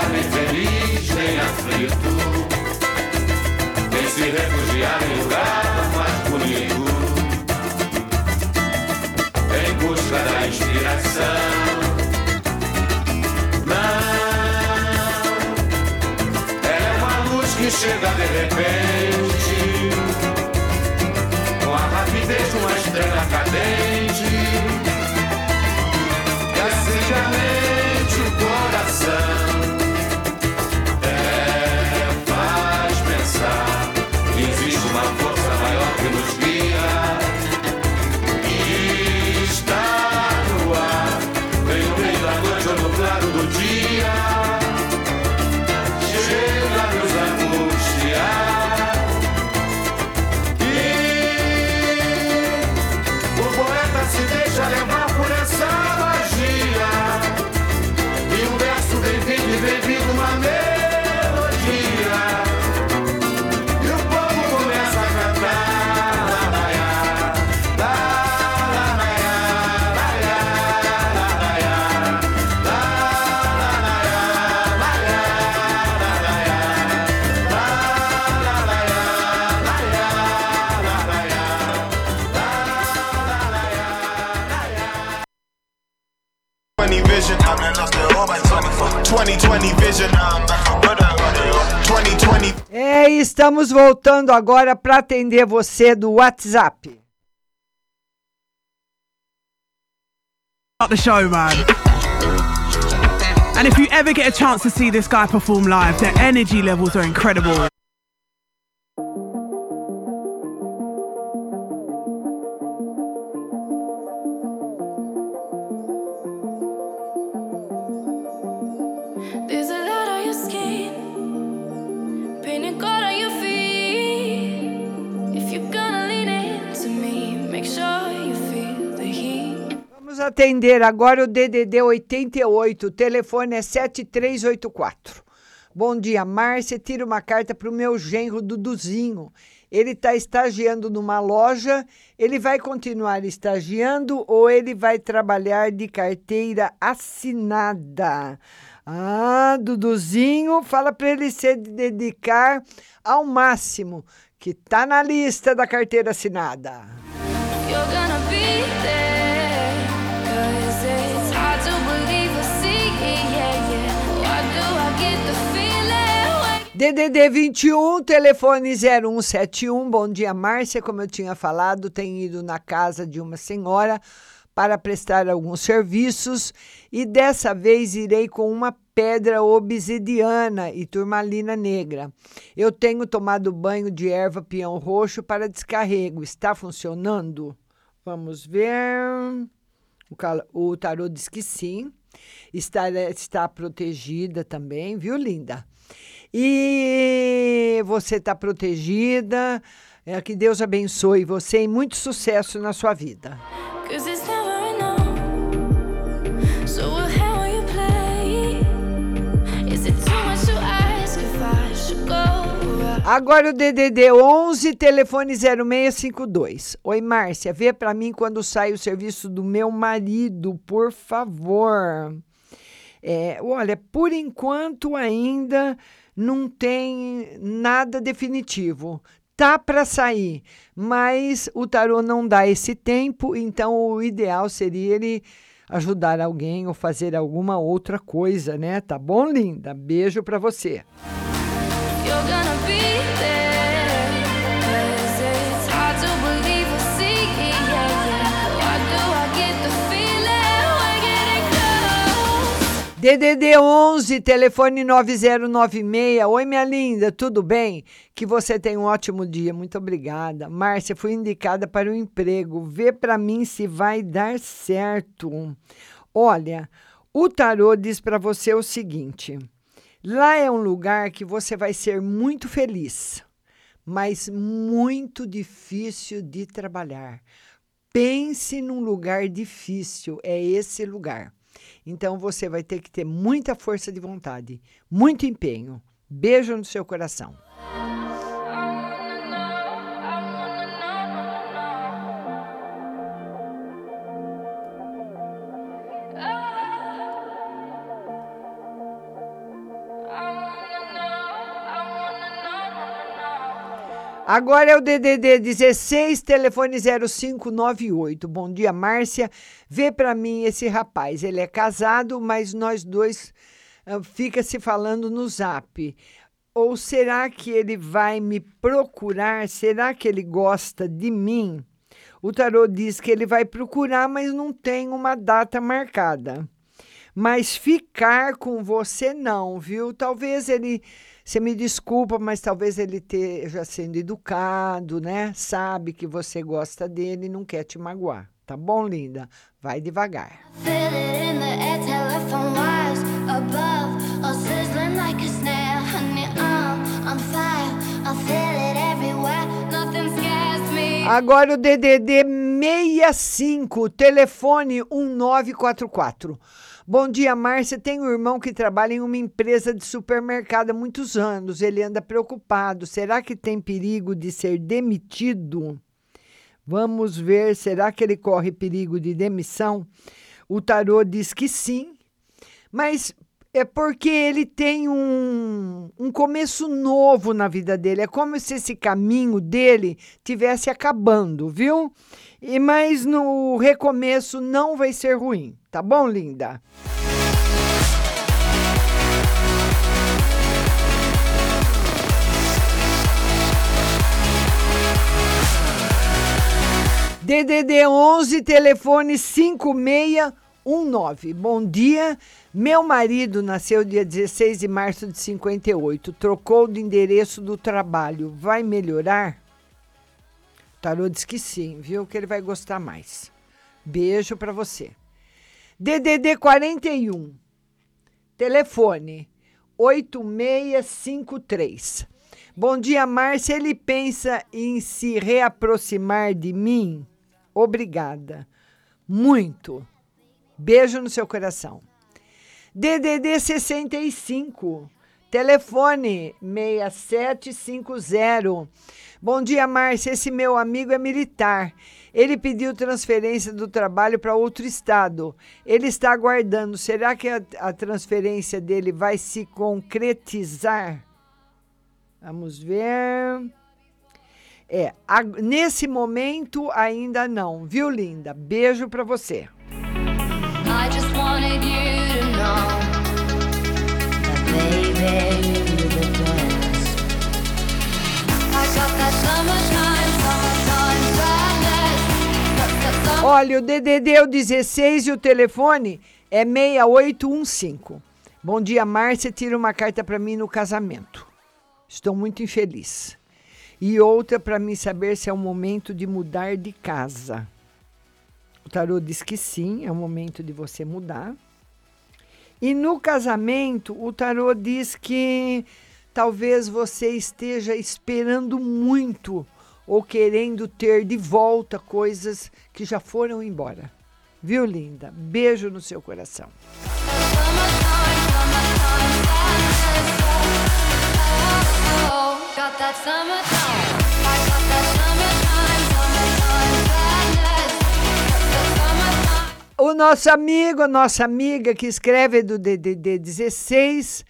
nem 0.07 0.23
feliz 0.23 1.11
nem 1.15 1.41
aflito, 1.41 2.13
nem 3.93 4.09
se 4.09 4.23
refugiar 4.31 5.03
em 5.03 5.23
lugar 5.23 5.65
mais 5.97 6.19
bonito. 6.29 6.85
Em 9.59 9.73
busca 9.75 10.19
da 10.19 10.47
inspiração. 10.47 11.49
Não, 13.67 13.77
ela 16.69 16.89
é 16.89 16.93
uma 16.99 17.17
luz 17.33 17.51
que 17.55 17.71
chega 17.71 18.09
de 18.15 18.27
repente 18.39 19.59
com 21.65 21.75
a 21.75 21.77
rapidez 21.79 22.51
de 22.51 22.57
uma 22.59 22.73
estrela 22.73 23.27
cadente 23.31 24.29
acende 26.69 27.15
a 27.15 27.29
mente 27.29 28.21
o 28.21 28.31
coração. 28.33 29.38
Estamos 93.39 93.71
voltando 93.71 94.33
agora 94.33 94.75
para 94.75 94.97
atender 94.97 95.47
você 95.47 95.95
do 95.95 96.11
WhatsApp. 96.11 97.01
Start 100.75 100.91
the 100.91 100.97
show, 100.97 101.29
man. 101.29 101.55
And 103.57 103.69
if 103.69 103.79
you 103.79 103.87
ever 103.93 104.13
get 104.13 104.27
a 104.27 104.33
chance 104.33 104.65
to 104.65 104.71
see 104.71 104.91
this 104.91 105.07
guy 105.07 105.29
perform 105.29 105.69
live, 105.69 106.01
the 106.01 106.09
energy 106.21 106.63
levels 106.63 106.97
are 106.97 107.05
incredible. 107.07 107.69
Atender 130.29 130.83
agora 130.83 131.25
o 131.25 131.27
DDD 131.27 131.83
88, 131.83 132.87
o 132.87 132.91
telefone 132.91 133.57
é 133.57 133.63
7384. 133.63 135.25
Bom 135.75 135.99
dia, 135.99 136.25
Márcia. 136.25 136.79
Tira 136.79 137.05
uma 137.05 137.21
carta 137.21 137.55
para 137.55 137.69
o 137.69 137.73
meu 137.73 137.99
genro 137.99 138.43
Duduzinho. 138.43 139.33
Ele 139.71 139.91
está 139.91 140.15
estagiando 140.15 140.91
numa 140.91 141.21
loja. 141.21 141.85
Ele 142.19 142.39
vai 142.39 142.59
continuar 142.59 143.25
estagiando 143.25 144.25
ou 144.27 144.51
ele 144.51 144.75
vai 144.75 144.99
trabalhar 144.99 145.71
de 145.71 145.89
carteira 145.89 146.73
assinada? 146.81 148.39
Ah, 148.85 149.59
Duduzinho, 149.61 150.63
fala 150.63 150.93
para 150.93 151.11
ele 151.11 151.31
se 151.31 151.55
dedicar 151.57 152.63
ao 153.05 153.25
máximo, 153.25 154.05
que 154.39 154.55
tá 154.55 154.87
na 154.87 155.03
lista 155.03 155.55
da 155.55 155.67
carteira 155.67 156.11
assinada. 156.11 156.87
You're 157.69 157.85
gonna 157.93 158.18
DDD 166.79 167.29
21, 167.29 168.05
telefone 168.05 168.73
0171. 168.77 169.91
Bom 169.91 170.07
dia, 170.07 170.33
Márcia. 170.33 170.81
Como 170.81 171.03
eu 171.03 171.09
tinha 171.09 171.35
falado, 171.35 171.91
tenho 171.91 172.17
ido 172.19 172.41
na 172.41 172.61
casa 172.61 173.05
de 173.05 173.21
uma 173.21 173.37
senhora 173.37 174.01
para 174.55 174.79
prestar 174.79 175.29
alguns 175.29 175.61
serviços 175.61 176.55
e 176.93 177.05
dessa 177.05 177.53
vez 177.53 177.97
irei 177.97 178.29
com 178.29 178.49
uma 178.49 178.71
pedra 178.95 179.43
obsidiana 179.43 180.71
e 180.71 180.87
turmalina 180.87 181.57
negra. 181.57 182.13
Eu 182.57 182.71
tenho 182.71 183.05
tomado 183.09 183.51
banho 183.51 183.91
de 183.91 184.09
erva 184.09 184.41
peão 184.41 184.79
roxo 184.79 185.21
para 185.21 185.49
descarrego. 185.49 186.23
Está 186.23 186.55
funcionando? 186.55 187.57
Vamos 188.05 188.47
ver. 188.47 189.49
O, 190.09 190.71
o 190.71 190.77
tarô 190.77 191.09
diz 191.09 191.29
que 191.29 191.43
sim. 191.43 191.93
Está, 192.55 192.89
está 192.89 193.49
protegida 193.49 194.45
também, 194.45 194.97
viu, 194.97 195.17
linda? 195.17 195.67
E 196.33 197.83
você 197.85 198.17
está 198.17 198.35
protegida. 198.35 199.63
É, 200.05 200.21
que 200.23 200.35
Deus 200.35 200.63
abençoe 200.63 201.25
você 201.25 201.63
e 201.63 201.69
muito 201.69 201.97
sucesso 201.97 202.59
na 202.59 202.73
sua 202.73 202.95
vida. 202.95 203.39
Agora 213.05 213.49
o 213.49 213.53
DDD 213.55 214.13
11, 214.13 214.75
telefone 214.77 215.35
0652. 215.35 216.77
Oi, 216.85 217.01
Márcia, 217.01 217.55
vê 217.55 217.73
para 217.73 217.95
mim 217.95 218.13
quando 218.13 218.43
sai 218.43 218.73
o 218.75 218.79
serviço 218.79 219.31
do 219.31 219.43
meu 219.43 219.71
marido, 219.71 220.61
por 220.67 220.93
favor. 220.93 222.15
É, 223.03 223.39
olha, 223.43 223.77
por 223.77 224.13
enquanto 224.13 224.97
ainda 224.97 225.77
não 226.17 226.49
tem 226.49 227.39
nada 227.41 228.01
definitivo. 228.01 229.03
Tá 229.37 229.57
para 229.57 229.85
sair, 229.85 230.43
mas 230.75 231.49
o 231.55 231.65
tarô 231.65 232.03
não 232.03 232.27
dá 232.27 232.49
esse 232.49 232.75
tempo, 232.75 233.37
então 233.37 233.73
o 233.73 234.03
ideal 234.03 234.49
seria 234.49 234.97
ele 234.97 235.23
ajudar 235.71 236.21
alguém 236.21 236.67
ou 236.67 236.75
fazer 236.75 237.15
alguma 237.15 237.57
outra 237.57 238.01
coisa, 238.01 238.59
né? 238.59 238.81
Tá 238.81 238.99
bom, 238.99 239.27
linda? 239.31 239.73
Beijo 239.73 240.25
para 240.25 240.39
você. 240.39 240.83
DDD 253.01 253.57
11, 253.57 254.21
telefone 254.23 254.83
9096. 254.83 256.25
Oi, 256.27 256.45
minha 256.45 256.65
linda, 256.65 257.13
tudo 257.13 257.45
bem? 257.45 257.85
Que 258.13 258.27
você 258.27 258.59
tenha 258.59 258.81
um 258.81 258.83
ótimo 258.83 259.25
dia. 259.25 259.55
Muito 259.55 259.79
obrigada. 259.79 260.51
Márcia, 260.51 260.97
fui 260.97 261.13
indicada 261.13 261.69
para 261.69 261.89
o 261.89 261.95
emprego. 261.95 262.61
Vê 262.61 262.93
para 262.93 263.17
mim 263.17 263.45
se 263.45 263.69
vai 263.69 264.03
dar 264.03 264.41
certo. 264.41 265.57
Olha, 266.13 266.69
o 267.15 267.29
tarô 267.29 267.77
diz 267.77 268.01
para 268.01 268.19
você 268.19 268.53
o 268.53 268.65
seguinte: 268.65 269.39
lá 270.03 270.35
é 270.35 270.51
um 270.51 270.61
lugar 270.61 271.13
que 271.13 271.25
você 271.25 271.57
vai 271.57 271.73
ser 271.73 272.03
muito 272.03 272.49
feliz, 272.49 273.23
mas 273.87 274.29
muito 274.29 275.25
difícil 275.25 276.21
de 276.21 276.47
trabalhar. 276.47 277.23
Pense 277.93 278.61
num 278.61 278.81
lugar 278.81 279.29
difícil, 279.29 280.19
é 280.25 280.43
esse 280.43 280.85
lugar. 280.85 281.38
Então 281.87 282.19
você 282.19 282.49
vai 282.49 282.63
ter 282.63 282.81
que 282.81 282.91
ter 282.91 283.05
muita 283.05 283.55
força 283.55 283.91
de 283.93 284.01
vontade, 284.01 284.61
muito 284.91 285.27
empenho. 285.27 285.83
Beijo 286.09 286.57
no 286.57 286.65
seu 286.65 286.85
coração. 286.85 287.37
Agora 304.31 304.73
é 304.73 304.77
o 304.77 304.83
DDD 304.83 305.39
16, 305.39 306.21
telefone 306.21 306.77
0598. 306.79 308.29
Bom 308.29 308.53
dia, 308.53 308.75
Márcia. 308.75 309.31
Vê 309.71 309.91
para 309.91 310.15
mim 310.15 310.45
esse 310.45 310.69
rapaz. 310.69 311.25
Ele 311.25 311.41
é 311.41 311.47
casado, 311.47 312.21
mas 312.21 312.53
nós 312.53 312.85
dois 312.85 313.33
ah, 313.87 314.03
fica 314.03 314.43
se 314.43 314.61
falando 314.61 315.11
no 315.11 315.27
Zap. 315.31 315.97
Ou 316.55 316.77
será 316.77 317.31
que 317.31 317.51
ele 317.51 317.75
vai 317.75 318.21
me 318.21 318.39
procurar? 318.39 319.49
Será 319.49 319.95
que 319.95 320.07
ele 320.07 320.23
gosta 320.23 320.87
de 320.87 321.11
mim? 321.11 321.65
O 322.21 322.31
tarô 322.31 322.67
diz 322.67 323.01
que 323.01 323.11
ele 323.11 323.25
vai 323.25 323.47
procurar, 323.47 324.11
mas 324.11 324.31
não 324.35 324.53
tem 324.53 324.91
uma 324.91 325.15
data 325.15 325.59
marcada. 325.59 326.47
Mas 327.15 327.57
ficar 327.57 328.37
com 328.37 328.63
você 328.63 329.15
não, 329.15 329.59
viu? 329.59 329.95
Talvez 329.95 330.51
ele 330.51 330.83
você 331.29 331.41
me 331.41 331.55
desculpa, 331.55 332.19
mas 332.19 332.41
talvez 332.41 332.79
ele 332.79 332.97
esteja 332.97 333.63
sendo 333.63 333.97
educado, 333.97 334.99
né? 334.99 335.31
Sabe 335.35 335.93
que 335.93 336.07
você 336.07 336.43
gosta 336.43 336.89
dele 336.89 337.27
e 337.27 337.29
não 337.29 337.45
quer 337.45 337.65
te 337.65 337.79
magoar. 337.79 338.31
Tá 338.47 338.57
bom, 338.57 338.89
linda? 338.89 339.29
Vai 339.61 339.79
devagar. 339.79 340.41
Agora 351.07 351.53
o 351.53 351.57
DDD 351.59 352.25
65, 352.59 353.91
telefone 353.91 354.83
1944. 354.91 356.41
Bom 356.91 357.07
dia, 357.07 357.37
Márcia. 357.37 357.79
Tenho 357.79 358.05
um 358.05 358.11
irmão 358.11 358.41
que 358.41 358.51
trabalha 358.51 358.95
em 358.95 359.01
uma 359.03 359.19
empresa 359.19 359.75
de 359.75 359.85
supermercado 359.85 360.71
há 360.71 360.73
muitos 360.73 361.19
anos. 361.19 361.61
Ele 361.61 361.83
anda 361.83 362.01
preocupado. 362.01 362.87
Será 362.87 363.21
que 363.21 363.37
tem 363.37 363.61
perigo 363.61 364.15
de 364.15 364.33
ser 364.33 364.59
demitido? 364.59 365.79
Vamos 366.67 367.19
ver. 367.19 367.55
Será 367.55 367.93
que 367.93 368.03
ele 368.03 368.17
corre 368.17 368.51
perigo 368.51 368.99
de 368.99 369.13
demissão? 369.13 369.87
O 370.49 370.63
tarô 370.63 371.05
diz 371.05 371.35
que 371.35 371.47
sim, 371.47 371.93
mas 372.73 373.15
é 373.53 373.67
porque 373.67 374.09
ele 374.09 374.47
tem 374.47 374.89
um, 374.89 375.91
um 375.99 376.11
começo 376.11 376.69
novo 376.69 377.35
na 377.35 377.49
vida 377.49 377.77
dele. 377.77 378.01
É 378.01 378.07
como 378.07 378.41
se 378.41 378.55
esse 378.55 378.75
caminho 378.75 379.43
dele 379.43 379.99
tivesse 380.25 380.71
acabando, 380.71 381.51
viu? 381.51 381.93
E 382.41 382.59
mas 382.59 383.05
no 383.05 383.59
recomeço 383.59 384.41
não 384.41 384.75
vai 384.75 384.95
ser 384.95 385.19
ruim, 385.19 385.58
tá 385.71 385.83
bom, 385.83 386.07
linda? 386.07 386.61
DDD 397.29 397.87
11, 397.87 398.43
telefone 398.43 399.19
5619. 399.19 401.35
Bom 401.35 401.63
dia. 401.63 402.19
Meu 402.55 402.83
marido 402.83 403.43
nasceu 403.43 403.85
dia 403.85 404.03
16 404.03 404.61
de 404.61 404.67
março 404.67 405.07
de 405.07 405.19
58. 405.19 406.11
Trocou 406.15 406.67
de 406.67 406.81
endereço 406.81 407.43
do 407.43 407.59
trabalho. 407.59 408.35
Vai 408.35 408.63
melhorar? 408.63 409.43
O 410.79 410.81
tarô 410.81 411.07
diz 411.07 411.27
que 411.27 411.39
sim, 411.39 411.83
viu? 411.83 412.07
Que 412.07 412.17
ele 412.17 412.27
vai 412.27 412.41
gostar 412.41 412.81
mais. 412.81 413.31
Beijo 413.85 414.35
para 414.35 414.51
você. 414.51 414.93
DDD 415.81 416.37
41. 416.39 417.37
Telefone 418.37 419.31
8653. 419.77 422.09
Bom 422.57 422.77
dia, 422.77 423.07
Márcia. 423.07 423.55
Ele 423.55 423.77
pensa 423.77 424.45
em 424.53 424.81
se 424.81 425.21
reaproximar 425.21 426.35
de 426.35 426.53
mim? 426.53 427.07
Obrigada. 427.55 428.45
Muito. 429.07 429.87
Beijo 430.59 431.01
no 431.01 431.09
seu 431.09 431.29
coração. 431.29 431.81
DDD 432.75 433.39
65, 433.39 434.91
telefone 435.31 436.35
6750. 436.43 438.69
Bom 439.21 439.43
dia, 439.43 439.67
Márcia. 439.67 440.13
Esse 440.13 440.31
meu 440.31 440.57
amigo 440.57 440.93
é 440.93 440.99
militar. 440.99 441.73
Ele 442.15 442.37
pediu 442.37 442.75
transferência 442.75 443.53
do 443.53 443.67
trabalho 443.69 444.19
para 444.19 444.35
outro 444.35 444.65
estado. 444.65 445.35
Ele 445.67 445.89
está 445.89 446.13
aguardando. 446.13 446.79
Será 446.79 447.17
que 447.17 447.29
a, 447.29 447.43
a 447.59 447.73
transferência 447.73 448.61
dele 448.61 448.93
vai 448.93 449.19
se 449.19 449.45
concretizar? 449.47 451.05
Vamos 452.23 452.59
ver. 452.59 453.51
É, 454.69 454.93
a- 455.07 455.23
nesse 455.23 455.89
momento 455.89 456.71
ainda 456.73 457.27
não, 457.27 457.65
viu, 457.65 457.89
linda? 457.89 458.35
Beijo 458.35 458.89
para 458.89 459.03
você. 459.03 459.49
Olha, 473.23 473.59
o 473.59 473.63
DDD 473.63 474.13
é 474.13 474.23
o 474.23 474.27
16 474.27 475.07
e 475.07 475.13
o 475.13 475.17
telefone 475.17 476.01
é 476.31 476.45
6815. 476.45 478.03
Bom 478.43 478.61
dia, 478.61 478.85
Márcia. 478.85 479.31
Tira 479.31 479.57
uma 479.57 479.73
carta 479.73 480.03
para 480.03 480.19
mim 480.19 480.37
no 480.37 480.49
casamento. 480.49 481.27
Estou 481.89 482.17
muito 482.17 482.43
infeliz. 482.43 483.17
E 483.81 484.01
outra 484.01 484.41
para 484.41 484.59
mim 484.59 484.75
saber 484.75 485.17
se 485.17 485.31
é 485.31 485.33
o 485.33 485.37
momento 485.37 485.95
de 485.95 486.07
mudar 486.07 486.57
de 486.57 486.73
casa. 486.73 487.47
O 488.65 488.69
tarô 488.69 488.99
diz 488.99 489.23
que 489.23 489.37
sim, 489.37 489.87
é 489.87 489.93
o 489.93 489.95
momento 489.95 490.43
de 490.43 490.53
você 490.53 490.85
mudar. 490.85 491.37
E 492.61 492.75
no 492.75 492.99
casamento, 492.99 493.97
o 494.01 494.13
tarô 494.13 494.53
diz 494.53 494.97
que 494.97 495.65
talvez 496.13 496.69
você 496.69 497.11
esteja 497.11 497.77
esperando 497.77 498.59
muito 498.59 499.47
ou 499.87 500.03
querendo 500.03 500.67
ter 500.67 501.05
de 501.05 501.17
volta 501.17 501.79
coisas 501.79 502.51
que 502.73 502.85
já 502.85 502.99
foram 502.99 503.43
embora. 503.43 503.91
Viu, 504.43 504.65
linda? 504.65 505.13
Beijo 505.17 505.71
no 505.71 505.81
seu 505.81 506.03
coração. 506.03 506.49
Oh, 512.11 512.39
got 512.57 512.79
that. 512.79 514.08
O 519.81 519.95
nosso 519.95 520.29
amigo, 520.31 520.83
a 520.83 520.89
nossa 520.89 521.25
amiga 521.25 521.73
que 521.73 521.87
escreve 521.87 522.43
do 522.43 522.59
DDD 522.59 523.19
16. 523.19 524.25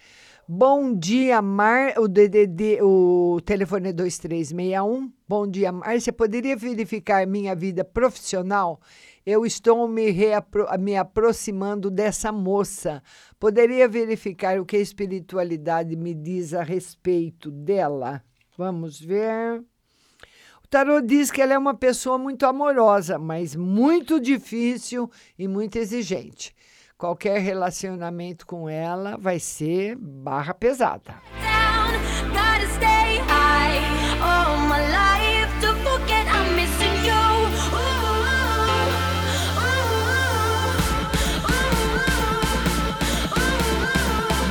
Bom 0.47 0.93
dia, 0.95 1.41
Mar. 1.41 1.93
O 1.97 2.07
DDD, 2.07 2.79
o 2.83 3.39
telefone 3.43 3.89
é 3.89 3.93
2361. 3.93 5.11
Bom 5.27 5.47
dia, 5.47 5.71
Márcia. 5.71 6.13
Poderia 6.13 6.55
verificar 6.55 7.25
minha 7.25 7.55
vida 7.55 7.83
profissional? 7.83 8.79
Eu 9.25 9.43
estou 9.43 9.87
me, 9.87 10.11
reapro- 10.11 10.67
me 10.79 10.95
aproximando 10.95 11.89
dessa 11.89 12.31
moça. 12.31 13.01
Poderia 13.39 13.87
verificar 13.87 14.59
o 14.59 14.65
que 14.65 14.77
a 14.77 14.81
espiritualidade 14.81 15.95
me 15.95 16.13
diz 16.13 16.53
a 16.53 16.61
respeito 16.61 17.49
dela? 17.49 18.23
Vamos 18.55 18.99
ver. 18.99 19.63
Tarô 20.69 21.01
diz 21.01 21.31
que 21.31 21.41
ela 21.41 21.53
é 21.53 21.57
uma 21.57 21.73
pessoa 21.73 22.19
muito 22.19 22.45
amorosa, 22.45 23.17
mas 23.17 23.55
muito 23.55 24.19
difícil 24.19 25.09
e 25.37 25.47
muito 25.47 25.77
exigente. 25.77 26.55
Qualquer 26.95 27.39
relacionamento 27.39 28.45
com 28.45 28.69
ela 28.69 29.17
vai 29.17 29.39
ser 29.39 29.95
barra 29.95 30.53
pesada. 30.53 31.15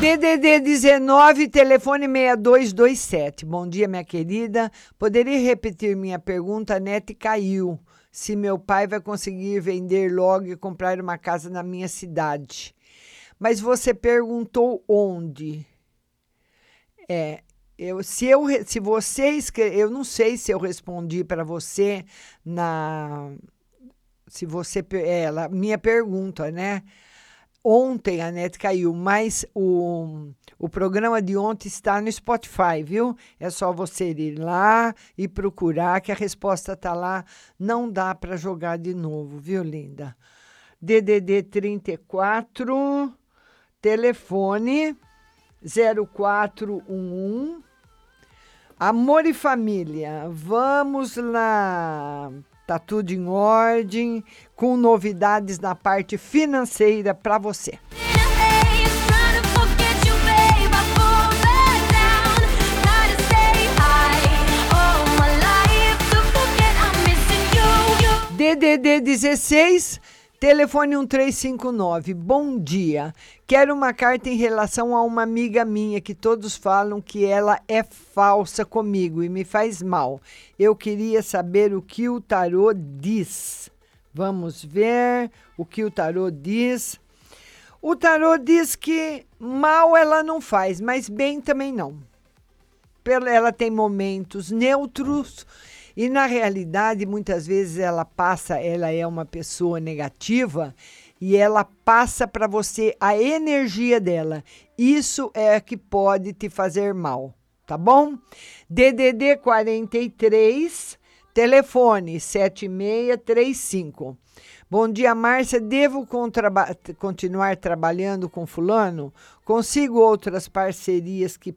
DDD 0.01 0.61
19, 0.61 1.49
telefone 1.49 2.07
6227. 2.07 3.45
Bom 3.45 3.69
dia, 3.69 3.89
minha 3.89 4.05
querida. 4.05 4.71
Poderia 4.97 5.41
repetir 5.41 5.97
minha 5.97 6.21
pergunta? 6.21 6.77
A 6.77 6.81
net 6.81 7.13
caiu. 7.15 7.81
Se 8.13 8.37
meu 8.37 8.61
pai 8.61 8.87
vai 8.87 9.01
conseguir 9.01 9.59
vender 9.59 10.13
logo 10.13 10.47
e 10.47 10.57
comprar 10.57 11.01
uma 11.01 11.19
casa 11.19 11.51
na 11.51 11.65
minha 11.65 11.89
cidade. 11.89 12.73
Mas 13.41 13.59
você 13.59 13.93
perguntou 13.93 14.85
onde? 14.87 15.67
É, 17.09 17.41
eu, 17.77 18.01
se, 18.05 18.27
eu, 18.27 18.45
se 18.65 18.79
você 18.79 19.31
escre- 19.31 19.75
eu 19.75 19.91
não 19.91 20.05
sei 20.05 20.37
se 20.37 20.53
eu 20.53 20.59
respondi 20.61 21.25
para 21.25 21.43
você 21.43 22.05
na 22.45 23.33
se 24.29 24.47
você 24.47 24.85
é, 24.93 25.23
ela, 25.23 25.49
minha 25.49 25.79
pergunta, 25.79 26.53
né? 26.53 26.83
Ontem 27.71 28.23
a 28.23 28.33
net 28.33 28.59
caiu, 28.59 28.95
mas 28.95 29.45
o, 29.55 30.31
o 30.59 30.71
programa 30.71 31.21
de 31.21 31.37
ontem 31.37 31.69
está 31.69 32.01
no 32.01 32.11
Spotify, 32.11 32.83
viu? 32.83 33.15
É 33.39 33.51
só 33.51 33.75
você 33.75 34.13
ir 34.13 34.39
lá 34.39 34.95
e 35.19 35.29
procurar, 35.29 36.01
que 36.01 36.11
a 36.11 36.15
resposta 36.15 36.73
está 36.73 36.95
lá. 36.95 37.27
Não 37.59 37.87
dá 37.87 38.15
para 38.15 38.39
jogar 38.39 38.79
de 38.79 38.95
novo, 38.95 39.37
viu, 39.37 39.63
linda? 39.63 40.17
DDD 40.81 41.43
34, 41.43 43.13
telefone 43.83 44.97
0411. 45.63 47.63
Amor 48.81 49.27
e 49.27 49.35
família, 49.35 50.27
vamos 50.31 51.19
lá. 51.19 52.33
Tá 52.69 52.79
tudo 52.79 53.13
em 53.13 53.27
ordem, 53.27 54.23
com 54.55 54.77
novidades 54.77 55.59
na 55.59 55.75
parte 55.75 56.19
financeira 56.19 57.15
para 57.15 57.39
você. 57.39 57.79
DDD 68.37 69.01
16, 69.01 69.99
telefone 70.41 70.97
1359. 70.97 72.15
Bom 72.15 72.59
dia. 72.59 73.13
Quero 73.47 73.75
uma 73.75 73.93
carta 73.93 74.29
em 74.29 74.37
relação 74.37 74.95
a 74.95 75.03
uma 75.03 75.23
amiga 75.23 75.65
minha 75.65 76.01
que 76.01 76.15
todos 76.15 76.57
falam 76.57 77.01
que 77.01 77.25
ela 77.25 77.61
é 77.67 77.83
falsa 77.83 78.65
comigo 78.65 79.23
e 79.23 79.29
me 79.29 79.45
faz 79.45 79.83
mal. 79.83 80.21
Eu 80.57 80.77
queria 80.77 81.23
saber 81.23 81.75
o 81.75 81.83
que 81.83 82.09
o 82.09 82.21
tarô 82.21 82.73
diz. 82.73 83.69
Vamos 84.15 84.65
ver 84.65 85.31
o 85.57 85.65
que 85.65 85.85
o 85.85 85.91
tarô 85.91 86.31
diz. 86.31 87.01
O 87.83 87.97
tarô 87.97 88.39
diz 88.39 88.77
que 88.77 89.27
mal 89.41 89.97
ela 89.97 90.23
não 90.23 90.41
faz, 90.41 90.81
mas 90.81 91.09
bem 91.09 91.41
também 91.41 91.73
não. 91.73 91.97
Ela 93.27 93.53
tem 93.53 93.71
momentos 93.71 94.51
neutros 94.51 95.47
e 95.99 96.09
na 96.09 96.27
realidade 96.27 97.05
muitas 97.05 97.45
vezes 97.45 97.77
ela 97.77 98.05
passa, 98.05 98.61
ela 98.61 98.89
é 98.89 99.05
uma 99.05 99.25
pessoa 99.25 99.81
negativa 99.81 100.73
e 101.21 101.37
ela 101.37 101.65
passa 101.65 102.29
para 102.29 102.47
você 102.47 102.95
a 103.01 103.21
energia 103.21 103.99
dela. 103.99 104.45
Isso 104.79 105.29
é 105.35 105.59
que 105.59 105.77
pode 105.77 106.33
te 106.33 106.49
fazer 106.49 106.95
mal, 106.95 107.35
tá 107.67 107.77
bom? 107.77 108.17
DDD 108.71 109.39
43 109.39 110.97
telefone 111.35 112.21
7635. 112.21 114.17
Bom 114.71 114.89
dia, 114.89 115.17
Márcia. 115.17 115.61
Devo 115.61 116.07
contraba- 116.07 116.77
continuar 117.01 117.57
trabalhando 117.57 118.29
com 118.29 118.47
fulano? 118.47 119.13
Consigo 119.45 119.99
outras 119.99 120.47
parcerias 120.47 121.37
que, 121.37 121.57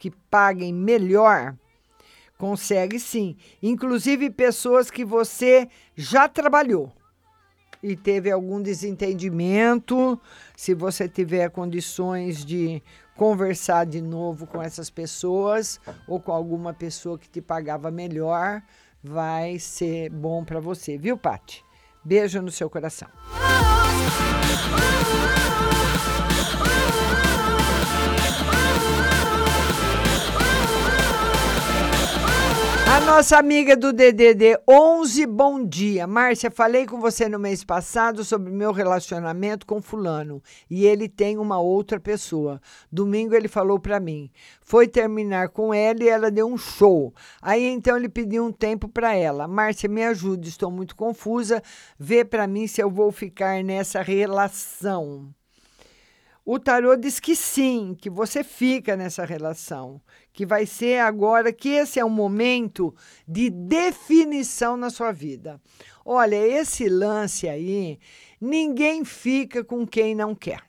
que 0.00 0.10
paguem 0.10 0.74
melhor? 0.74 1.54
Consegue 2.38 3.00
sim. 3.00 3.36
Inclusive 3.60 4.30
pessoas 4.30 4.90
que 4.90 5.04
você 5.04 5.68
já 5.96 6.28
trabalhou 6.28 6.92
e 7.82 7.96
teve 7.96 8.30
algum 8.30 8.62
desentendimento. 8.62 10.20
Se 10.56 10.72
você 10.72 11.08
tiver 11.08 11.50
condições 11.50 12.44
de 12.44 12.82
conversar 13.16 13.84
de 13.84 14.00
novo 14.00 14.46
com 14.46 14.62
essas 14.62 14.88
pessoas 14.88 15.80
ou 16.06 16.20
com 16.20 16.30
alguma 16.30 16.72
pessoa 16.72 17.18
que 17.18 17.28
te 17.28 17.42
pagava 17.42 17.90
melhor, 17.90 18.62
vai 19.02 19.58
ser 19.58 20.08
bom 20.10 20.44
para 20.44 20.60
você, 20.60 20.96
viu, 20.96 21.18
Pati? 21.18 21.64
Beijo 22.04 22.40
no 22.40 22.50
seu 22.50 22.70
coração. 22.70 23.08
Nossa 33.08 33.38
amiga 33.38 33.74
do 33.74 33.90
DDD 33.90 34.60
11, 34.68 35.24
bom 35.24 35.64
dia. 35.64 36.06
Márcia, 36.06 36.50
falei 36.50 36.84
com 36.84 37.00
você 37.00 37.26
no 37.26 37.38
mês 37.38 37.64
passado 37.64 38.22
sobre 38.22 38.52
meu 38.52 38.70
relacionamento 38.70 39.64
com 39.64 39.80
fulano 39.80 40.42
e 40.68 40.84
ele 40.84 41.08
tem 41.08 41.38
uma 41.38 41.58
outra 41.58 41.98
pessoa. 41.98 42.60
Domingo 42.92 43.34
ele 43.34 43.48
falou 43.48 43.78
para 43.78 43.98
mim. 43.98 44.30
Foi 44.60 44.86
terminar 44.86 45.48
com 45.48 45.72
ela 45.72 46.04
e 46.04 46.08
ela 46.08 46.30
deu 46.30 46.46
um 46.46 46.58
show. 46.58 47.14
Aí 47.40 47.66
então 47.66 47.96
ele 47.96 48.10
pediu 48.10 48.44
um 48.44 48.52
tempo 48.52 48.86
para 48.86 49.14
ela. 49.14 49.48
Márcia, 49.48 49.88
me 49.88 50.04
ajude, 50.04 50.50
estou 50.50 50.70
muito 50.70 50.94
confusa. 50.94 51.62
Vê 51.98 52.26
para 52.26 52.46
mim 52.46 52.66
se 52.66 52.82
eu 52.82 52.90
vou 52.90 53.10
ficar 53.10 53.64
nessa 53.64 54.02
relação. 54.02 55.34
O 56.50 56.58
tarô 56.58 56.96
diz 56.96 57.20
que 57.20 57.36
sim, 57.36 57.94
que 57.94 58.08
você 58.08 58.42
fica 58.42 58.96
nessa 58.96 59.22
relação, 59.22 60.00
que 60.32 60.46
vai 60.46 60.64
ser 60.64 60.98
agora 60.98 61.52
que 61.52 61.68
esse 61.68 62.00
é 62.00 62.04
um 62.06 62.08
momento 62.08 62.94
de 63.28 63.50
definição 63.50 64.74
na 64.74 64.88
sua 64.88 65.12
vida. 65.12 65.60
Olha, 66.02 66.36
esse 66.36 66.88
lance 66.88 67.46
aí, 67.46 67.98
ninguém 68.40 69.04
fica 69.04 69.62
com 69.62 69.86
quem 69.86 70.14
não 70.14 70.34
quer. 70.34 70.62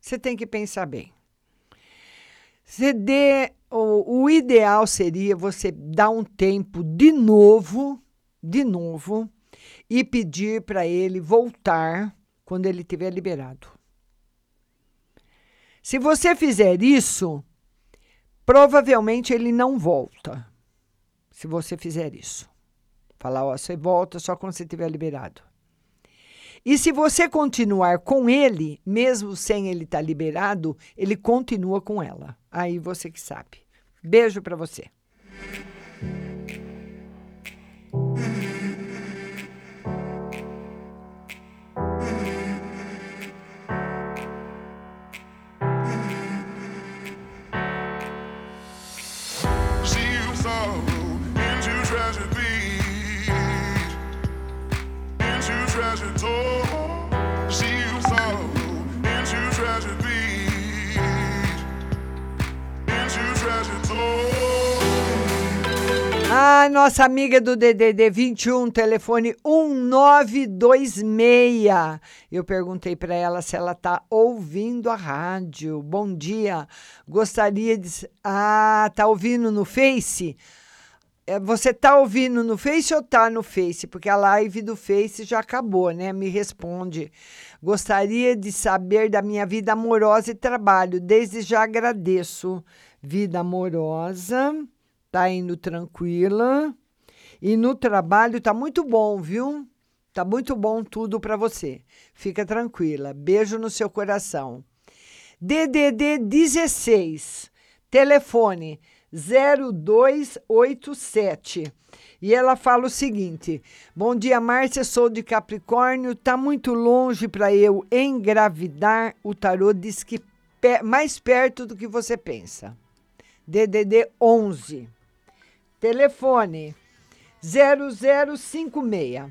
Você 0.00 0.18
tem 0.18 0.36
que 0.36 0.44
pensar 0.44 0.86
bem. 0.86 1.12
Você 2.64 2.92
dê, 2.92 3.52
o, 3.70 4.22
o 4.24 4.28
ideal 4.28 4.88
seria 4.88 5.36
você 5.36 5.70
dar 5.70 6.10
um 6.10 6.24
tempo 6.24 6.82
de 6.82 7.12
novo, 7.12 8.02
de 8.42 8.64
novo, 8.64 9.30
e 9.88 10.02
pedir 10.02 10.62
para 10.62 10.84
ele 10.84 11.20
voltar 11.20 12.12
quando 12.44 12.66
ele 12.66 12.82
tiver 12.82 13.10
liberado. 13.10 13.75
Se 15.86 16.00
você 16.00 16.34
fizer 16.34 16.82
isso, 16.82 17.44
provavelmente 18.44 19.32
ele 19.32 19.52
não 19.52 19.78
volta. 19.78 20.44
Se 21.30 21.46
você 21.46 21.76
fizer 21.76 22.12
isso. 22.12 22.50
Falar, 23.20 23.44
ó, 23.44 23.56
você 23.56 23.76
volta 23.76 24.18
só 24.18 24.34
quando 24.34 24.52
você 24.52 24.64
estiver 24.64 24.90
liberado. 24.90 25.40
E 26.64 26.76
se 26.76 26.90
você 26.90 27.28
continuar 27.28 28.00
com 28.00 28.28
ele, 28.28 28.80
mesmo 28.84 29.36
sem 29.36 29.68
ele 29.68 29.84
estar 29.84 30.00
liberado, 30.00 30.76
ele 30.96 31.14
continua 31.14 31.80
com 31.80 32.02
ela. 32.02 32.36
Aí 32.50 32.80
você 32.80 33.08
que 33.08 33.20
sabe. 33.20 33.64
Beijo 34.02 34.42
para 34.42 34.56
você. 34.56 34.90
Ah, 66.38 66.68
nossa 66.70 67.02
amiga 67.02 67.40
do 67.40 67.56
DDD 67.56 68.10
21, 68.10 68.70
telefone 68.70 69.34
1926. 69.42 71.98
Eu 72.30 72.44
perguntei 72.44 72.94
para 72.94 73.14
ela 73.14 73.40
se 73.40 73.56
ela 73.56 73.74
tá 73.74 74.02
ouvindo 74.10 74.90
a 74.90 74.96
rádio. 74.96 75.82
Bom 75.82 76.14
dia. 76.14 76.68
Gostaria 77.08 77.78
de. 77.78 77.88
Ah, 78.22 78.92
tá 78.94 79.06
ouvindo 79.06 79.50
no 79.50 79.64
Face? 79.64 80.36
É, 81.26 81.40
Você 81.40 81.72
tá 81.72 81.98
ouvindo 81.98 82.44
no 82.44 82.58
Face 82.58 82.94
ou 82.94 83.02
tá 83.02 83.30
no 83.30 83.42
Face? 83.42 83.86
Porque 83.86 84.10
a 84.10 84.16
live 84.16 84.60
do 84.60 84.76
Face 84.76 85.24
já 85.24 85.38
acabou, 85.38 85.90
né? 85.90 86.12
Me 86.12 86.28
responde. 86.28 87.10
Gostaria 87.62 88.36
de 88.36 88.52
saber 88.52 89.08
da 89.08 89.22
minha 89.22 89.46
vida 89.46 89.72
amorosa 89.72 90.32
e 90.32 90.34
trabalho. 90.34 91.00
Desde 91.00 91.40
já 91.40 91.62
agradeço. 91.62 92.62
Vida 93.02 93.40
amorosa. 93.40 94.54
Tá 95.10 95.28
indo 95.30 95.56
tranquila. 95.56 96.74
E 97.40 97.56
no 97.56 97.74
trabalho 97.74 98.40
tá 98.40 98.52
muito 98.54 98.84
bom, 98.84 99.20
viu? 99.20 99.66
Tá 100.12 100.24
muito 100.24 100.56
bom 100.56 100.82
tudo 100.82 101.20
para 101.20 101.36
você. 101.36 101.82
Fica 102.14 102.44
tranquila. 102.46 103.12
Beijo 103.12 103.58
no 103.58 103.68
seu 103.70 103.90
coração. 103.90 104.64
DDD 105.40 106.18
16. 106.18 107.50
Telefone 107.90 108.80
0287. 109.12 111.72
E 112.20 112.34
ela 112.34 112.56
fala 112.56 112.86
o 112.86 112.90
seguinte: 112.90 113.62
Bom 113.94 114.14
dia, 114.14 114.40
Márcia, 114.40 114.84
sou 114.84 115.08
de 115.08 115.22
Capricórnio, 115.22 116.14
tá 116.14 116.36
muito 116.36 116.74
longe 116.74 117.28
para 117.28 117.54
eu 117.54 117.86
engravidar. 117.92 119.14
O 119.22 119.34
tarô 119.34 119.72
diz 119.72 120.02
que 120.02 120.18
pe- 120.60 120.82
mais 120.82 121.18
perto 121.18 121.66
do 121.66 121.76
que 121.76 121.86
você 121.86 122.16
pensa. 122.16 122.76
DDD 123.46 124.08
11. 124.20 124.88
Telefone 125.78 126.74
0056. 127.42 129.30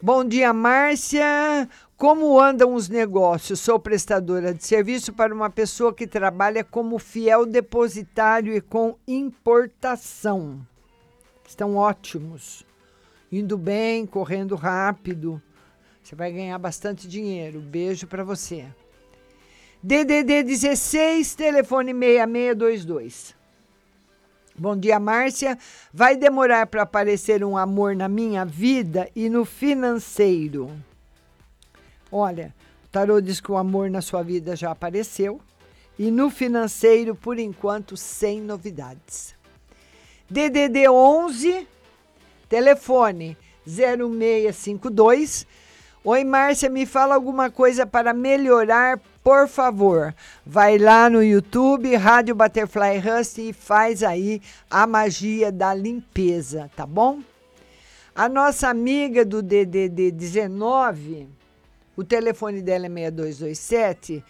Bom 0.00 0.22
dia, 0.22 0.52
Márcia. 0.52 1.66
Como 1.96 2.38
andam 2.38 2.74
os 2.74 2.90
negócios? 2.90 3.58
Sou 3.58 3.80
prestadora 3.80 4.52
de 4.52 4.64
serviço 4.64 5.14
para 5.14 5.34
uma 5.34 5.48
pessoa 5.48 5.94
que 5.94 6.06
trabalha 6.06 6.62
como 6.62 6.98
fiel 6.98 7.46
depositário 7.46 8.54
e 8.54 8.60
com 8.60 8.96
importação. 9.08 10.60
Estão 11.48 11.74
ótimos. 11.74 12.66
Indo 13.32 13.56
bem, 13.56 14.04
correndo 14.06 14.54
rápido. 14.56 15.42
Você 16.02 16.14
vai 16.14 16.30
ganhar 16.30 16.58
bastante 16.58 17.08
dinheiro. 17.08 17.60
Beijo 17.60 18.06
para 18.06 18.22
você. 18.22 18.66
DDD 19.82 20.42
16, 20.42 21.34
telefone 21.34 21.94
6622. 21.94 23.37
Bom 24.58 24.76
dia, 24.76 24.98
Márcia. 24.98 25.56
Vai 25.94 26.16
demorar 26.16 26.66
para 26.66 26.82
aparecer 26.82 27.44
um 27.44 27.56
amor 27.56 27.94
na 27.94 28.08
minha 28.08 28.44
vida 28.44 29.08
e 29.14 29.28
no 29.28 29.44
financeiro. 29.44 30.68
Olha, 32.10 32.52
o 32.84 32.88
tarô 32.88 33.20
diz 33.20 33.40
que 33.40 33.52
o 33.52 33.56
amor 33.56 33.88
na 33.88 34.00
sua 34.00 34.24
vida 34.24 34.56
já 34.56 34.72
apareceu 34.72 35.40
e 35.96 36.10
no 36.10 36.28
financeiro, 36.28 37.14
por 37.14 37.38
enquanto, 37.38 37.96
sem 37.96 38.40
novidades. 38.40 39.32
DDD 40.28 40.88
11, 40.88 41.68
telefone 42.48 43.36
0652. 43.64 45.46
Oi, 46.02 46.24
Márcia, 46.24 46.68
me 46.68 46.84
fala 46.84 47.14
alguma 47.14 47.48
coisa 47.48 47.86
para 47.86 48.12
melhorar, 48.12 49.00
por 49.22 49.48
favor. 49.48 50.14
Vai 50.44 50.78
lá 50.78 51.10
no 51.10 51.22
YouTube, 51.22 51.94
Rádio 51.96 52.34
Butterfly 52.34 52.98
Rust 52.98 53.38
e 53.38 53.52
faz 53.52 54.02
aí 54.02 54.40
a 54.70 54.86
magia 54.86 55.52
da 55.52 55.74
limpeza, 55.74 56.70
tá 56.74 56.86
bom? 56.86 57.20
A 58.14 58.28
nossa 58.28 58.68
amiga 58.68 59.24
do 59.24 59.42
DDD 59.42 60.10
19, 60.10 61.28
o 61.96 62.02
telefone 62.02 62.60
dela 62.60 62.86
é 62.86 62.88
6227. 62.88 64.24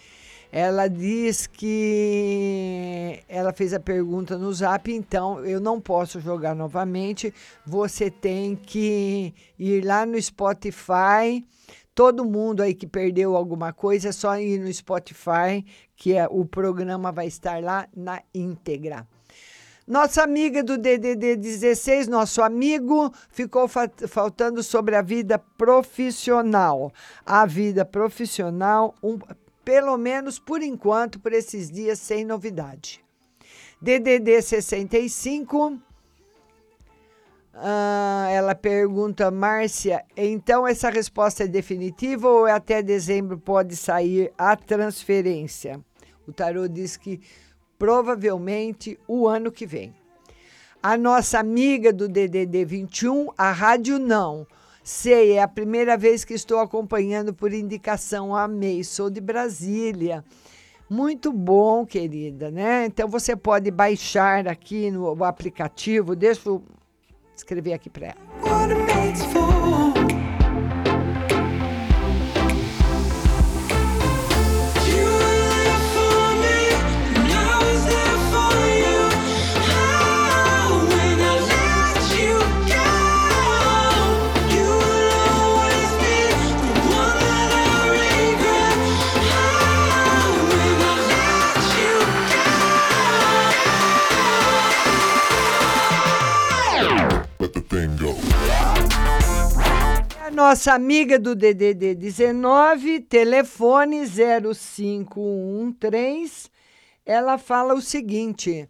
Ela 0.50 0.88
diz 0.88 1.46
que 1.46 3.22
ela 3.28 3.52
fez 3.52 3.74
a 3.74 3.80
pergunta 3.80 4.38
no 4.38 4.52
zap, 4.52 4.90
então 4.90 5.44
eu 5.44 5.60
não 5.60 5.78
posso 5.78 6.20
jogar 6.20 6.54
novamente. 6.54 7.32
Você 7.66 8.10
tem 8.10 8.56
que 8.56 9.34
ir 9.58 9.84
lá 9.84 10.06
no 10.06 10.20
Spotify. 10.20 11.44
Todo 11.98 12.24
mundo 12.24 12.62
aí 12.62 12.74
que 12.76 12.86
perdeu 12.86 13.34
alguma 13.34 13.72
coisa, 13.72 14.10
é 14.10 14.12
só 14.12 14.38
ir 14.38 14.60
no 14.60 14.72
Spotify, 14.72 15.66
que 15.96 16.14
é, 16.16 16.28
o 16.30 16.44
programa 16.44 17.10
vai 17.10 17.26
estar 17.26 17.60
lá 17.60 17.88
na 17.92 18.22
íntegra. 18.32 19.04
Nossa 19.84 20.22
amiga 20.22 20.62
do 20.62 20.78
DDD 20.78 21.34
16, 21.34 22.06
nosso 22.06 22.40
amigo, 22.40 23.12
ficou 23.28 23.66
fa- 23.66 23.90
faltando 24.06 24.62
sobre 24.62 24.94
a 24.94 25.02
vida 25.02 25.40
profissional. 25.40 26.92
A 27.26 27.44
vida 27.44 27.84
profissional, 27.84 28.94
um- 29.02 29.18
pelo 29.64 29.98
menos 29.98 30.38
por 30.38 30.62
enquanto, 30.62 31.18
por 31.18 31.32
esses 31.32 31.68
dias, 31.68 31.98
sem 31.98 32.24
novidade. 32.24 33.04
DDD 33.82 34.40
65. 34.40 35.76
Ah, 37.60 38.28
ela 38.30 38.54
pergunta, 38.54 39.32
Márcia, 39.32 40.04
então 40.16 40.64
essa 40.64 40.88
resposta 40.90 41.42
é 41.42 41.48
definitiva 41.48 42.28
ou 42.28 42.46
até 42.46 42.80
dezembro 42.80 43.36
pode 43.36 43.74
sair 43.74 44.32
a 44.38 44.54
transferência? 44.54 45.80
O 46.24 46.32
tarô 46.32 46.68
diz 46.68 46.96
que 46.96 47.20
provavelmente 47.76 48.96
o 49.08 49.26
ano 49.26 49.50
que 49.50 49.66
vem. 49.66 49.92
A 50.80 50.96
nossa 50.96 51.40
amiga 51.40 51.92
do 51.92 52.08
DDD 52.08 52.64
21, 52.64 53.30
a 53.36 53.50
rádio 53.50 53.98
não. 53.98 54.46
Sei, 54.84 55.32
é 55.32 55.42
a 55.42 55.48
primeira 55.48 55.96
vez 55.96 56.24
que 56.24 56.34
estou 56.34 56.60
acompanhando 56.60 57.34
por 57.34 57.52
indicação. 57.52 58.36
Amei, 58.36 58.84
sou 58.84 59.10
de 59.10 59.20
Brasília. 59.20 60.24
Muito 60.88 61.32
bom, 61.32 61.84
querida, 61.84 62.52
né? 62.52 62.86
Então 62.86 63.08
você 63.08 63.34
pode 63.34 63.68
baixar 63.72 64.46
aqui 64.46 64.92
no 64.92 65.24
aplicativo, 65.24 66.14
deixa 66.14 66.48
o 67.38 67.44
Escrevi 67.44 67.72
aqui 67.72 67.88
para 67.88 68.08
ela. 68.08 69.57
Nossa 100.38 100.72
amiga 100.72 101.18
do 101.18 101.34
DDD 101.34 101.96
19, 101.96 103.00
telefone 103.00 104.06
0513, 104.06 106.48
ela 107.04 107.36
fala 107.36 107.74
o 107.74 107.82
seguinte: 107.82 108.68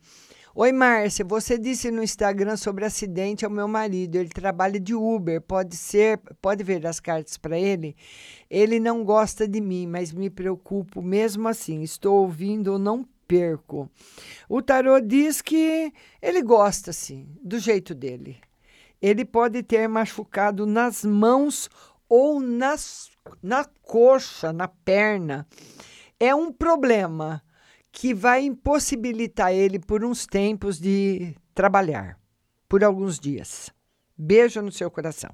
Oi, 0.54 0.72
Márcia, 0.72 1.26
você 1.26 1.58
disse 1.58 1.90
no 1.90 2.02
Instagram 2.02 2.56
sobre 2.56 2.86
acidente 2.86 3.44
ao 3.44 3.50
meu 3.50 3.68
marido. 3.68 4.16
Ele 4.16 4.30
trabalha 4.30 4.80
de 4.80 4.94
Uber. 4.94 5.42
Pode 5.42 5.76
ser, 5.76 6.18
pode 6.40 6.64
ver 6.64 6.86
as 6.86 7.00
cartas 7.00 7.36
para 7.36 7.58
ele? 7.58 7.94
Ele 8.48 8.80
não 8.80 9.04
gosta 9.04 9.46
de 9.46 9.60
mim, 9.60 9.86
mas 9.86 10.10
me 10.10 10.30
preocupo 10.30 11.02
mesmo 11.02 11.48
assim. 11.48 11.82
Estou 11.82 12.22
ouvindo 12.22 12.72
ou 12.72 12.78
não 12.78 13.06
perco. 13.26 13.90
O 14.48 14.62
tarô 14.62 14.98
diz 15.00 15.42
que 15.42 15.92
ele 16.22 16.40
gosta, 16.40 16.94
sim, 16.94 17.28
do 17.44 17.58
jeito 17.58 17.94
dele. 17.94 18.38
Ele 19.00 19.24
pode 19.24 19.62
ter 19.62 19.88
machucado 19.88 20.66
nas 20.66 21.04
mãos 21.04 21.68
ou 22.08 22.40
nas, 22.40 23.10
na 23.42 23.64
coxa, 23.82 24.52
na 24.52 24.66
perna. 24.66 25.46
É 26.18 26.34
um 26.34 26.52
problema 26.52 27.42
que 27.92 28.14
vai 28.14 28.42
impossibilitar 28.42 29.52
ele 29.52 29.78
por 29.78 30.04
uns 30.04 30.26
tempos 30.26 30.78
de 30.78 31.34
trabalhar, 31.54 32.18
por 32.68 32.82
alguns 32.82 33.18
dias. 33.18 33.70
Beijo 34.16 34.62
no 34.62 34.72
seu 34.72 34.90
coração. 34.90 35.30